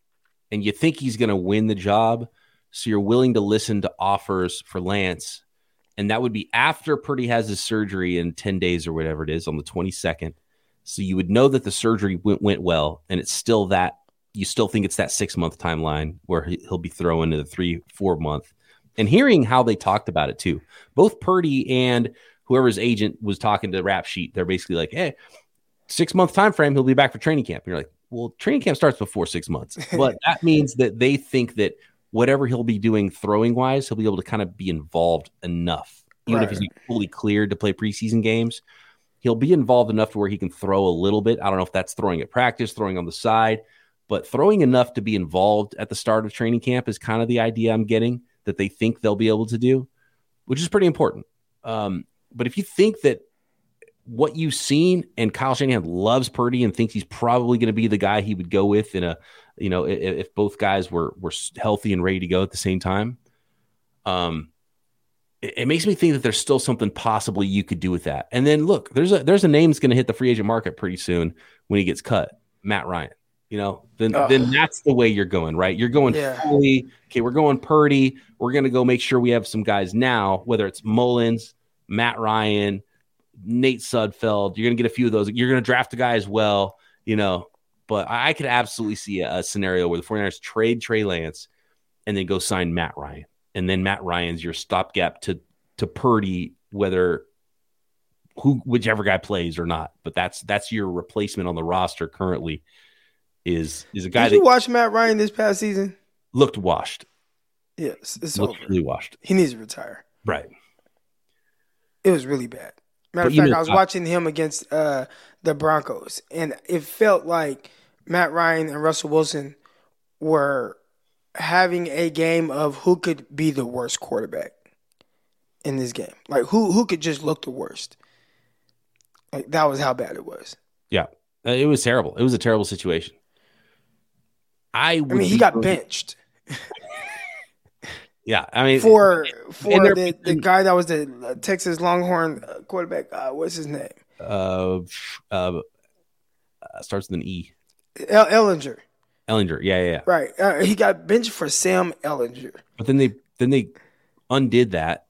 and 0.51 0.63
you 0.63 0.71
think 0.71 0.97
he's 0.97 1.17
going 1.17 1.29
to 1.29 1.35
win 1.35 1.67
the 1.67 1.75
job, 1.75 2.27
so 2.71 2.89
you're 2.89 2.99
willing 2.99 3.33
to 3.33 3.41
listen 3.41 3.81
to 3.81 3.91
offers 3.99 4.63
for 4.65 4.79
Lance, 4.79 5.43
and 5.97 6.11
that 6.11 6.21
would 6.21 6.33
be 6.33 6.49
after 6.53 6.95
Purdy 6.95 7.27
has 7.27 7.49
his 7.49 7.59
surgery 7.59 8.17
in 8.17 8.33
ten 8.33 8.59
days 8.59 8.87
or 8.87 8.93
whatever 8.93 9.23
it 9.23 9.29
is 9.29 9.47
on 9.47 9.57
the 9.57 9.63
twenty 9.63 9.91
second. 9.91 10.35
So 10.83 11.01
you 11.01 11.15
would 11.15 11.31
know 11.31 11.47
that 11.47 11.63
the 11.63 11.71
surgery 11.71 12.15
went, 12.15 12.43
went 12.43 12.61
well, 12.61 13.03
and 13.09 13.19
it's 13.19 13.31
still 13.31 13.67
that 13.67 13.95
you 14.35 14.45
still 14.45 14.67
think 14.67 14.85
it's 14.85 14.97
that 14.97 15.11
six 15.11 15.37
month 15.37 15.57
timeline 15.57 16.17
where 16.25 16.43
he'll 16.43 16.77
be 16.77 16.89
throwing 16.89 17.31
to 17.31 17.37
the 17.37 17.45
three 17.45 17.81
four 17.93 18.17
month. 18.17 18.53
And 18.97 19.09
hearing 19.09 19.43
how 19.43 19.63
they 19.63 19.75
talked 19.75 20.09
about 20.09 20.29
it 20.29 20.39
too, 20.39 20.61
both 20.93 21.19
Purdy 21.19 21.69
and 21.69 22.11
whoever's 22.43 22.77
agent 22.77 23.21
was 23.21 23.37
talking 23.37 23.71
to 23.71 23.77
the 23.77 23.83
Rap 23.83 24.05
Sheet, 24.05 24.33
they're 24.33 24.45
basically 24.45 24.75
like, 24.75 24.91
"Hey, 24.91 25.15
six 25.87 26.13
month 26.13 26.33
time 26.33 26.53
frame, 26.53 26.73
he'll 26.73 26.83
be 26.83 26.93
back 26.93 27.11
for 27.11 27.17
training 27.17 27.45
camp." 27.45 27.63
And 27.63 27.71
you're 27.71 27.77
like, 27.77 27.91
"Well, 28.09 28.33
training 28.37 28.61
camp 28.61 28.77
starts 28.77 28.99
before 28.99 29.25
six 29.25 29.49
months," 29.49 29.77
but 29.97 30.17
that 30.25 30.43
means 30.43 30.75
that 30.75 30.99
they 30.99 31.17
think 31.17 31.55
that 31.55 31.75
whatever 32.11 32.47
he'll 32.47 32.63
be 32.63 32.79
doing 32.79 33.09
throwing 33.09 33.55
wise, 33.55 33.87
he'll 33.87 33.97
be 33.97 34.05
able 34.05 34.17
to 34.17 34.23
kind 34.23 34.41
of 34.41 34.55
be 34.55 34.69
involved 34.69 35.31
enough, 35.43 36.03
even 36.27 36.39
right. 36.39 36.51
if 36.51 36.57
he's 36.57 36.69
fully 36.87 37.07
cleared 37.07 37.49
to 37.49 37.55
play 37.55 37.73
preseason 37.73 38.23
games. 38.23 38.61
He'll 39.19 39.35
be 39.35 39.51
involved 39.51 39.89
enough 39.89 40.11
to 40.11 40.19
where 40.19 40.29
he 40.29 40.37
can 40.37 40.49
throw 40.49 40.87
a 40.87 40.89
little 40.89 41.21
bit. 41.21 41.39
I 41.41 41.49
don't 41.49 41.57
know 41.57 41.65
if 41.65 41.71
that's 41.71 41.93
throwing 41.93 42.21
at 42.21 42.29
practice, 42.29 42.73
throwing 42.73 42.97
on 42.97 43.05
the 43.05 43.11
side, 43.11 43.63
but 44.07 44.27
throwing 44.27 44.61
enough 44.61 44.93
to 44.93 45.01
be 45.01 45.15
involved 45.15 45.75
at 45.79 45.89
the 45.89 45.95
start 45.95 46.25
of 46.25 46.33
training 46.33 46.59
camp 46.59 46.87
is 46.87 46.97
kind 46.97 47.21
of 47.21 47.27
the 47.27 47.39
idea 47.39 47.73
I'm 47.73 47.85
getting 47.85 48.21
that 48.45 48.57
they 48.57 48.67
think 48.67 49.01
they'll 49.01 49.15
be 49.15 49.27
able 49.27 49.47
to 49.47 49.57
do, 49.57 49.87
which 50.45 50.61
is 50.61 50.69
pretty 50.69 50.87
important. 50.87 51.25
Um, 51.63 52.05
but 52.33 52.47
if 52.47 52.57
you 52.57 52.63
think 52.63 53.01
that 53.01 53.21
what 54.05 54.35
you've 54.35 54.53
seen 54.53 55.05
and 55.17 55.33
Kyle 55.33 55.55
Shanahan 55.55 55.83
loves 55.83 56.29
Purdy 56.29 56.63
and 56.63 56.75
thinks 56.75 56.93
he's 56.93 57.03
probably 57.03 57.57
going 57.57 57.67
to 57.67 57.73
be 57.73 57.87
the 57.87 57.97
guy 57.97 58.21
he 58.21 58.35
would 58.35 58.51
go 58.51 58.65
with 58.65 58.93
in 58.93 59.03
a, 59.03 59.17
you 59.57 59.69
know, 59.69 59.85
if, 59.85 59.99
if, 59.99 60.35
both 60.35 60.57
guys 60.59 60.91
were 60.91 61.15
were 61.19 61.31
healthy 61.57 61.91
and 61.91 62.03
ready 62.03 62.19
to 62.19 62.27
go 62.27 62.43
at 62.43 62.51
the 62.51 62.57
same 62.57 62.79
time, 62.79 63.17
um, 64.05 64.49
it, 65.41 65.53
it, 65.57 65.67
makes 65.67 65.87
me 65.87 65.95
think 65.95 66.13
that 66.13 66.21
there's 66.21 66.37
still 66.37 66.59
something 66.59 66.91
possibly 66.91 67.47
you 67.47 67.63
could 67.63 67.79
do 67.79 67.89
with 67.89 68.03
that. 68.03 68.27
And 68.31 68.45
then 68.45 68.65
look, 68.65 68.93
there's 68.93 69.11
a 69.11 69.23
there's 69.23 69.43
a 69.43 69.47
name 69.47 69.71
that's 69.71 69.79
going 69.79 69.89
to 69.89 69.95
hit 69.95 70.07
the 70.07 70.13
free 70.13 70.29
agent 70.29 70.45
market 70.45 70.77
pretty 70.77 70.97
soon 70.97 71.33
when 71.67 71.79
he 71.79 71.83
gets 71.83 72.01
cut, 72.01 72.39
Matt 72.61 72.85
Ryan. 72.85 73.11
You 73.49 73.59
know, 73.59 73.83
then 73.97 74.15
oh. 74.15 74.27
then 74.27 74.49
that's 74.49 74.81
the 74.81 74.93
way 74.93 75.07
you're 75.07 75.23
going, 75.23 75.55
right? 75.55 75.77
You're 75.77 75.89
going 75.89 76.15
yeah. 76.15 76.39
fully 76.41 76.87
okay. 77.07 77.21
We're 77.21 77.31
going 77.31 77.59
Purdy. 77.59 78.17
We're 78.39 78.51
going 78.51 78.63
to 78.63 78.69
go 78.69 78.83
make 78.83 79.01
sure 79.01 79.19
we 79.19 79.29
have 79.31 79.45
some 79.45 79.63
guys 79.63 79.93
now, 79.93 80.41
whether 80.45 80.65
it's 80.65 80.81
Mullens, 80.81 81.53
Matt 81.87 82.19
Ryan, 82.19 82.81
Nate 83.43 83.81
Sudfeld. 83.81 84.57
You're 84.57 84.65
going 84.65 84.77
to 84.77 84.81
get 84.81 84.91
a 84.91 84.93
few 84.93 85.05
of 85.05 85.11
those. 85.11 85.29
You're 85.29 85.49
going 85.49 85.61
to 85.61 85.65
draft 85.65 85.93
a 85.93 85.95
guy 85.95 86.15
as 86.15 86.27
well, 86.27 86.77
you 87.05 87.15
know. 87.15 87.47
But 87.87 88.09
I 88.09 88.33
could 88.33 88.47
absolutely 88.47 88.95
see 88.95 89.21
a, 89.21 89.37
a, 89.37 89.43
scenario 89.43 89.87
where 89.87 89.99
the 89.99 90.05
49ers 90.05 90.41
trade 90.41 90.81
Trey 90.81 91.03
Lance 91.03 91.47
and 92.07 92.17
then 92.17 92.25
go 92.25 92.39
sign 92.39 92.73
Matt 92.73 92.93
Ryan. 92.97 93.25
And 93.53 93.69
then 93.69 93.83
Matt 93.83 94.03
Ryan's 94.03 94.43
your 94.43 94.53
stopgap 94.53 95.21
to 95.21 95.39
to 95.77 95.87
Purdy, 95.87 96.53
whether 96.71 97.25
who 98.37 98.61
whichever 98.65 99.03
guy 99.03 99.17
plays 99.17 99.59
or 99.59 99.65
not. 99.65 99.91
But 100.03 100.15
that's 100.15 100.41
that's 100.41 100.71
your 100.71 100.91
replacement 100.91 101.47
on 101.47 101.55
the 101.55 101.63
roster 101.63 102.07
currently. 102.07 102.63
Is 103.45 103.85
is 103.93 104.05
a 104.05 104.09
guy 104.09 104.29
Did 104.29 104.37
you 104.37 104.43
watch 104.43 104.67
Matt 104.67 104.91
Ryan 104.91 105.17
this 105.17 105.29
past 105.29 105.59
season? 105.59 105.95
Looked 106.33 106.57
washed. 106.57 107.05
Yes, 107.77 108.17
it's 108.21 108.37
looked 108.39 108.57
over. 108.57 108.67
really 108.67 108.83
washed. 108.83 109.17
He 109.21 109.33
needs 109.33 109.51
to 109.51 109.59
retire. 109.59 110.03
Right. 110.25 110.49
It 112.03 112.11
was 112.11 112.25
really 112.25 112.47
bad. 112.47 112.73
Matter 113.13 113.29
but 113.29 113.33
of 113.33 113.37
fact, 113.37 113.49
know, 113.51 113.55
I 113.55 113.59
was 113.59 113.69
I, 113.69 113.75
watching 113.75 114.05
him 114.05 114.27
against 114.27 114.71
uh, 114.73 115.05
the 115.43 115.53
Broncos, 115.53 116.21
and 116.31 116.55
it 116.67 116.83
felt 116.83 117.25
like 117.25 117.69
Matt 118.07 118.31
Ryan 118.31 118.67
and 118.67 118.81
Russell 118.81 119.11
Wilson 119.11 119.55
were 120.19 120.77
having 121.35 121.87
a 121.87 122.09
game 122.09 122.49
of 122.49 122.77
who 122.77 122.95
could 122.95 123.25
be 123.35 123.51
the 123.51 123.65
worst 123.65 123.99
quarterback 123.99 124.53
in 125.63 125.77
this 125.77 125.93
game. 125.93 126.13
Like 126.27 126.45
who 126.45 126.71
who 126.71 126.85
could 126.85 127.01
just 127.01 127.23
look 127.23 127.43
the 127.43 127.51
worst. 127.51 127.97
Like 129.31 129.51
that 129.51 129.65
was 129.65 129.79
how 129.79 129.93
bad 129.93 130.15
it 130.15 130.25
was. 130.25 130.55
Yeah, 130.89 131.07
uh, 131.45 131.51
it 131.51 131.65
was 131.65 131.83
terrible. 131.83 132.15
It 132.15 132.23
was 132.23 132.33
a 132.33 132.39
terrible 132.39 132.65
situation. 132.65 133.15
I, 134.75 134.95
I 134.95 134.99
mean, 135.01 135.21
he 135.21 135.37
got 135.37 135.61
benched. 135.61 136.15
Yeah, 138.27 138.45
I 138.51 138.63
mean 138.63 138.79
for 138.79 139.27
for 139.51 139.93
the, 139.93 140.15
the 140.23 140.33
guy 140.33 140.63
that 140.63 140.71
was 140.71 140.87
the 140.87 141.37
Texas 141.41 141.79
Longhorn 141.79 142.43
uh, 142.43 142.61
quarterback. 142.61 143.05
Uh, 143.11 143.29
what's 143.29 143.53
his 143.53 143.67
name? 143.67 143.87
Uh, 144.19 144.79
uh, 145.29 145.61
starts 146.81 147.07
with 147.07 147.19
an 147.19 147.23
E. 147.23 147.51
El- 148.09 148.25
Ehlinger. 148.25 148.77
Ellinger. 149.29 149.59
Yeah, 149.61 149.83
yeah, 149.83 149.91
yeah. 149.91 150.01
Right. 150.07 150.39
Uh, 150.39 150.59
he 150.61 150.73
got 150.73 151.05
benched 151.05 151.29
for 151.29 151.49
Sam 151.49 151.93
Ehlinger. 152.03 152.55
But 152.77 152.87
then 152.87 152.97
they 152.97 153.13
then 153.37 153.51
they 153.51 153.69
undid 154.31 154.71
that. 154.71 155.05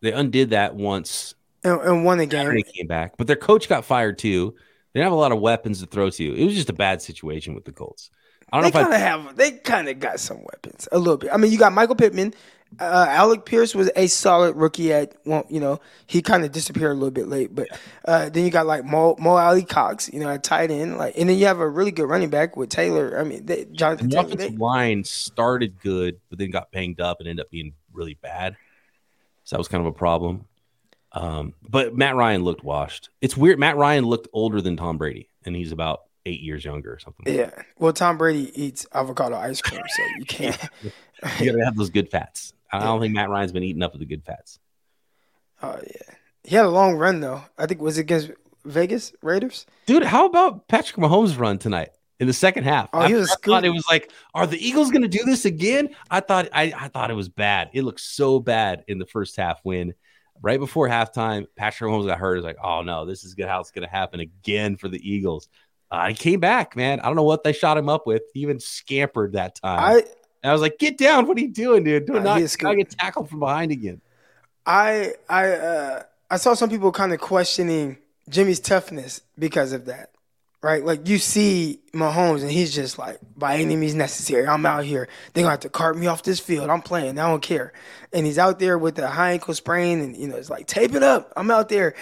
They 0.00 0.10
undid 0.10 0.50
that 0.50 0.74
once 0.74 1.36
and, 1.62 1.80
and 1.80 2.04
won 2.04 2.18
the 2.18 2.26
game. 2.26 2.40
Saturday 2.40 2.64
came 2.64 2.88
back, 2.88 3.16
but 3.18 3.28
their 3.28 3.36
coach 3.36 3.68
got 3.68 3.84
fired 3.84 4.18
too. 4.18 4.56
They 4.96 5.00
didn't 5.00 5.10
have 5.10 5.18
a 5.18 5.20
lot 5.20 5.32
of 5.32 5.40
weapons 5.40 5.80
to 5.80 5.86
throw 5.86 6.08
to 6.08 6.24
you. 6.24 6.32
It 6.32 6.46
was 6.46 6.54
just 6.54 6.70
a 6.70 6.72
bad 6.72 7.02
situation 7.02 7.54
with 7.54 7.66
the 7.66 7.72
Colts. 7.72 8.08
I 8.50 8.56
don't 8.56 8.72
they 8.72 8.78
know 8.78 8.84
kind 8.84 8.94
if 8.94 8.98
of 8.98 9.26
have. 9.26 9.36
They 9.36 9.50
kind 9.50 9.90
of 9.90 10.00
got 10.00 10.20
some 10.20 10.38
weapons 10.38 10.88
a 10.90 10.98
little 10.98 11.18
bit. 11.18 11.28
I 11.34 11.36
mean, 11.36 11.52
you 11.52 11.58
got 11.58 11.74
Michael 11.74 11.96
Pittman. 11.96 12.32
Uh, 12.80 13.04
Alec 13.10 13.44
Pierce 13.44 13.74
was 13.74 13.90
a 13.94 14.06
solid 14.06 14.56
rookie 14.56 14.94
at 14.94 15.14
one. 15.24 15.44
You 15.50 15.60
know, 15.60 15.80
he 16.06 16.22
kind 16.22 16.46
of 16.46 16.52
disappeared 16.52 16.92
a 16.92 16.94
little 16.94 17.10
bit 17.10 17.28
late, 17.28 17.54
but 17.54 17.68
uh, 18.06 18.30
then 18.30 18.46
you 18.46 18.50
got 18.50 18.64
like 18.64 18.86
Mo, 18.86 19.16
Mo 19.18 19.36
Alie-Cox. 19.36 20.14
You 20.14 20.20
know, 20.20 20.32
a 20.32 20.38
tight 20.38 20.70
end. 20.70 20.96
Like, 20.96 21.12
and 21.18 21.28
then 21.28 21.36
you 21.36 21.44
have 21.44 21.60
a 21.60 21.68
really 21.68 21.90
good 21.90 22.08
running 22.08 22.30
back 22.30 22.56
with 22.56 22.70
Taylor. 22.70 23.18
I 23.20 23.24
mean, 23.24 23.44
they, 23.44 23.60
I, 23.60 23.64
Jonathan 23.72 24.08
the 24.08 24.16
Taylor. 24.16 24.26
offensive 24.28 24.52
They, 24.52 24.56
line 24.56 25.04
started 25.04 25.78
good, 25.82 26.20
but 26.30 26.38
then 26.38 26.50
got 26.50 26.72
banged 26.72 27.02
up 27.02 27.20
and 27.20 27.28
ended 27.28 27.44
up 27.44 27.50
being 27.50 27.74
really 27.92 28.14
bad. 28.14 28.56
So 29.44 29.56
that 29.56 29.58
was 29.58 29.68
kind 29.68 29.82
of 29.82 29.88
a 29.88 29.98
problem. 29.98 30.46
Um, 31.16 31.54
but 31.66 31.96
Matt 31.96 32.14
Ryan 32.14 32.44
looked 32.44 32.62
washed. 32.62 33.08
It's 33.22 33.36
weird. 33.36 33.58
Matt 33.58 33.76
Ryan 33.76 34.04
looked 34.04 34.28
older 34.34 34.60
than 34.60 34.76
Tom 34.76 34.98
Brady, 34.98 35.30
and 35.46 35.56
he's 35.56 35.72
about 35.72 36.00
eight 36.26 36.40
years 36.40 36.62
younger 36.64 36.92
or 36.92 36.98
something. 36.98 37.32
yeah. 37.34 37.50
Well, 37.78 37.94
Tom 37.94 38.18
Brady 38.18 38.52
eats 38.54 38.86
avocado 38.92 39.36
ice 39.36 39.62
cream, 39.62 39.80
so 39.88 40.02
you 40.18 40.24
can't. 40.28 40.58
You 41.40 41.52
gotta 41.52 41.64
have 41.64 41.76
those 41.76 41.90
good 41.90 42.10
fats. 42.10 42.52
I 42.70 42.80
don't 42.80 43.00
think 43.00 43.14
Matt 43.14 43.30
Ryan's 43.30 43.52
been 43.52 43.62
eating 43.62 43.82
up 43.82 43.92
with 43.92 44.00
the 44.00 44.06
good 44.06 44.24
fats. 44.24 44.58
Oh 45.62 45.80
yeah. 45.82 46.14
He 46.44 46.54
had 46.54 46.66
a 46.66 46.70
long 46.70 46.96
run 46.96 47.20
though. 47.20 47.42
I 47.56 47.66
think 47.66 47.80
was 47.80 47.96
it 47.96 48.02
against 48.02 48.32
Vegas 48.66 49.12
Raiders. 49.22 49.64
Dude, 49.86 50.02
how 50.02 50.26
about 50.26 50.68
Patrick 50.68 50.96
Mahomes' 50.98 51.38
run 51.38 51.58
tonight 51.58 51.90
in 52.20 52.26
the 52.26 52.34
second 52.34 52.64
half? 52.64 52.90
Oh, 52.92 53.06
he 53.06 53.14
I, 53.14 53.16
was 53.16 53.30
I 53.30 53.36
thought 53.36 53.64
it 53.64 53.70
was 53.70 53.86
like, 53.88 54.10
are 54.34 54.46
the 54.46 54.58
Eagles 54.58 54.90
going 54.90 55.02
to 55.02 55.08
do 55.08 55.24
this 55.24 55.46
again? 55.46 55.90
I 56.10 56.20
thought 56.20 56.48
I, 56.52 56.74
I 56.76 56.88
thought 56.88 57.10
it 57.10 57.14
was 57.14 57.30
bad. 57.30 57.70
It 57.72 57.82
looked 57.82 58.00
so 58.00 58.38
bad 58.38 58.84
in 58.86 58.98
the 58.98 59.06
first 59.06 59.36
half 59.36 59.60
when 59.62 59.94
right 60.42 60.58
before 60.58 60.88
halftime, 60.88 61.46
Patrick 61.56 61.90
Mahomes 61.90 62.06
got 62.06 62.18
hurt. 62.18 62.34
It 62.34 62.38
was 62.38 62.44
like, 62.44 62.58
oh 62.62 62.82
no, 62.82 63.04
this 63.04 63.24
is 63.24 63.34
good 63.34 63.46
how 63.46 63.60
it's 63.60 63.70
going 63.70 63.86
to 63.86 63.90
happen 63.90 64.20
again 64.20 64.76
for 64.76 64.88
the 64.88 64.98
Eagles. 64.98 65.48
Uh, 65.90 66.08
he 66.08 66.14
came 66.14 66.40
back, 66.40 66.74
man. 66.76 67.00
I 67.00 67.06
don't 67.06 67.16
know 67.16 67.22
what 67.22 67.44
they 67.44 67.52
shot 67.52 67.78
him 67.78 67.88
up 67.88 68.06
with. 68.06 68.22
He 68.34 68.40
even 68.40 68.58
scampered 68.60 69.32
that 69.34 69.54
time. 69.56 69.78
I 69.80 69.94
and 70.42 70.50
I 70.50 70.52
was 70.52 70.60
like, 70.60 70.78
get 70.78 70.98
down. 70.98 71.26
What 71.26 71.36
are 71.38 71.40
you 71.40 71.52
doing, 71.52 71.84
dude? 71.84 72.06
Do 72.06 72.16
Uh, 72.16 72.22
not, 72.22 72.38
he 72.38 72.44
is 72.44 72.60
not 72.60 72.76
good. 72.76 72.78
get 72.78 72.90
tackled 72.90 73.28
from 73.30 73.40
behind 73.40 73.72
again. 73.72 74.00
I 74.64 75.14
I 75.28 75.50
uh, 75.52 76.02
I 76.30 76.36
saw 76.38 76.54
some 76.54 76.70
people 76.70 76.90
kind 76.92 77.12
of 77.12 77.20
questioning 77.20 77.98
Jimmy's 78.28 78.60
toughness 78.60 79.20
because 79.38 79.72
of 79.72 79.86
that. 79.86 80.10
Right? 80.66 80.84
Like 80.84 81.06
you 81.06 81.18
see 81.18 81.78
Mahomes 81.92 82.42
and 82.42 82.50
he's 82.50 82.74
just 82.74 82.98
like, 82.98 83.20
by 83.36 83.58
any 83.58 83.76
means 83.76 83.94
necessary, 83.94 84.48
I'm 84.48 84.66
out 84.66 84.84
here. 84.84 85.08
They're 85.32 85.42
gonna 85.42 85.52
have 85.52 85.60
to 85.60 85.68
cart 85.68 85.96
me 85.96 86.08
off 86.08 86.24
this 86.24 86.40
field. 86.40 86.70
I'm 86.70 86.82
playing. 86.82 87.20
I 87.20 87.28
don't 87.28 87.40
care. 87.40 87.72
And 88.12 88.26
he's 88.26 88.36
out 88.36 88.58
there 88.58 88.76
with 88.76 88.96
the 88.96 89.06
high 89.06 89.30
ankle 89.30 89.54
sprain 89.54 90.00
and 90.00 90.16
you 90.16 90.26
know, 90.26 90.34
it's 90.34 90.50
like 90.50 90.66
tape 90.66 90.96
it 90.96 91.04
up. 91.04 91.32
I'm 91.36 91.52
out 91.52 91.68
there. 91.68 91.94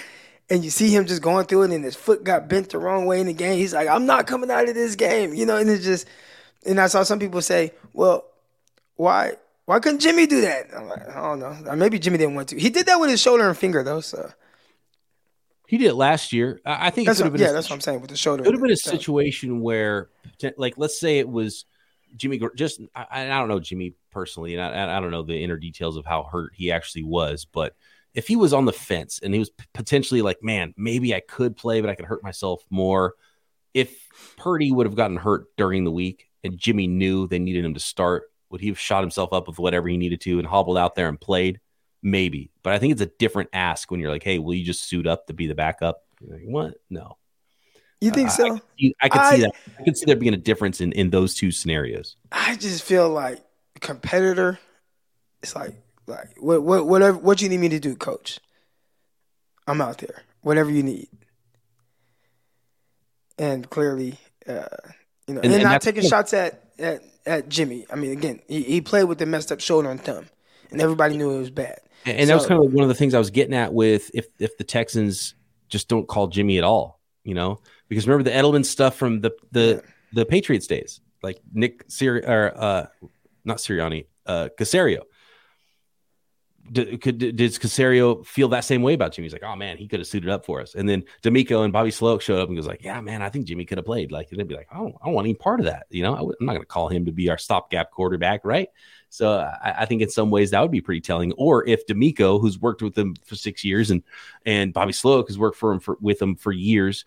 And 0.49 0.65
you 0.65 0.71
see 0.71 0.89
him 0.89 1.05
just 1.05 1.21
going 1.21 1.45
through 1.45 1.65
it 1.65 1.73
and 1.73 1.85
his 1.85 1.95
foot 1.95 2.25
got 2.25 2.49
bent 2.49 2.71
the 2.71 2.79
wrong 2.79 3.05
way 3.05 3.21
in 3.21 3.27
the 3.27 3.35
game. 3.35 3.59
He's 3.59 3.75
like, 3.75 3.87
I'm 3.87 4.07
not 4.07 4.27
coming 4.27 4.51
out 4.51 4.67
of 4.67 4.75
this 4.75 4.97
game. 4.97 5.35
You 5.35 5.45
know, 5.45 5.59
and 5.59 5.69
it's 5.69 5.85
just 5.85 6.09
and 6.65 6.81
I 6.81 6.87
saw 6.87 7.03
some 7.03 7.19
people 7.19 7.43
say, 7.43 7.73
Well, 7.93 8.25
why 8.97 9.35
why 9.67 9.79
couldn't 9.79 10.01
Jimmy 10.01 10.27
do 10.27 10.41
that? 10.41 10.69
I'm 10.75 10.89
like, 10.89 11.07
I 11.07 11.21
don't 11.21 11.39
know. 11.39 11.77
Maybe 11.77 11.99
Jimmy 11.99 12.17
didn't 12.17 12.35
want 12.35 12.49
to. 12.49 12.59
He 12.59 12.71
did 12.71 12.87
that 12.87 12.99
with 12.99 13.11
his 13.11 13.21
shoulder 13.21 13.47
and 13.47 13.59
finger 13.59 13.83
though. 13.83 14.01
So 14.01 14.33
He 15.75 15.79
did 15.79 15.89
it 15.89 15.95
last 15.95 16.33
year. 16.33 16.61
I 16.65 16.91
think 16.91 17.09
that's 17.09 17.19
it 17.19 17.23
could 17.23 17.25
have 17.25 17.33
what, 17.33 17.39
been 17.39 17.47
yeah, 17.47 17.51
a 17.51 17.53
that's 17.53 17.69
what 17.69 17.75
I'm 17.75 17.81
saying 17.81 18.01
with 18.01 18.11
the 18.11 18.17
shoulder. 18.17 18.45
It 18.45 18.47
would 18.47 18.55
have 18.55 18.63
been 18.63 18.71
a 18.71 18.77
situation 18.77 19.61
where, 19.61 20.09
like, 20.57 20.75
let's 20.77 21.01
say 21.01 21.19
it 21.19 21.29
was 21.29 21.65
Jimmy. 22.15 22.41
Just 22.55 22.81
I, 22.95 23.25
I 23.25 23.27
don't 23.41 23.49
know 23.49 23.59
Jimmy 23.59 23.97
personally, 24.13 24.55
and 24.55 24.63
I, 24.63 24.97
I 24.97 25.01
don't 25.01 25.11
know 25.11 25.25
the 25.25 25.43
inner 25.43 25.57
details 25.57 25.97
of 25.97 26.07
how 26.07 26.29
hurt 26.31 26.53
he 26.55 26.71
actually 26.71 27.03
was. 27.03 27.45
But 27.45 27.75
if 28.15 28.29
he 28.29 28.37
was 28.37 28.53
on 28.53 28.67
the 28.67 28.73
fence 28.73 29.19
and 29.21 29.35
he 29.35 29.41
was 29.41 29.51
potentially 29.73 30.23
like, 30.23 30.45
man, 30.45 30.75
maybe 30.77 31.13
I 31.13 31.19
could 31.19 31.57
play, 31.57 31.81
but 31.81 31.91
I 31.91 31.97
could 31.97 32.07
hurt 32.07 32.23
myself 32.23 32.63
more. 32.71 33.15
If 33.75 34.07
Purdy 34.37 34.71
would 34.71 34.87
have 34.87 34.95
gotten 34.95 35.17
hurt 35.17 35.47
during 35.57 35.83
the 35.83 35.91
week 35.91 36.31
and 36.45 36.57
Jimmy 36.57 36.87
knew 36.87 37.27
they 37.27 37.41
needed 37.41 37.65
him 37.65 37.75
to 37.75 37.81
start, 37.81 38.31
would 38.49 38.61
he 38.61 38.69
have 38.69 38.79
shot 38.79 39.03
himself 39.03 39.33
up 39.33 39.49
with 39.49 39.59
whatever 39.59 39.89
he 39.89 39.97
needed 39.97 40.21
to 40.21 40.39
and 40.39 40.47
hobbled 40.47 40.79
out 40.79 40.95
there 40.95 41.09
and 41.09 41.21
played? 41.21 41.59
Maybe, 42.07 42.51
but 42.63 42.75
I 42.75 42.79
think 42.79 42.93
it's 42.93 43.01
a 43.01 43.07
different 43.07 43.49
ask 43.55 43.91
when 43.91 43.99
you're 43.99 44.11
like, 44.11 44.23
"Hey, 44.23 44.39
will 44.39 44.53
you 44.55 44.63
just 44.65 44.83
suit 44.85 45.07
up 45.07 45.27
to 45.29 45.33
be 45.33 45.47
the 45.47 45.55
backup?" 45.55 46.05
You're 46.21 46.37
like, 46.37 46.47
what? 46.47 46.75
No, 46.91 47.17
You 48.03 48.11
think 48.11 48.29
I- 48.29 48.33
so? 48.33 48.61
I 49.01 49.09
could 49.09 49.21
I- 49.21 49.35
see 49.35 49.41
that. 49.41 49.53
I 49.79 49.83
could 49.85 49.97
see 49.97 50.05
there 50.05 50.15
being 50.17 50.35
a 50.35 50.37
difference 50.37 50.83
in 50.83 50.93
in 50.93 51.09
those 51.09 51.35
two 51.35 51.51
scenarios. 51.51 52.17
I 52.31 52.57
just 52.57 52.83
feel 52.83 53.09
like 53.09 53.43
competitor. 53.81 54.59
It's 55.43 55.57
like 55.57 55.75
like 56.07 56.35
what 56.39 56.63
what 56.63 56.87
whatever 56.87 57.17
what 57.17 57.41
you 57.41 57.49
need 57.49 57.59
me 57.61 57.71
to 57.71 57.81
do, 57.81 57.97
coach. 57.97 58.39
I'm 59.67 59.81
out 59.81 59.97
there. 59.99 60.23
Whatever 60.43 60.71
you 60.71 60.83
need. 60.83 61.09
And 63.39 63.69
clearly, 63.69 64.19
uh, 64.47 64.67
you 65.27 65.35
know, 65.35 65.41
And- 65.41 65.45
and, 65.47 65.55
and 65.55 65.63
not 65.65 65.81
taking 65.81 66.03
shots 66.07 66.35
at, 66.35 66.63
at 66.79 67.03
at 67.27 67.49
Jimmy. 67.49 67.87
I 67.91 67.97
mean, 67.97 68.13
again, 68.13 68.41
he, 68.47 68.63
he 68.63 68.81
played 68.83 69.05
with 69.05 69.17
the 69.19 69.25
messed 69.27 69.51
up 69.51 69.61
shoulder 69.61 69.91
and 69.91 70.01
thumb, 70.01 70.27
and 70.71 70.81
everybody 70.83 71.17
knew 71.17 71.31
it 71.31 71.39
was 71.39 71.51
bad. 71.51 71.81
And, 72.07 72.19
and 72.19 72.31
that 72.31 72.35
was 72.35 72.47
kind 72.47 72.63
of 72.63 72.73
one 72.73 72.83
of 72.83 72.89
the 72.89 72.95
things 72.95 73.15
I 73.15 73.19
was 73.19 73.31
getting 73.31 73.55
at 73.55 73.73
with 73.73 74.11
if 74.15 74.27
if 74.39 74.57
the 74.59 74.65
Texans 74.65 75.35
just 75.69 75.89
don't 75.89 76.07
call 76.07 76.27
Jimmy 76.27 76.59
at 76.59 76.65
all, 76.65 77.01
you 77.23 77.35
know, 77.35 77.61
because 77.89 78.07
remember 78.07 78.29
the 78.29 78.37
Edelman 78.37 78.65
stuff 78.65 78.97
from 78.97 79.21
the 79.21 79.33
the 79.53 79.83
the 80.13 80.27
Patriots 80.27 80.67
days, 80.67 81.01
like 81.23 81.41
Nick 81.53 81.85
Sir 81.89 82.19
or 82.19 82.53
uh, 82.57 82.87
not 83.45 83.59
Sirianni, 83.59 84.07
uh, 84.27 84.49
Caserio. 84.59 85.03
Did, 86.73 87.03
could, 87.03 87.19
did 87.19 87.37
Caserio 87.37 88.25
feel 88.25 88.49
that 88.49 88.65
same 88.65 88.81
way 88.81 88.95
about 88.95 89.13
Jimmy? 89.13 89.27
He's 89.27 89.35
like, 89.35 89.43
oh 89.43 89.55
man, 89.55 89.77
he 89.77 89.87
could 89.87 90.01
have 90.01 90.07
suited 90.07 90.31
up 90.31 90.47
for 90.47 90.63
us. 90.63 90.75
And 90.75 90.89
then 90.89 91.05
DeMeco 91.23 91.63
and 91.63 91.75
Bobby 91.75 91.91
Slowik 91.91 92.23
showed 92.23 92.41
up 92.41 92.49
and 92.49 92.57
goes 92.57 92.67
like, 92.67 92.83
yeah, 92.83 93.03
man, 93.03 93.21
I 93.21 93.29
think 93.29 93.45
Jimmy 93.45 93.67
could 93.67 93.77
have 93.77 93.85
played. 93.85 94.11
Like, 94.11 94.31
and 94.31 94.41
they'd 94.41 94.49
be 94.49 94.55
like, 94.55 94.69
I 94.73 94.79
don't, 94.79 94.95
I 95.03 95.05
don't 95.05 95.13
want 95.13 95.27
any 95.27 95.35
part 95.35 95.61
of 95.61 95.67
that. 95.67 95.85
You 95.91 96.05
know, 96.05 96.15
I 96.15 96.21
I'm 96.21 96.47
not 96.47 96.53
going 96.53 96.63
to 96.63 96.67
call 96.67 96.89
him 96.89 97.05
to 97.05 97.13
be 97.13 97.29
our 97.29 97.37
stopgap 97.37 97.91
quarterback, 97.91 98.47
right? 98.47 98.69
So 99.15 99.39
I, 99.63 99.83
I 99.83 99.87
think 99.87 100.03
in 100.03 100.11
some 100.11 100.31
ways 100.31 100.51
that 100.51 100.61
would 100.61 100.73
be 100.73 100.81
pretty 100.81 101.01
telling. 101.01 101.33
Or 101.35 101.65
if 101.69 101.87
DeMeco, 101.87 102.41
who's 102.41 102.59
worked 102.59 102.83
with 102.83 102.97
them 102.97 103.15
for 103.25 103.37
six 103.37 103.65
years, 103.65 103.93
and 103.93 104.03
and 104.45 104.73
Bobby 104.73 104.93
Slowik 104.93 105.29
has 105.29 105.39
worked 105.39 105.57
for 105.57 105.73
him 105.73 105.79
for 105.79 105.97
with 106.01 106.21
him 106.21 106.35
for 106.35 106.51
years 106.51 107.05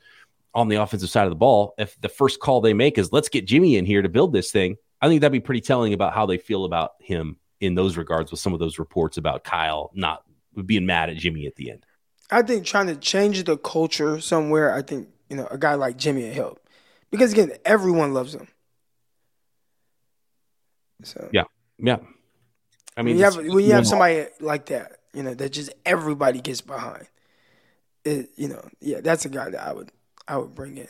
on 0.53 0.69
the 0.69 0.77
offensive 0.77 1.09
side 1.09 1.25
of 1.25 1.31
the 1.31 1.35
ball, 1.35 1.75
if 1.77 1.99
the 1.99 2.07
first 2.07 2.39
call 2.39 2.61
they 2.61 2.73
make 2.73 2.97
is 2.97 3.11
let's 3.11 3.27
get 3.27 3.45
Jimmy 3.45 3.75
in 3.75 3.85
here 3.85 4.01
to 4.01 4.07
build 4.07 4.31
this 4.31 4.51
thing, 4.51 4.77
I 5.01 5.09
think 5.09 5.19
that'd 5.19 5.33
be 5.33 5.41
pretty 5.41 5.59
telling 5.59 5.93
about 5.93 6.13
how 6.13 6.25
they 6.25 6.37
feel 6.37 6.63
about 6.63 6.93
him 6.99 7.37
in 7.59 7.75
those 7.75 7.97
regards 7.97 8.31
with 8.31 8.39
some 8.39 8.53
of 8.53 8.59
those 8.59 8.79
reports 8.79 9.17
about 9.17 9.43
Kyle 9.43 9.91
not 9.93 10.23
being 10.65 10.85
mad 10.85 11.09
at 11.09 11.17
Jimmy 11.17 11.45
at 11.45 11.55
the 11.55 11.71
end. 11.71 11.85
I 12.31 12.41
think 12.41 12.65
trying 12.65 12.87
to 12.87 12.95
change 12.95 13.43
the 13.43 13.57
culture 13.57 14.21
somewhere. 14.21 14.73
I 14.73 14.81
think 14.81 15.09
you 15.29 15.35
know 15.35 15.47
a 15.51 15.57
guy 15.57 15.73
like 15.73 15.97
Jimmy 15.97 16.23
will 16.23 16.33
help 16.33 16.67
because 17.11 17.33
again, 17.33 17.51
everyone 17.65 18.13
loves 18.13 18.33
him. 18.33 18.47
So 21.03 21.29
Yeah. 21.33 21.43
Yeah. 21.80 21.97
I 22.95 23.03
mean, 23.03 23.15
when 23.15 23.17
you 23.17 23.23
have 23.23 23.36
when 23.36 23.65
you 23.65 23.73
have 23.73 23.88
somebody 23.88 24.25
like 24.39 24.67
that, 24.67 24.97
you 25.13 25.23
know, 25.23 25.34
that 25.34 25.51
just 25.51 25.71
everybody 25.86 26.41
gets 26.41 26.61
behind. 26.61 27.07
It, 28.03 28.30
you 28.36 28.47
know, 28.47 28.67
yeah, 28.80 29.01
that's 29.01 29.25
a 29.25 29.30
guy 29.30 29.49
that 29.49 29.61
I 29.61 29.73
would 29.73 29.91
I 30.28 30.38
would 30.38 30.55
bring 30.55 30.78
in. 30.78 30.88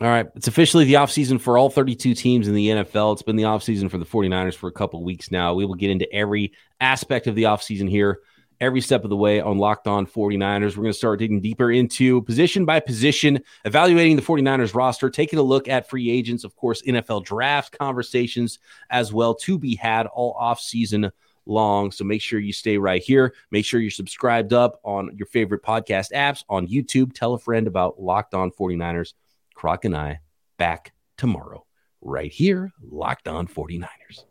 All 0.00 0.08
right. 0.08 0.26
It's 0.34 0.48
officially 0.48 0.86
the 0.86 0.94
offseason 0.94 1.38
for 1.40 1.58
all 1.58 1.68
32 1.68 2.14
teams 2.14 2.48
in 2.48 2.54
the 2.54 2.68
NFL. 2.68 3.12
It's 3.12 3.22
been 3.22 3.36
the 3.36 3.42
offseason 3.42 3.90
for 3.90 3.98
the 3.98 4.06
49ers 4.06 4.54
for 4.54 4.66
a 4.68 4.72
couple 4.72 5.02
weeks 5.04 5.30
now. 5.30 5.52
We 5.52 5.66
will 5.66 5.74
get 5.74 5.90
into 5.90 6.10
every 6.10 6.52
aspect 6.80 7.26
of 7.26 7.34
the 7.34 7.42
offseason 7.42 7.88
here, 7.88 8.20
every 8.60 8.80
step 8.80 9.04
of 9.04 9.10
the 9.10 9.16
way 9.16 9.40
on 9.40 9.58
Locked 9.58 9.86
On 9.86 10.06
49ers. 10.06 10.76
We're 10.76 10.82
going 10.82 10.92
to 10.92 10.98
start 10.98 11.18
digging 11.18 11.40
deeper 11.40 11.70
into 11.70 12.22
position 12.22 12.64
by 12.64 12.80
position, 12.80 13.40
evaluating 13.64 14.16
the 14.16 14.22
49ers 14.22 14.74
roster, 14.74 15.10
taking 15.10 15.38
a 15.38 15.42
look 15.42 15.68
at 15.68 15.88
free 15.88 16.10
agents, 16.10 16.44
of 16.44 16.54
course, 16.56 16.82
NFL 16.82 17.24
draft 17.24 17.76
conversations 17.78 18.58
as 18.90 19.12
well 19.12 19.34
to 19.36 19.58
be 19.58 19.74
had 19.74 20.06
all 20.06 20.36
offseason 20.40 21.10
long. 21.46 21.90
So 21.90 22.04
make 22.04 22.22
sure 22.22 22.38
you 22.38 22.52
stay 22.52 22.78
right 22.78 23.02
here. 23.02 23.34
Make 23.50 23.64
sure 23.64 23.80
you're 23.80 23.90
subscribed 23.90 24.52
up 24.52 24.80
on 24.84 25.16
your 25.16 25.26
favorite 25.26 25.62
podcast 25.62 26.12
apps 26.12 26.44
on 26.48 26.68
YouTube. 26.68 27.12
Tell 27.12 27.34
a 27.34 27.38
friend 27.38 27.66
about 27.66 28.00
Locked 28.00 28.34
On 28.34 28.50
49ers. 28.50 29.14
Croc 29.54 29.84
and 29.84 29.96
I 29.96 30.20
back 30.58 30.92
tomorrow, 31.18 31.66
right 32.00 32.32
here, 32.32 32.72
Locked 32.82 33.28
On 33.28 33.46
49ers. 33.46 34.24